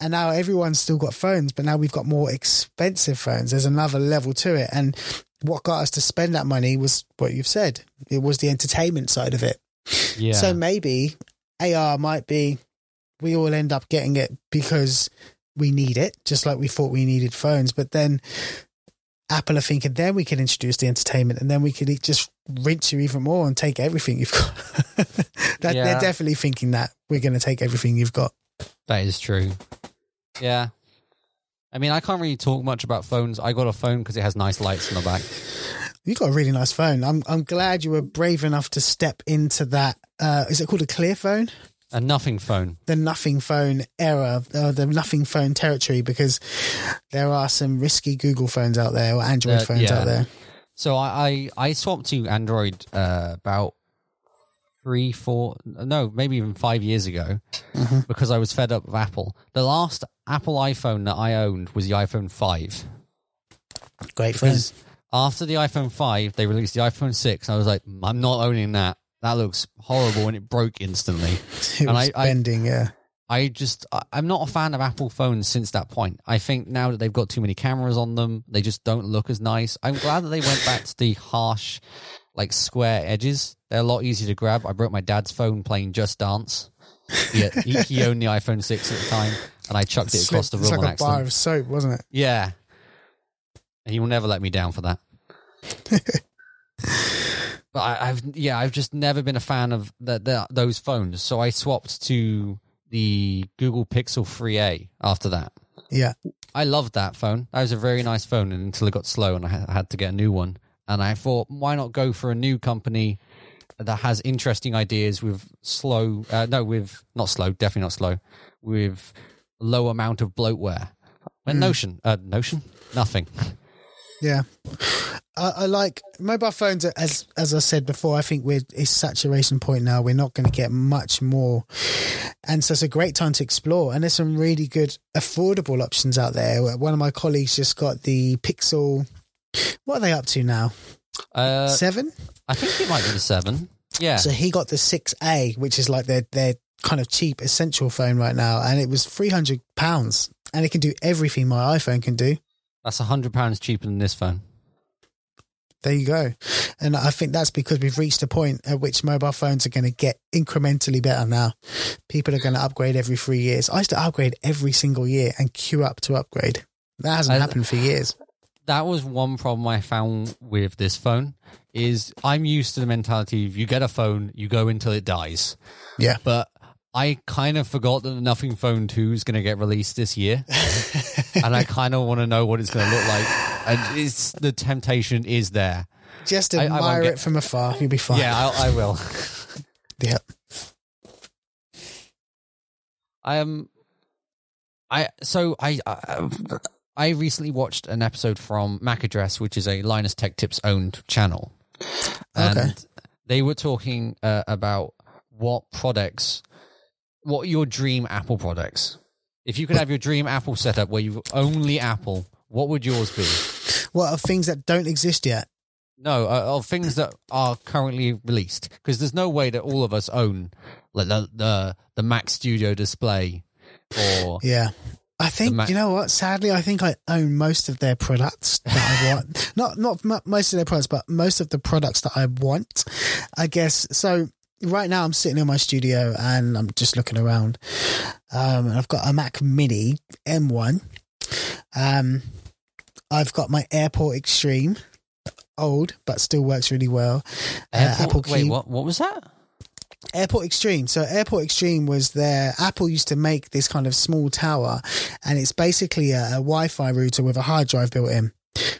And 0.00 0.12
now 0.12 0.30
everyone's 0.30 0.80
still 0.80 0.96
got 0.96 1.12
phones, 1.12 1.52
but 1.52 1.66
now 1.66 1.76
we've 1.76 1.92
got 1.92 2.06
more 2.06 2.32
expensive 2.32 3.18
phones. 3.18 3.50
There's 3.50 3.66
another 3.66 3.98
level 3.98 4.32
to 4.34 4.54
it. 4.54 4.70
And 4.72 4.96
what 5.42 5.62
got 5.62 5.80
us 5.80 5.90
to 5.92 6.00
spend 6.00 6.34
that 6.34 6.46
money 6.46 6.78
was 6.78 7.04
what 7.18 7.34
you've 7.34 7.46
said. 7.46 7.82
It 8.08 8.22
was 8.22 8.38
the 8.38 8.48
entertainment 8.48 9.10
side 9.10 9.34
of 9.34 9.42
it. 9.42 9.58
yeah. 10.16 10.32
So 10.32 10.54
maybe 10.54 11.16
AR 11.60 11.98
might 11.98 12.26
be, 12.26 12.58
we 13.20 13.36
all 13.36 13.52
end 13.52 13.72
up 13.72 13.90
getting 13.90 14.16
it 14.16 14.34
because 14.50 15.10
we 15.56 15.70
need 15.70 15.98
it, 15.98 16.16
just 16.24 16.46
like 16.46 16.58
we 16.58 16.68
thought 16.68 16.90
we 16.90 17.04
needed 17.04 17.34
phones. 17.34 17.72
But 17.72 17.90
then 17.90 18.22
Apple 19.30 19.56
are 19.56 19.62
thinking, 19.62 19.92
then 19.92 20.14
we 20.14 20.24
can 20.24 20.40
introduce 20.40 20.76
the 20.76 20.88
entertainment 20.88 21.40
and 21.40 21.50
then 21.50 21.62
we 21.62 21.72
can 21.72 21.86
just 22.02 22.30
rinse 22.48 22.92
you 22.92 22.98
even 23.00 23.22
more 23.22 23.46
and 23.46 23.56
take 23.56 23.78
everything 23.78 24.18
you've 24.18 24.32
got. 24.32 24.54
that, 25.60 25.74
Yeah. 25.74 25.84
They're 25.84 26.00
definitely 26.00 26.34
thinking 26.34 26.72
that 26.72 26.90
we're 27.08 27.20
going 27.20 27.34
to 27.34 27.40
take 27.40 27.62
everything 27.62 27.96
you've 27.96 28.12
got. 28.12 28.32
That 28.88 29.04
is 29.04 29.20
true. 29.20 29.52
Yeah. 30.40 30.68
I 31.72 31.78
mean, 31.78 31.92
I 31.92 32.00
can't 32.00 32.20
really 32.20 32.36
talk 32.36 32.64
much 32.64 32.82
about 32.82 33.04
phones. 33.04 33.38
I 33.38 33.52
got 33.52 33.68
a 33.68 33.72
phone 33.72 33.98
because 33.98 34.16
it 34.16 34.22
has 34.22 34.34
nice 34.34 34.60
lights 34.60 34.90
in 34.90 34.96
the 34.96 35.02
back. 35.02 35.22
You 36.04 36.14
got 36.14 36.30
a 36.30 36.32
really 36.32 36.50
nice 36.50 36.72
phone. 36.72 37.04
I'm 37.04 37.22
I'm 37.28 37.44
glad 37.44 37.84
you 37.84 37.92
were 37.92 38.02
brave 38.02 38.42
enough 38.42 38.70
to 38.70 38.80
step 38.80 39.22
into 39.26 39.66
that. 39.66 39.96
Uh, 40.18 40.46
is 40.50 40.60
it 40.60 40.66
called 40.66 40.82
a 40.82 40.86
clear 40.86 41.14
phone? 41.14 41.50
A 41.92 42.00
nothing 42.00 42.38
phone. 42.38 42.76
the 42.86 42.94
nothing 42.96 43.40
phone 43.40 43.82
era, 43.98 44.42
uh, 44.54 44.70
the 44.72 44.86
nothing 44.86 45.24
phone 45.24 45.54
territory, 45.54 46.02
because 46.02 46.38
there 47.10 47.28
are 47.28 47.48
some 47.48 47.80
risky 47.80 48.14
Google 48.16 48.46
phones 48.46 48.78
out 48.78 48.92
there 48.92 49.16
or 49.16 49.22
Android 49.22 49.62
Uh, 49.62 49.64
phones 49.64 49.82
yeah. 49.82 49.98
out 49.98 50.06
there. 50.06 50.26
So 50.76 50.96
I, 50.96 51.48
I, 51.56 51.68
I 51.68 51.72
swapped 51.72 52.06
to 52.06 52.26
Android 52.28 52.86
uh, 52.92 53.32
about 53.34 53.74
three, 54.82 55.12
four, 55.12 55.56
no, 55.64 56.10
maybe 56.14 56.36
even 56.36 56.54
five 56.54 56.82
years 56.82 57.06
ago 57.06 57.40
Mhm. 57.74 58.06
because 58.08 58.30
I 58.30 58.38
was 58.38 58.52
fed 58.52 58.72
up 58.72 58.86
with 58.86 58.94
Apple. 58.94 59.36
The 59.52 59.62
last 59.64 60.04
Apple 60.26 60.54
iPhone 60.56 61.04
that 61.06 61.16
I 61.16 61.34
owned 61.34 61.68
was 61.70 61.86
the 61.86 61.92
iPhone 61.94 62.30
5. 62.30 62.84
Great 64.14 64.36
phone. 64.36 64.56
After 65.12 65.44
the 65.44 65.54
iPhone 65.54 65.90
5, 65.92 66.34
they 66.34 66.46
released 66.46 66.74
the 66.74 66.80
iPhone 66.80 67.14
6. 67.14 67.48
And 67.48 67.54
I 67.54 67.58
was 67.58 67.66
like, 67.66 67.82
I'm 68.02 68.20
not 68.20 68.44
owning 68.46 68.72
that. 68.72 68.96
That 69.22 69.32
looks 69.32 69.66
horrible. 69.78 70.28
And 70.28 70.36
it 70.36 70.48
broke 70.48 70.80
instantly. 70.80 71.32
It 71.80 71.80
and 71.80 71.92
was 71.94 72.10
I- 72.14 72.22
I- 72.22 72.24
bending, 72.26 72.66
yeah. 72.66 72.88
I 73.28 73.46
just, 73.46 73.86
I- 73.92 74.02
I'm 74.12 74.26
not 74.26 74.48
a 74.48 74.50
fan 74.52 74.74
of 74.74 74.80
Apple 74.80 75.08
phones 75.08 75.46
since 75.46 75.70
that 75.70 75.88
point. 75.88 76.18
I 76.26 76.38
think 76.38 76.66
now 76.66 76.90
that 76.90 76.96
they've 76.98 77.12
got 77.12 77.28
too 77.28 77.40
many 77.40 77.54
cameras 77.54 77.96
on 77.96 78.16
them, 78.16 78.42
they 78.48 78.60
just 78.60 78.82
don't 78.82 79.04
look 79.04 79.30
as 79.30 79.40
nice. 79.40 79.78
I'm 79.84 79.94
glad 79.94 80.24
that 80.24 80.30
they 80.30 80.40
went 80.40 80.64
back 80.66 80.82
to 80.82 80.96
the 80.98 81.12
harsh, 81.12 81.78
like 82.34 82.52
square 82.52 83.02
edges. 83.06 83.54
They're 83.68 83.78
a 83.80 83.84
lot 83.84 84.02
easier 84.02 84.26
to 84.26 84.34
grab. 84.34 84.66
I 84.66 84.72
broke 84.72 84.90
my 84.90 85.00
dad's 85.00 85.30
phone 85.30 85.62
playing 85.62 85.92
Just 85.92 86.18
Dance. 86.18 86.70
He, 87.32 87.48
he, 87.64 87.78
he 87.82 88.02
owned 88.04 88.20
the 88.20 88.26
iPhone 88.26 88.64
6 88.64 88.90
at 88.92 88.98
the 88.98 89.06
time, 89.08 89.32
and 89.68 89.78
I 89.78 89.84
chucked 89.84 90.12
it 90.14 90.24
across 90.24 90.50
the 90.50 90.56
room. 90.56 90.66
It's 90.66 90.76
like 90.76 90.94
a 90.94 91.04
bar 91.04 91.22
of 91.22 91.32
soap, 91.32 91.66
wasn't 91.68 92.00
it? 92.00 92.06
Yeah. 92.10 92.50
And 93.86 93.92
he 93.92 94.00
will 94.00 94.08
never 94.08 94.26
let 94.26 94.42
me 94.42 94.50
down 94.50 94.72
for 94.72 94.80
that. 94.80 94.98
but 97.72 97.80
I, 97.80 98.08
I've 98.08 98.22
yeah, 98.36 98.58
I've 98.58 98.72
just 98.72 98.92
never 98.94 99.22
been 99.22 99.36
a 99.36 99.40
fan 99.40 99.72
of 99.72 99.92
the, 100.00 100.18
the, 100.18 100.46
those 100.50 100.78
phones. 100.78 101.22
So 101.22 101.40
I 101.40 101.50
swapped 101.50 102.02
to 102.02 102.58
the 102.90 103.44
Google 103.58 103.86
Pixel 103.86 104.24
3a 104.24 104.88
after 105.02 105.28
that. 105.30 105.52
Yeah. 105.90 106.14
I 106.54 106.64
loved 106.64 106.94
that 106.94 107.14
phone. 107.16 107.46
That 107.52 107.60
was 107.62 107.72
a 107.72 107.76
very 107.76 108.02
nice 108.02 108.24
phone 108.24 108.50
until 108.52 108.88
it 108.88 108.90
got 108.94 109.06
slow 109.06 109.36
and 109.36 109.46
I 109.46 109.48
had 109.72 109.90
to 109.90 109.96
get 109.96 110.08
a 110.10 110.16
new 110.16 110.32
one. 110.32 110.56
And 110.88 111.00
I 111.02 111.14
thought, 111.14 111.46
why 111.48 111.76
not 111.76 111.92
go 111.92 112.12
for 112.12 112.30
a 112.32 112.34
new 112.34 112.58
company 112.58 113.18
that 113.78 113.96
has 113.96 114.20
interesting 114.24 114.74
ideas 114.74 115.22
with 115.22 115.48
slow, 115.62 116.24
uh, 116.30 116.46
no, 116.50 116.64
with 116.64 117.02
not 117.14 117.28
slow, 117.28 117.50
definitely 117.52 117.82
not 117.82 117.92
slow, 117.92 118.18
with 118.60 119.12
low 119.60 119.88
amount 119.88 120.20
of 120.20 120.30
bloatware. 120.30 120.88
And 121.46 121.58
Mm. 121.58 121.60
Notion, 121.60 122.00
uh, 122.04 122.16
Notion, 122.20 122.62
nothing. 122.94 123.26
Yeah. 124.20 124.42
I, 125.36 125.50
I 125.58 125.66
like 125.66 126.02
mobile 126.18 126.50
phones, 126.50 126.84
as 126.84 127.26
as 127.36 127.54
I 127.54 127.60
said 127.60 127.86
before, 127.86 128.16
I 128.16 128.22
think 128.22 128.44
we're 128.44 128.60
it's 128.74 128.90
saturation 128.90 129.60
point 129.60 129.84
now. 129.84 130.02
We're 130.02 130.14
not 130.14 130.34
going 130.34 130.46
to 130.46 130.52
get 130.52 130.70
much 130.70 131.22
more. 131.22 131.64
And 132.44 132.64
so 132.64 132.72
it's 132.72 132.82
a 132.82 132.88
great 132.88 133.14
time 133.14 133.32
to 133.34 133.42
explore. 133.42 133.92
And 133.94 134.02
there's 134.02 134.14
some 134.14 134.36
really 134.36 134.66
good 134.66 134.96
affordable 135.16 135.82
options 135.82 136.18
out 136.18 136.32
there. 136.32 136.76
One 136.76 136.92
of 136.92 136.98
my 136.98 137.10
colleagues 137.10 137.56
just 137.56 137.76
got 137.76 138.02
the 138.02 138.36
Pixel. 138.38 139.06
What 139.84 139.98
are 139.98 140.00
they 140.00 140.12
up 140.12 140.26
to 140.26 140.42
now? 140.42 140.72
Uh, 141.34 141.68
Seven? 141.68 142.12
I 142.48 142.54
think 142.54 142.80
it 142.80 142.88
might 142.88 143.04
be 143.04 143.10
the 143.10 143.18
seven. 143.18 143.68
Yeah, 143.98 144.16
So 144.16 144.30
he 144.30 144.50
got 144.50 144.68
the 144.68 144.76
6A, 144.76 145.58
which 145.58 145.78
is 145.78 145.88
like 145.88 146.06
their 146.06 146.22
their 146.32 146.54
kind 146.82 147.00
of 147.00 147.08
cheap 147.08 147.42
essential 147.42 147.90
phone 147.90 148.16
right 148.16 148.34
now, 148.34 148.62
and 148.62 148.80
it 148.80 148.88
was 148.88 149.04
three 149.04 149.28
hundred 149.28 149.60
pounds, 149.76 150.30
and 150.54 150.64
it 150.64 150.70
can 150.70 150.80
do 150.80 150.92
everything 151.02 151.46
my 151.48 151.76
iPhone 151.76 152.02
can 152.02 152.16
do. 152.16 152.36
that's 152.84 153.00
a 153.00 153.04
hundred 153.04 153.32
pounds 153.32 153.60
cheaper 153.60 153.84
than 153.86 153.98
this 153.98 154.14
phone. 154.14 154.40
There 155.82 155.94
you 155.94 156.06
go, 156.06 156.32
and 156.80 156.94
I 156.94 157.10
think 157.10 157.32
that's 157.32 157.50
because 157.50 157.78
we've 157.78 157.96
reached 157.96 158.22
a 158.22 158.26
point 158.26 158.60
at 158.66 158.80
which 158.80 159.02
mobile 159.02 159.32
phones 159.32 159.64
are 159.64 159.70
going 159.70 159.84
to 159.84 159.90
get 159.90 160.18
incrementally 160.34 161.02
better 161.02 161.26
now. 161.26 161.54
People 162.08 162.34
are 162.34 162.38
going 162.38 162.54
to 162.54 162.60
upgrade 162.60 162.96
every 162.96 163.16
three 163.16 163.40
years. 163.40 163.70
I 163.70 163.78
used 163.78 163.90
to 163.90 163.98
upgrade 164.00 164.34
every 164.42 164.72
single 164.72 165.08
year 165.08 165.32
and 165.38 165.52
queue 165.54 165.82
up 165.82 166.02
to 166.02 166.16
upgrade. 166.16 166.66
That 166.98 167.16
hasn't 167.16 167.36
I- 167.36 167.40
happened 167.40 167.66
for 167.66 167.76
years. 167.76 168.14
That 168.66 168.86
was 168.86 169.02
one 169.02 169.36
problem 169.38 169.66
I 169.66 169.80
found 169.80 170.36
with 170.38 170.76
this 170.76 170.96
phone. 170.96 171.34
Is 171.72 172.12
I'm 172.22 172.44
used 172.44 172.74
to 172.74 172.80
the 172.80 172.86
mentality 172.86 173.46
of 173.46 173.56
you 173.56 173.64
get 173.66 173.82
a 173.82 173.88
phone, 173.88 174.30
you 174.34 174.48
go 174.48 174.68
until 174.68 174.92
it 174.92 175.04
dies. 175.04 175.56
Yeah. 175.98 176.16
But 176.22 176.48
I 176.92 177.18
kind 177.26 177.56
of 177.56 177.68
forgot 177.68 178.02
that 178.02 178.10
the 178.10 178.20
Nothing 178.20 178.56
Phone 178.56 178.88
2 178.88 179.12
is 179.12 179.22
going 179.24 179.36
to 179.36 179.42
get 179.42 179.58
released 179.58 179.94
this 179.96 180.16
year. 180.16 180.44
and 181.44 181.54
I 181.54 181.62
kind 181.64 181.94
of 181.94 182.06
want 182.06 182.18
to 182.20 182.26
know 182.26 182.46
what 182.46 182.58
it's 182.60 182.70
going 182.70 182.88
to 182.88 182.94
look 182.96 183.06
like. 183.06 183.26
And 183.68 183.98
it's 183.98 184.32
the 184.32 184.50
temptation 184.50 185.24
is 185.24 185.50
there. 185.50 185.86
Just 186.26 186.54
I- 186.54 186.62
I 186.62 186.64
admire 186.66 187.02
get- 187.02 187.12
it 187.14 187.18
from 187.20 187.36
afar. 187.36 187.76
You'll 187.78 187.88
be 187.90 187.96
fine. 187.96 188.18
Yeah, 188.18 188.36
I, 188.36 188.66
I 188.68 188.74
will. 188.74 188.98
yeah. 190.02 190.18
I 193.22 193.36
am. 193.36 193.68
I 194.90 195.08
so 195.22 195.54
I, 195.60 195.78
I 195.86 196.28
I 196.96 197.08
recently 197.10 197.50
watched 197.50 197.86
an 197.86 198.02
episode 198.02 198.38
from 198.38 198.78
Mac 198.82 199.04
Address, 199.04 199.38
which 199.38 199.56
is 199.56 199.68
a 199.68 199.82
Linus 199.82 200.14
Tech 200.14 200.36
Tips 200.36 200.58
owned 200.64 201.02
channel, 201.06 201.52
and 202.34 202.58
Okay. 202.58 202.70
they 203.26 203.42
were 203.42 203.54
talking 203.54 204.16
uh, 204.22 204.42
about 204.48 204.94
what 205.36 205.70
products, 205.70 206.42
what 207.22 207.42
are 207.42 207.48
your 207.48 207.66
dream 207.66 208.06
Apple 208.10 208.38
products. 208.38 208.98
If 209.44 209.58
you 209.58 209.66
could 209.66 209.76
have 209.76 209.88
your 209.88 209.98
dream 209.98 210.26
Apple 210.26 210.54
setup 210.56 210.88
where 210.90 211.02
you 211.02 211.22
only 211.32 211.80
Apple, 211.80 212.26
what 212.48 212.68
would 212.68 212.84
yours 212.84 213.10
be? 213.14 213.24
What 213.92 214.12
are 214.12 214.18
things 214.18 214.46
that 214.46 214.66
don't 214.66 214.86
exist 214.86 215.26
yet? 215.26 215.48
No, 215.98 216.24
uh, 216.26 216.56
of 216.56 216.66
things 216.66 216.94
that 216.94 217.14
are 217.30 217.56
currently 217.64 218.14
released, 218.24 218.68
because 218.70 218.98
there's 218.98 219.12
no 219.14 219.28
way 219.28 219.50
that 219.50 219.60
all 219.60 219.84
of 219.84 219.92
us 219.92 220.08
own 220.08 220.50
like 220.94 221.08
the 221.08 221.28
the, 221.34 221.76
the 221.96 222.02
Mac 222.02 222.30
Studio 222.30 222.74
display 222.74 223.44
or 223.98 224.38
Yeah. 224.42 224.70
I 225.18 225.28
think 225.28 225.54
Mac- 225.54 225.68
you 225.68 225.74
know 225.74 225.90
what. 225.90 226.10
Sadly, 226.10 226.50
I 226.50 226.62
think 226.62 226.82
I 226.82 226.94
own 227.06 227.36
most 227.36 227.68
of 227.68 227.78
their 227.78 227.94
products 227.94 228.60
that 228.60 228.74
I 229.02 229.14
want. 229.14 229.52
not 229.54 229.76
not 229.76 230.00
m- 230.02 230.22
most 230.24 230.54
of 230.54 230.56
their 230.56 230.64
products, 230.64 230.86
but 230.86 231.06
most 231.10 231.42
of 231.42 231.50
the 231.50 231.58
products 231.58 232.00
that 232.02 232.12
I 232.16 232.24
want. 232.24 232.84
I 233.36 233.46
guess 233.46 233.86
so. 233.92 234.28
Right 234.62 234.90
now, 234.90 235.04
I'm 235.04 235.12
sitting 235.14 235.38
in 235.38 235.46
my 235.46 235.56
studio 235.56 236.14
and 236.18 236.56
I'm 236.56 236.68
just 236.76 236.96
looking 236.96 237.18
around. 237.18 237.58
Um, 238.32 238.66
and 238.66 238.74
I've 238.76 238.88
got 238.88 239.08
a 239.08 239.12
Mac 239.12 239.40
Mini 239.40 239.96
M1. 240.26 240.82
Um, 241.74 242.22
I've 243.10 243.32
got 243.32 243.48
my 243.48 243.62
AirPort 243.72 244.16
Extreme, 244.16 244.76
old 245.56 245.94
but 246.04 246.20
still 246.20 246.42
works 246.42 246.70
really 246.70 246.88
well. 246.88 247.22
Uh, 247.72 247.96
Airport- 247.98 248.00
Apple 248.00 248.24
Wait, 248.32 248.48
what? 248.48 248.68
What 248.68 248.84
was 248.84 248.98
that? 248.98 249.24
Airport 250.14 250.44
Extreme. 250.46 250.86
So 250.88 251.02
Airport 251.02 251.44
Extreme 251.44 251.86
was 251.86 252.10
their 252.12 252.52
Apple 252.58 252.88
used 252.88 253.08
to 253.08 253.16
make 253.16 253.50
this 253.50 253.68
kind 253.68 253.86
of 253.86 253.94
small 253.94 254.28
tower, 254.30 254.80
and 255.24 255.38
it's 255.38 255.52
basically 255.52 256.12
a, 256.12 256.26
a 256.28 256.30
Wi-Fi 256.40 256.90
router 256.90 257.22
with 257.22 257.36
a 257.36 257.42
hard 257.42 257.68
drive 257.68 257.90
built 257.90 258.10
in. 258.10 258.32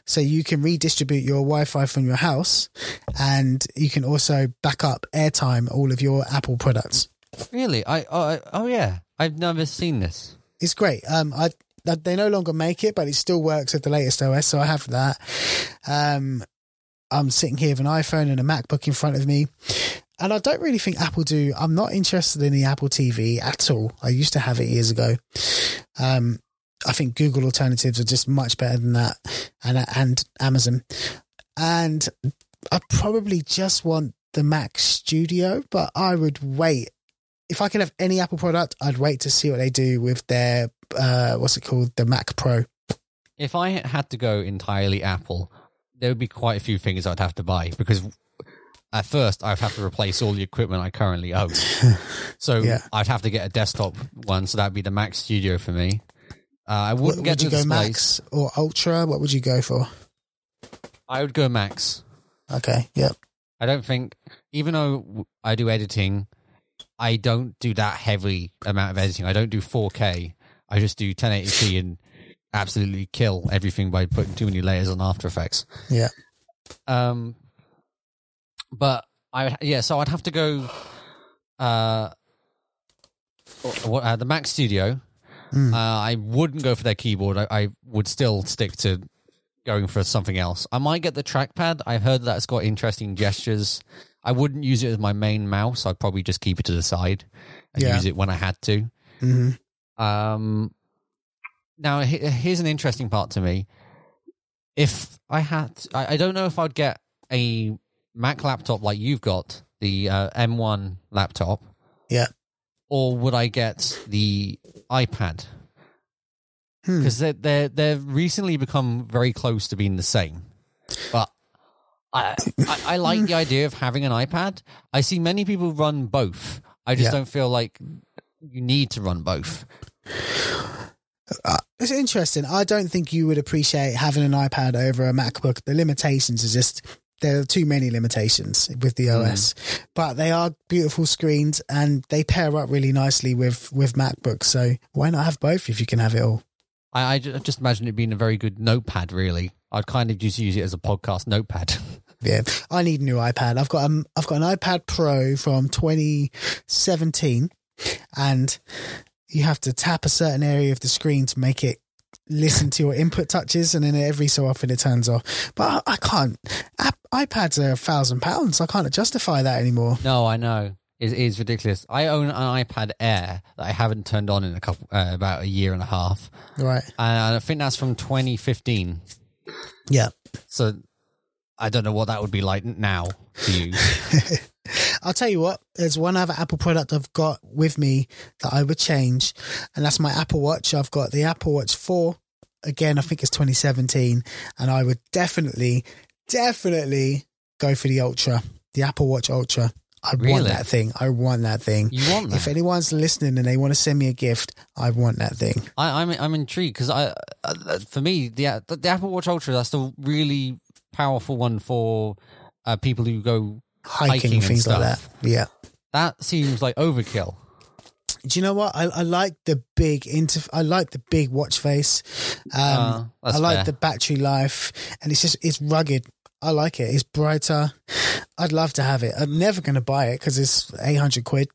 So 0.05 0.21
you 0.21 0.43
can 0.43 0.63
redistribute 0.63 1.23
your 1.23 1.39
Wi-Fi 1.39 1.87
from 1.87 2.07
your 2.07 2.17
house, 2.17 2.69
and 3.19 3.65
you 3.77 3.89
can 3.89 4.05
also 4.05 4.49
back 4.63 4.83
up 4.85 5.07
airtime 5.15 5.71
all 5.71 5.93
of 5.93 6.03
your 6.03 6.25
Apple 6.31 6.57
products. 6.57 7.09
Really? 7.53 7.87
I 7.87 8.05
oh, 8.11 8.21
I, 8.21 8.41
oh 8.53 8.67
yeah. 8.67 8.99
I've 9.19 9.39
never 9.39 9.67
seen 9.67 10.01
this. 10.01 10.37
It's 10.61 10.75
great. 10.75 11.03
Um, 11.09 11.33
I 11.35 11.51
they 11.85 12.17
no 12.17 12.29
longer 12.29 12.53
make 12.53 12.85
it, 12.85 12.95
but 12.95 13.09
it 13.09 13.15
still 13.15 13.43
works 13.43 13.73
with 13.73 13.83
the 13.83 13.91
latest 13.91 14.23
OS. 14.23 14.47
So 14.47 14.61
I 14.61 14.67
have 14.67 14.87
that. 14.89 15.19
Um, 15.87 16.45
I'm 17.11 17.31
sitting 17.31 17.57
here 17.57 17.71
with 17.71 17.81
an 17.81 17.87
iPhone 17.87 18.31
and 18.31 18.39
a 18.39 18.43
MacBook 18.43 18.87
in 18.87 18.93
front 18.93 19.17
of 19.17 19.27
me. 19.27 19.47
And 20.19 20.33
I 20.33 20.39
don't 20.39 20.61
really 20.61 20.79
think 20.79 21.01
Apple 21.01 21.25
do. 21.25 21.53
I'm 21.59 21.75
not 21.75 21.93
interested 21.93 22.43
in 22.43 22.53
the 22.53 22.65
Apple 22.65 22.89
TV 22.89 23.43
at 23.43 23.71
all. 23.71 23.93
I 24.03 24.11
used 24.11 24.35
to 24.35 24.39
have 24.39 24.61
it 24.61 24.69
years 24.69 24.91
ago. 24.91 25.17
Um, 25.99 26.39
I 26.87 26.93
think 26.93 27.15
Google 27.15 27.45
alternatives 27.45 28.01
are 28.01 28.05
just 28.05 28.29
much 28.29 28.57
better 28.57 28.79
than 28.79 28.95
that, 28.95 29.17
and 29.65 29.85
and 29.95 30.25
Amazon. 30.41 30.85
And 31.57 32.09
I 32.73 32.81
probably 32.89 33.43
just 33.43 33.85
want 33.85 34.15
the 34.33 34.43
Mac 34.43 34.79
Studio, 34.79 35.63
but 35.71 35.91
I 35.95 36.15
would 36.15 36.39
wait. 36.43 36.91
If 37.49 37.61
I 37.61 37.69
could 37.69 37.81
have 37.81 37.93
any 37.99 38.21
Apple 38.21 38.39
product, 38.39 38.77
I'd 38.81 38.99
wait 38.99 39.21
to 39.21 39.31
see 39.31 39.51
what 39.51 39.59
they 39.59 39.71
do 39.71 40.01
with 40.01 40.27
their 40.29 40.71
uh, 40.99 41.35
what's 41.37 41.57
it 41.57 41.65
called, 41.65 41.95
the 41.97 42.07
Mac 42.07 42.37
Pro. 42.37 42.65
If 43.37 43.55
I 43.55 43.71
had 43.71 44.11
to 44.11 44.17
go 44.17 44.41
entirely 44.41 45.03
Apple, 45.03 45.51
there 45.99 46.11
would 46.11 46.19
be 46.19 46.29
quite 46.29 46.57
a 46.61 46.65
few 46.65 46.79
things 46.79 47.07
I'd 47.07 47.21
have 47.21 47.35
to 47.37 47.43
buy 47.43 47.73
because 47.77 48.03
at 48.93 49.07
first 49.07 49.45
I'd 49.45 49.59
have 49.59 49.75
to 49.77 49.85
replace 49.85 50.21
all 50.23 50.33
the 50.33 50.43
equipment 50.43 50.83
I 50.83 50.91
currently 50.91 51.35
own. 51.35 51.51
So 52.39 52.61
Yeah. 52.61 52.81
I'd 52.91 53.07
have 53.07 53.23
to 53.23 53.31
get 53.31 53.45
a 53.45 53.51
desktop 53.51 53.97
one, 54.25 54.47
so 54.47 54.57
that'd 54.57 54.73
be 54.73 54.81
the 54.81 54.91
Mac 54.91 55.15
Studio 55.15 55.59
for 55.59 55.73
me. 55.73 56.01
Uh, 56.71 56.75
I 56.75 56.95
wouldn't 56.95 57.25
get 57.25 57.43
would 57.43 57.43
you 57.43 57.51
go. 57.51 57.65
Max 57.65 58.21
or 58.31 58.53
Ultra? 58.57 59.05
What 59.05 59.19
would 59.21 59.33
you 59.33 59.41
go 59.41 59.61
for? 59.61 59.89
I 61.09 61.23
would 61.23 61.35
go 61.35 61.49
Max. 61.49 62.05
Okay, 62.49 62.89
yep. 62.95 63.17
I 63.59 63.67
don't 63.67 63.85
think, 63.85 64.15
even 64.53 64.75
though 64.75 65.27
I 65.43 65.57
do 65.57 65.69
editing, 65.69 66.29
I 66.97 67.17
don't 67.17 67.59
do 67.59 67.75
that 67.75 67.97
heavy 67.97 68.53
amount 68.65 68.93
of 68.93 68.99
editing. 68.99 69.27
I 69.27 69.33
don't 69.33 69.51
do 69.51 69.61
4K. 69.61 70.35
I 70.69 70.79
just 70.79 70.97
do 70.97 71.13
1080p 71.13 71.81
and 71.81 71.99
absolutely 72.53 73.09
kill 73.13 73.49
everything 73.51 73.91
by 73.91 74.07
putting 74.07 74.35
too 74.35 74.45
many 74.45 74.63
layers 74.63 74.89
on 74.89 75.03
After 75.03 75.27
Effects. 75.27 75.67
Yeah. 75.91 76.09
Um, 76.87 77.35
but 78.71 79.05
I 79.33 79.57
yeah, 79.61 79.81
so 79.81 79.99
I'd 79.99 80.09
have 80.09 80.23
to 80.23 80.31
go. 80.31 80.71
Uh, 81.59 82.11
what 83.85 84.05
uh, 84.05 84.15
the 84.15 84.25
Mac 84.25 84.47
Studio? 84.47 85.01
Mm. 85.53 85.73
Uh, 85.75 85.77
I 85.77 86.15
wouldn't 86.17 86.63
go 86.63 86.75
for 86.75 86.83
their 86.85 86.95
keyboard. 86.95 87.37
I, 87.37 87.47
I 87.51 87.69
would 87.85 88.07
still 88.09 88.43
stick 88.45 88.73
to 88.79 89.01
going 89.67 89.87
for 89.87 90.03
something 90.05 90.39
else. 90.39 90.67
I 90.73 90.79
might 90.79 91.03
get 91.03 91.15
the 91.15 91.23
trackpad. 91.25 91.81
I've 91.87 92.03
heard 92.03 92.23
that 92.23 92.37
it's 92.37 92.47
got 92.47 92.65
interesting 92.65 93.15
gestures. 93.17 93.81
I 94.23 94.33
wouldn't 94.33 94.65
use 94.65 94.83
it 94.83 94.89
as 94.89 94.99
my 94.99 95.13
main 95.13 95.49
mouse. 95.49 95.87
I'd 95.87 95.99
probably 95.99 96.23
just 96.23 96.41
keep 96.41 96.61
it 96.61 96.65
to 96.67 96.73
the 96.73 96.83
side 96.83 97.25
and 97.75 97.83
Yeah. 97.83 97.95
use 97.95 98.05
it 98.07 98.17
when 98.17 98.31
I 98.31 98.35
had 98.35 98.61
to. 98.63 98.91
hmm 99.21 99.51
Um, 99.99 100.75
now, 101.79 102.01
here's 102.01 102.61
an 102.61 102.67
interesting 102.67 103.09
part 103.09 103.31
to 103.33 103.41
me. 103.41 103.67
If 104.77 105.19
I 105.29 105.41
had, 105.41 105.73
I, 105.95 106.15
I 106.15 106.17
don't 106.17 106.35
know 106.35 106.47
if 106.47 106.59
I'd 106.59 106.75
get 106.75 107.01
a 107.33 107.77
Mac 108.15 108.45
laptop 108.45 108.83
like 108.83 108.99
you've 108.99 109.21
got, 109.21 109.63
the 109.81 110.09
uh, 110.11 110.31
M1 110.31 110.97
laptop. 111.11 111.63
Yeah. 112.09 112.27
Or 112.91 113.17
would 113.17 113.35
I 113.35 113.47
get 113.47 113.99
the 114.09 114.59
iPad? 114.91 115.47
Hmm. 116.85 116.99
Because 116.99 117.19
they're, 117.19 117.33
they're, 117.33 117.69
they've 117.69 118.05
recently 118.05 118.57
become 118.57 119.07
very 119.07 119.33
close 119.33 119.69
to 119.69 119.77
being 119.77 119.97
the 119.97 120.03
same. 120.03 120.43
But 121.13 121.31
I, 122.13 122.35
I, 122.67 122.81
I 122.87 122.97
like 122.97 123.23
the 123.27 123.35
idea 123.35 123.67
of 123.67 123.75
having 123.75 124.05
an 124.05 124.13
iPad. 124.13 124.63
I 124.93 125.03
see 125.03 125.19
many 125.21 125.45
people 125.45 125.73
run 125.73 126.07
both. 126.07 126.61
I 126.85 126.95
just 126.97 127.07
Yeah. 127.07 127.11
don't 127.19 127.29
feel 127.29 127.49
like 127.49 127.79
you 128.41 128.61
need 128.61 128.91
to 128.93 129.01
run 129.01 129.23
both. 129.23 129.65
Uh, 131.45 131.59
it's 131.79 131.93
interesting. 131.93 132.45
I 132.45 132.65
don't 132.65 132.89
think 132.89 133.13
you 133.13 133.29
would 133.29 133.39
appreciate 133.39 133.95
having 133.95 134.25
an 134.25 134.33
iPad 134.33 134.75
over 134.75 135.09
a 135.09 135.13
MacBook. 135.13 135.63
The 135.65 135.75
limitations 135.75 136.45
are 136.45 136.49
just 136.53 136.83
there 137.21 137.41
are 137.41 137.45
too 137.45 137.67
many 137.67 137.91
limitations 137.91 138.71
with 138.81 138.97
the 138.97 139.11
OS, 139.11 139.55
but 139.95 140.15
they 140.15 140.31
are 140.31 140.55
beautiful 140.69 141.07
screens 141.07 141.61
and 141.69 142.05
they 142.09 142.25
pair 142.25 142.57
up 142.57 142.71
really 142.71 142.93
nicely 142.93 143.35
with 143.35 143.73
with 143.73 143.95
MacBooks. 143.95 144.45
So 144.45 144.75
why 144.93 145.11
not 145.11 145.25
have 145.25 145.41
both 145.41 145.69
if 145.69 145.81
you 145.81 145.87
can 145.87 145.99
have 145.99 146.15
it 146.15 146.23
all? 146.23 146.43
I, 146.93 147.15
I 147.15 147.19
just 147.19 147.61
imagine 147.61 147.87
it 147.87 147.95
being 147.95 148.13
a 148.13 148.17
very 148.17 148.37
good 148.37 148.59
notepad. 148.59 149.13
Really, 149.13 149.53
I'd 149.71 149.87
kind 149.87 150.11
of 150.11 150.19
just 150.19 150.39
use 150.39 150.57
it 150.57 150.63
as 150.63 150.75
a 150.75 150.79
podcast 150.79 151.27
notepad. 151.27 151.77
Yeah, 152.23 152.43
I 152.71 152.83
need 152.83 153.01
a 153.01 153.05
new 153.05 153.15
iPad. 153.17 153.57
I've 153.57 153.71
got 153.71 153.85
um, 153.85 154.05
I've 154.15 154.27
got 154.27 154.43
an 154.43 154.57
iPad 154.57 154.85
Pro 154.85 155.37
from 155.37 155.71
2017, 155.71 157.49
and 158.15 158.59
you 159.27 159.45
have 159.45 159.59
to 159.63 159.73
tap 159.73 160.05
a 160.05 160.11
certain 160.11 160.43
area 160.43 160.71
of 160.73 160.81
the 160.81 160.89
screen 160.89 161.25
to 161.25 161.41
make 161.41 161.65
it 161.65 161.79
listen 162.31 162.71
to 162.71 162.83
your 162.83 162.95
input 162.95 163.29
touches, 163.29 163.75
and 163.75 163.85
then 163.85 163.95
every 163.95 164.29
so 164.29 164.47
often 164.47 164.71
it 164.71 164.79
turns 164.79 165.09
off. 165.09 165.53
But 165.55 165.83
I, 165.87 165.93
I 165.95 165.97
can't. 165.97 166.39
App, 166.79 166.97
iPads 167.13 167.63
are 167.63 167.73
a 167.73 167.77
thousand 167.77 168.21
pounds. 168.23 168.61
I 168.61 168.67
can't 168.67 168.91
justify 168.93 169.43
that 169.43 169.61
anymore. 169.61 169.99
no, 170.05 170.27
I 170.27 170.37
know 170.37 170.77
it 170.99 171.13
is 171.13 171.39
ridiculous. 171.39 171.85
I 171.89 172.07
own 172.09 172.27
an 172.27 172.35
iPad 172.65 172.93
Air 173.01 173.43
that 173.57 173.63
I 173.67 173.73
haven't 173.73 174.07
turned 174.07 174.31
on 174.31 174.45
in 174.45 174.55
a 174.55 174.61
couple 174.61 174.87
uh, 174.93 175.11
about 175.13 175.43
a 175.43 175.47
year 175.47 175.73
and 175.73 175.83
a 175.83 175.87
half, 175.87 176.31
Right? 176.59 176.85
and 176.99 177.35
I 177.35 177.39
think 177.41 177.59
that's 177.59 177.77
from 177.77 177.95
2015. 177.95 179.01
Yeah. 179.89 180.09
So 180.47 180.75
I 181.61 181.69
don't 181.69 181.85
know 181.85 181.93
what 181.93 182.07
that 182.07 182.23
would 182.23 182.31
be 182.31 182.41
like 182.41 182.65
now 182.65 183.09
to 183.45 183.53
use. 183.53 184.51
I'll 185.03 185.13
tell 185.13 185.29
you 185.29 185.41
what, 185.41 185.61
there's 185.75 185.99
one 185.99 186.17
other 186.17 186.35
Apple 186.37 186.59
product 186.59 186.93
I've 186.93 187.13
got 187.13 187.39
with 187.43 187.79
me 187.79 188.09
that 188.43 188.53
I 188.53 188.63
would 188.63 188.79
change, 188.79 189.35
and 189.75 189.85
that's 189.85 190.01
my 190.01 190.11
Apple 190.11 190.41
Watch. 190.41 190.75
I've 190.75 190.91
got 190.91 191.11
the 191.11 191.25
Apple 191.25 191.55
Watch 191.55 191.77
4. 191.77 192.17
Again, 192.65 192.99
I 192.99 193.03
think 193.03 193.23
it's 193.23 193.31
2017, 193.31 194.23
and 194.59 194.71
I 194.71 194.83
would 194.83 194.99
definitely, 195.13 195.85
definitely 196.29 197.25
go 197.59 197.75
for 197.75 197.89
the 197.89 198.01
Ultra, 198.01 198.43
the 198.75 198.83
Apple 198.83 199.09
Watch 199.09 199.31
Ultra. 199.31 199.73
I 200.03 200.15
want 200.19 200.47
that 200.47 200.67
thing. 200.67 200.93
I 200.99 201.11
want 201.11 201.43
that 201.43 201.61
thing. 201.61 201.91
You 201.93 202.11
want 202.13 202.33
If 202.33 202.49
anyone's 202.49 202.91
listening 202.91 203.37
and 203.37 203.47
they 203.47 203.59
want 203.59 203.71
to 203.71 203.75
send 203.75 203.99
me 203.99 204.09
a 204.09 204.15
gift, 204.15 204.55
I 204.75 204.91
want 204.91 205.19
that 205.19 205.37
thing. 205.37 205.61
I, 205.77 206.01
I'm 206.01 206.11
I'm 206.11 206.35
intrigued 206.35 206.75
because 206.75 206.89
I 206.89 207.13
uh, 207.45 207.79
for 207.81 208.01
me 208.01 208.29
the 208.29 208.63
the 208.67 208.89
Apple 208.89 209.11
Watch 209.11 209.29
Ultra 209.29 209.53
that's 209.53 209.69
the 209.69 209.93
really 209.99 210.59
powerful 210.93 211.37
one 211.37 211.59
for 211.59 212.17
uh, 212.67 212.77
people 212.77 213.05
who 213.05 213.21
go 213.23 213.63
Hiking, 213.85 214.11
Hiking 214.33 214.41
things 214.43 214.67
like 214.67 214.81
that. 214.81 214.99
stuff. 214.99 215.15
Yeah. 215.23 215.47
that 215.93 216.23
seems 216.23 216.61
like 216.63 216.77
overkill. 216.77 217.37
Do 218.27 218.39
you 218.39 218.43
know 218.43 218.53
what? 218.53 218.77
I, 218.77 218.85
I 218.85 219.03
like 219.03 219.35
the 219.47 219.63
big 219.77 220.07
inter. 220.07 220.41
I 220.53 220.61
like 220.63 220.91
the 220.91 220.99
big 221.11 221.31
watch 221.31 221.59
face. 221.59 222.03
Um, 222.55 223.11
Uh, 223.23 223.33
I 223.35 223.39
like 223.39 223.57
fair. 223.59 223.65
the 223.65 223.73
battery 223.73 224.17
life, 224.17 224.73
and 225.01 225.11
it's 225.11 225.23
just 225.23 225.39
it's 225.41 225.63
rugged. 225.63 226.05
I 226.43 226.51
like 226.51 226.81
it. 226.81 226.95
It's 226.95 227.03
brighter. 227.03 227.73
I'd 228.37 228.53
love 228.53 228.75
to 228.75 228.83
have 228.83 229.03
it. 229.03 229.15
I'm 229.19 229.39
never 229.39 229.63
going 229.63 229.75
to 229.77 229.81
buy 229.81 230.09
it 230.09 230.19
because 230.21 230.39
it's 230.39 230.71
eight 230.83 230.97
hundred 230.97 231.25
quid. 231.25 231.49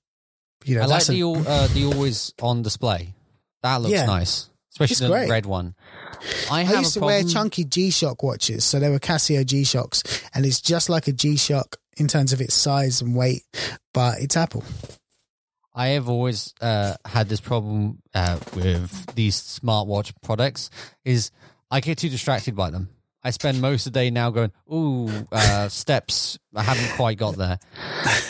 You 0.63 0.75
know, 0.75 0.81
I 0.81 0.85
like 0.85 0.93
that's 0.99 1.09
a- 1.09 1.11
the 1.11 1.21
al- 1.21 1.47
uh, 1.47 1.67
the 1.67 1.85
always 1.85 2.33
on 2.41 2.63
display. 2.63 3.13
That 3.61 3.81
looks 3.81 3.91
Yeah. 3.93 4.05
nice, 4.07 4.49
especially 4.73 4.93
It's 4.93 4.99
the 5.01 5.07
great. 5.09 5.29
red 5.29 5.45
one. 5.45 5.75
I 6.51 6.61
I 6.61 6.79
used 6.79 6.97
a 6.97 6.99
to 6.99 7.05
wear 7.05 7.23
chunky 7.23 7.63
G 7.63 7.89
Shock 7.89 8.23
watches, 8.23 8.63
so 8.63 8.79
they 8.79 8.89
were 8.89 8.99
Casio 8.99 9.45
G 9.45 9.63
Shocks, 9.63 10.03
and 10.33 10.45
it's 10.45 10.61
just 10.61 10.89
like 10.89 11.07
a 11.07 11.11
G 11.11 11.35
Shock 11.37 11.77
in 11.97 12.07
terms 12.07 12.33
of 12.33 12.41
its 12.41 12.53
size 12.53 13.01
and 13.01 13.15
weight, 13.15 13.43
but 13.93 14.19
it's 14.19 14.35
Apple. 14.35 14.63
I 15.73 15.87
have 15.89 16.07
always 16.07 16.53
uh, 16.61 16.95
had 17.05 17.27
this 17.27 17.41
problem 17.41 18.01
uh, 18.13 18.39
with 18.55 19.13
these 19.15 19.35
smartwatch 19.35 20.13
products. 20.23 20.69
Is 21.03 21.31
I 21.69 21.81
get 21.81 21.97
too 21.97 22.09
distracted 22.09 22.55
by 22.55 22.69
them. 22.69 22.89
I 23.23 23.31
spend 23.31 23.59
most 23.59 23.87
of 23.87 23.93
the 23.93 23.99
day 23.99 24.11
now 24.11 24.29
going, 24.29 24.51
"Ooh, 24.71 25.09
uh, 25.31 25.67
steps." 25.69 26.37
I 26.55 26.63
haven't 26.63 26.95
quite 26.95 27.17
got 27.17 27.35
there, 27.35 27.59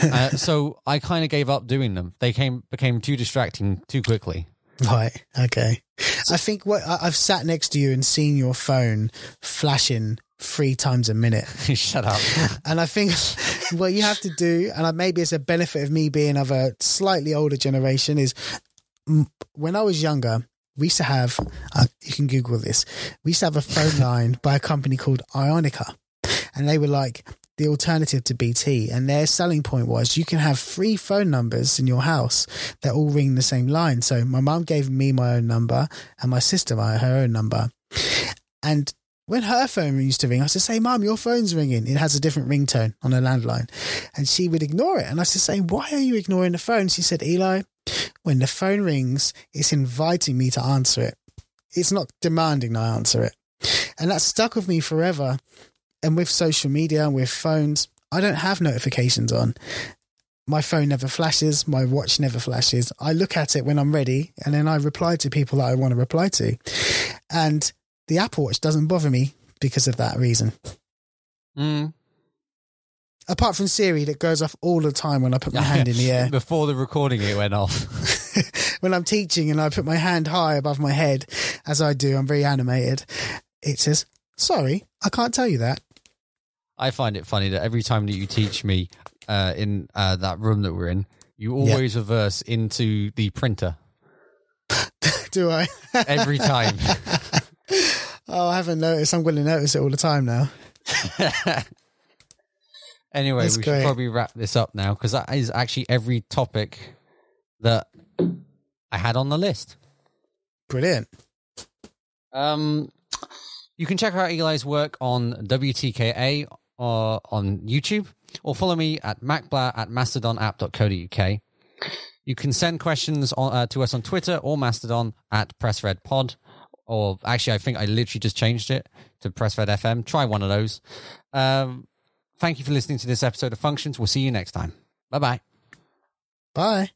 uh, 0.02 0.30
so 0.30 0.80
I 0.88 1.00
kind 1.00 1.24
of 1.24 1.30
gave 1.30 1.50
up 1.50 1.68
doing 1.68 1.94
them. 1.94 2.14
They 2.20 2.34
came 2.34 2.64
became 2.72 3.02
too 3.02 3.16
distracting 3.16 3.84
too 3.88 4.02
quickly. 4.02 4.48
Right. 4.84 5.12
Okay. 5.40 5.82
I 6.30 6.38
think 6.38 6.66
what 6.66 6.82
I- 6.86 7.00
I've 7.04 7.16
sat 7.16 7.46
next 7.46 7.70
to 7.70 7.80
you 7.80 7.92
and 7.92 8.06
seen 8.06 8.36
your 8.38 8.54
phone 8.54 9.10
flashing 9.42 10.18
three 10.40 10.76
times 10.76 11.08
a 11.10 11.14
minute. 11.14 11.46
Shut 11.76 12.06
up. 12.06 12.20
And 12.66 12.82
I 12.82 12.86
think 12.86 13.12
what 13.80 13.94
you 13.94 14.02
have 14.02 14.20
to 14.22 14.30
do, 14.30 14.72
and 14.76 14.86
I- 14.86 14.92
maybe 14.92 15.22
it's 15.22 15.32
a 15.34 15.40
benefit 15.40 15.84
of 15.84 15.92
me 15.92 16.10
being 16.10 16.36
of 16.38 16.52
a 16.52 16.74
slightly 16.82 17.34
older 17.34 17.58
generation, 17.58 18.18
is 18.18 18.34
when 19.54 19.76
I 19.76 19.82
was 19.82 20.02
younger, 20.02 20.46
we 20.78 20.88
used 20.88 20.98
to 20.98 21.04
have, 21.04 21.40
uh, 21.74 21.86
you 22.04 22.12
can 22.14 22.28
Google 22.28 22.58
this, 22.58 22.86
we 23.24 23.30
used 23.32 23.40
to 23.40 23.46
have 23.46 23.56
a 23.56 23.62
phone 23.62 23.98
line 24.00 24.40
by 24.42 24.56
a 24.56 24.60
company 24.60 24.98
called 24.98 25.22
Ionica. 25.34 25.96
And 26.56 26.68
they 26.68 26.78
were 26.78 26.88
like 26.88 27.26
the 27.58 27.68
alternative 27.68 28.24
to 28.26 28.34
BT. 28.34 28.90
And 28.90 29.10
their 29.10 29.28
selling 29.28 29.64
point 29.64 29.88
was 29.88 30.18
you 30.18 30.26
can 30.26 30.40
have 30.40 30.60
three 30.60 30.96
phone 30.96 31.30
numbers 31.30 31.80
in 31.80 31.88
your 31.88 32.02
house 32.02 32.48
that 32.82 32.94
all 32.94 33.10
ring 33.10 33.36
the 33.36 33.42
same 33.42 33.68
line. 33.68 34.02
So 34.02 34.26
my 34.26 34.42
mum 34.42 34.64
gave 34.64 34.90
me 34.90 35.12
my 35.12 35.36
own 35.36 35.48
number 35.48 35.88
and 36.22 36.32
my 36.32 36.40
sister 36.40 36.76
my, 36.76 36.98
her 36.98 37.18
own 37.18 37.32
number. 37.32 37.70
And 38.64 38.94
when 39.28 39.44
her 39.44 39.68
phone 39.68 40.00
used 40.00 40.22
to 40.22 40.28
ring, 40.28 40.42
I 40.42 40.46
used 40.46 40.54
to 40.54 40.60
say, 40.60 40.80
Mum, 40.80 41.04
your 41.04 41.18
phone's 41.18 41.56
ringing. 41.56 41.88
It 41.88 41.98
has 41.98 42.16
a 42.16 42.22
different 42.22 42.50
ringtone 42.50 42.94
on 43.02 43.14
a 43.14 43.22
landline. 43.22 43.70
And 44.16 44.28
she 44.28 44.48
would 44.48 44.62
ignore 44.62 45.00
it. 45.00 45.08
And 45.08 45.20
I 45.20 45.22
used 45.22 45.34
to 45.34 45.40
say, 45.40 45.60
Why 45.60 45.90
are 45.92 46.00
you 46.00 46.16
ignoring 46.16 46.52
the 46.52 46.58
phone? 46.58 46.88
She 46.90 47.02
said, 47.02 47.24
Eli, 47.24 47.64
when 48.24 48.40
the 48.40 48.48
phone 48.48 48.82
rings, 48.82 49.34
it's 49.54 49.74
inviting 49.74 50.38
me 50.38 50.52
to 50.52 50.64
answer 50.64 51.02
it. 51.02 51.16
It's 51.72 51.92
not 51.92 52.12
demanding 52.22 52.76
I 52.76 52.96
answer 52.96 53.24
it. 53.24 53.36
And 54.00 54.12
that 54.12 54.22
stuck 54.22 54.56
with 54.56 54.68
me 54.68 54.80
forever. 54.80 55.38
And 56.06 56.16
with 56.16 56.30
social 56.30 56.70
media 56.70 57.04
and 57.04 57.16
with 57.16 57.32
phones, 57.32 57.88
I 58.12 58.22
don't 58.22 58.36
have 58.36 58.62
notifications 58.62 59.34
on. 59.34 59.56
My 60.46 60.62
phone 60.62 60.90
never 60.90 61.08
flashes, 61.08 61.68
my 61.68 61.84
watch 61.84 62.20
never 62.20 62.38
flashes. 62.38 62.94
I 63.00 63.14
look 63.14 63.36
at 63.36 63.56
it 63.56 63.66
when 63.66 63.80
I'm 63.80 63.92
ready 63.92 64.32
and 64.46 64.54
then 64.54 64.68
I 64.68 64.76
reply 64.76 65.16
to 65.16 65.32
people 65.32 65.58
that 65.58 65.66
I 65.66 65.74
want 65.74 65.94
to 65.94 65.96
reply 65.96 66.30
to. 66.30 66.58
And 67.32 67.74
the 68.08 68.20
Apple 68.20 68.44
Watch 68.44 68.62
doesn't 68.62 68.86
bother 68.86 69.10
me 69.10 69.34
because 69.60 69.88
of 69.88 69.96
that 69.96 70.20
reason. 70.20 70.54
Mm. 71.58 71.96
Apart 73.28 73.56
from 73.56 73.68
Siri, 73.68 74.04
that 74.04 74.20
goes 74.20 74.44
off 74.44 74.56
all 74.62 74.82
the 74.82 74.92
time 74.92 75.24
when 75.24 75.34
I 75.34 75.40
put 75.40 75.56
my 75.56 75.64
hand 75.64 75.88
in 75.88 75.98
the 75.98 76.12
air. 76.12 76.30
Before 76.32 76.68
the 76.68 76.76
recording, 76.76 77.20
it 77.24 77.36
went 77.36 77.56
off. 77.56 78.78
when 78.82 78.94
I'm 78.94 79.06
teaching 79.06 79.50
and 79.50 79.60
I 79.60 79.70
put 79.70 79.86
my 79.86 79.96
hand 79.96 80.28
high 80.28 80.58
above 80.58 80.78
my 80.80 80.92
head, 80.92 81.26
as 81.66 81.82
I 81.82 81.96
do, 81.96 82.16
I'm 82.16 82.28
very 82.28 82.46
animated. 82.46 83.04
It 83.64 83.80
says, 83.80 84.06
"Sorry, 84.38 84.84
I 85.04 85.10
can't 85.10 85.34
tell 85.34 85.48
you 85.48 85.58
that." 85.58 85.82
I 86.78 86.92
find 86.92 87.16
it 87.16 87.26
funny 87.26 87.50
that 87.50 87.62
every 87.62 87.82
time 87.84 88.06
that 88.08 88.14
you 88.16 88.26
teach 88.26 88.64
me 88.64 88.90
uh, 89.28 89.54
in 89.56 89.88
uh, 89.96 90.18
that 90.18 90.40
room 90.40 90.62
that 90.64 90.74
we're 90.74 90.90
in, 90.90 91.06
you 91.38 91.56
always 91.56 91.96
reverse 91.96 92.42
into 92.42 93.12
the 93.12 93.30
printer 93.32 93.78
Do 95.32 95.52
I? 95.52 95.68
every 95.94 96.38
time. 96.38 96.78
oh, 98.28 98.48
I 98.48 98.56
haven't 98.56 98.80
noticed. 98.80 99.14
I'm 99.14 99.24
going 99.24 99.36
to 99.36 99.44
notice 99.44 99.76
it 99.76 99.80
all 99.80 99.90
the 99.90 99.98
time 99.98 100.26
now. 100.26 100.50
anyway, 103.14 103.44
That's 103.44 103.58
we 103.58 103.64
great. 103.64 103.80
should 103.80 103.86
probably 103.86 104.08
wrap 104.08 104.34
this 104.34 104.56
up 104.56 104.74
now 104.74 104.94
because 104.94 105.12
that 105.12 105.34
is 105.36 105.52
actually 105.54 105.88
every 105.90 106.22
topic 106.22 106.96
that 107.62 107.88
I 108.92 108.98
had 108.98 109.16
on 109.18 109.30
the 109.30 109.38
list. 109.38 109.78
Brilliant. 110.70 111.08
Um, 112.34 112.90
you 113.78 113.86
can 113.86 113.98
check 113.98 114.14
out 114.16 114.32
Eli's 114.32 114.66
work 114.66 114.98
on 115.02 115.34
WTKA 115.48 116.48
or 116.78 117.22
on 117.32 117.60
YouTube, 117.60 118.08
or 118.44 118.56
follow 118.56 118.76
me 118.76 119.00
at 119.02 119.22
macbla 119.22 119.78
at 119.78 119.90
mastodonapp.co.uk. 119.90 121.40
You 122.26 122.36
can 122.36 122.52
send 122.54 122.80
questions 122.80 123.34
on, 123.34 123.54
uh, 123.54 123.68
to 123.68 123.84
us 123.84 123.94
on 123.94 124.02
Twitter 124.02 124.38
or 124.38 124.58
Mastodon 124.58 125.14
at 125.32 125.58
PressRedPod. 125.60 126.36
Or 126.88 127.20
actually, 127.24 127.54
I 127.54 127.58
think 127.58 127.78
I 127.78 127.86
literally 127.86 128.20
just 128.20 128.36
changed 128.36 128.70
it 128.72 128.88
to 129.22 129.30
PressRed 129.30 129.68
FM. 129.68 130.06
Try 130.06 130.26
one 130.26 130.42
of 130.42 130.50
those. 130.50 130.82
Um, 131.34 131.88
thank 132.40 132.60
you 132.60 132.66
for 132.66 132.72
listening 132.72 132.98
to 133.00 133.08
this 133.08 133.24
episode 133.24 133.54
of 133.54 133.60
Functions. 133.60 134.00
We'll 134.00 134.08
see 134.08 134.22
you 134.22 134.32
next 134.32 134.52
time. 134.52 134.74
Bye 135.10 135.20
bye. 135.20 135.40
Bye. 136.54 136.92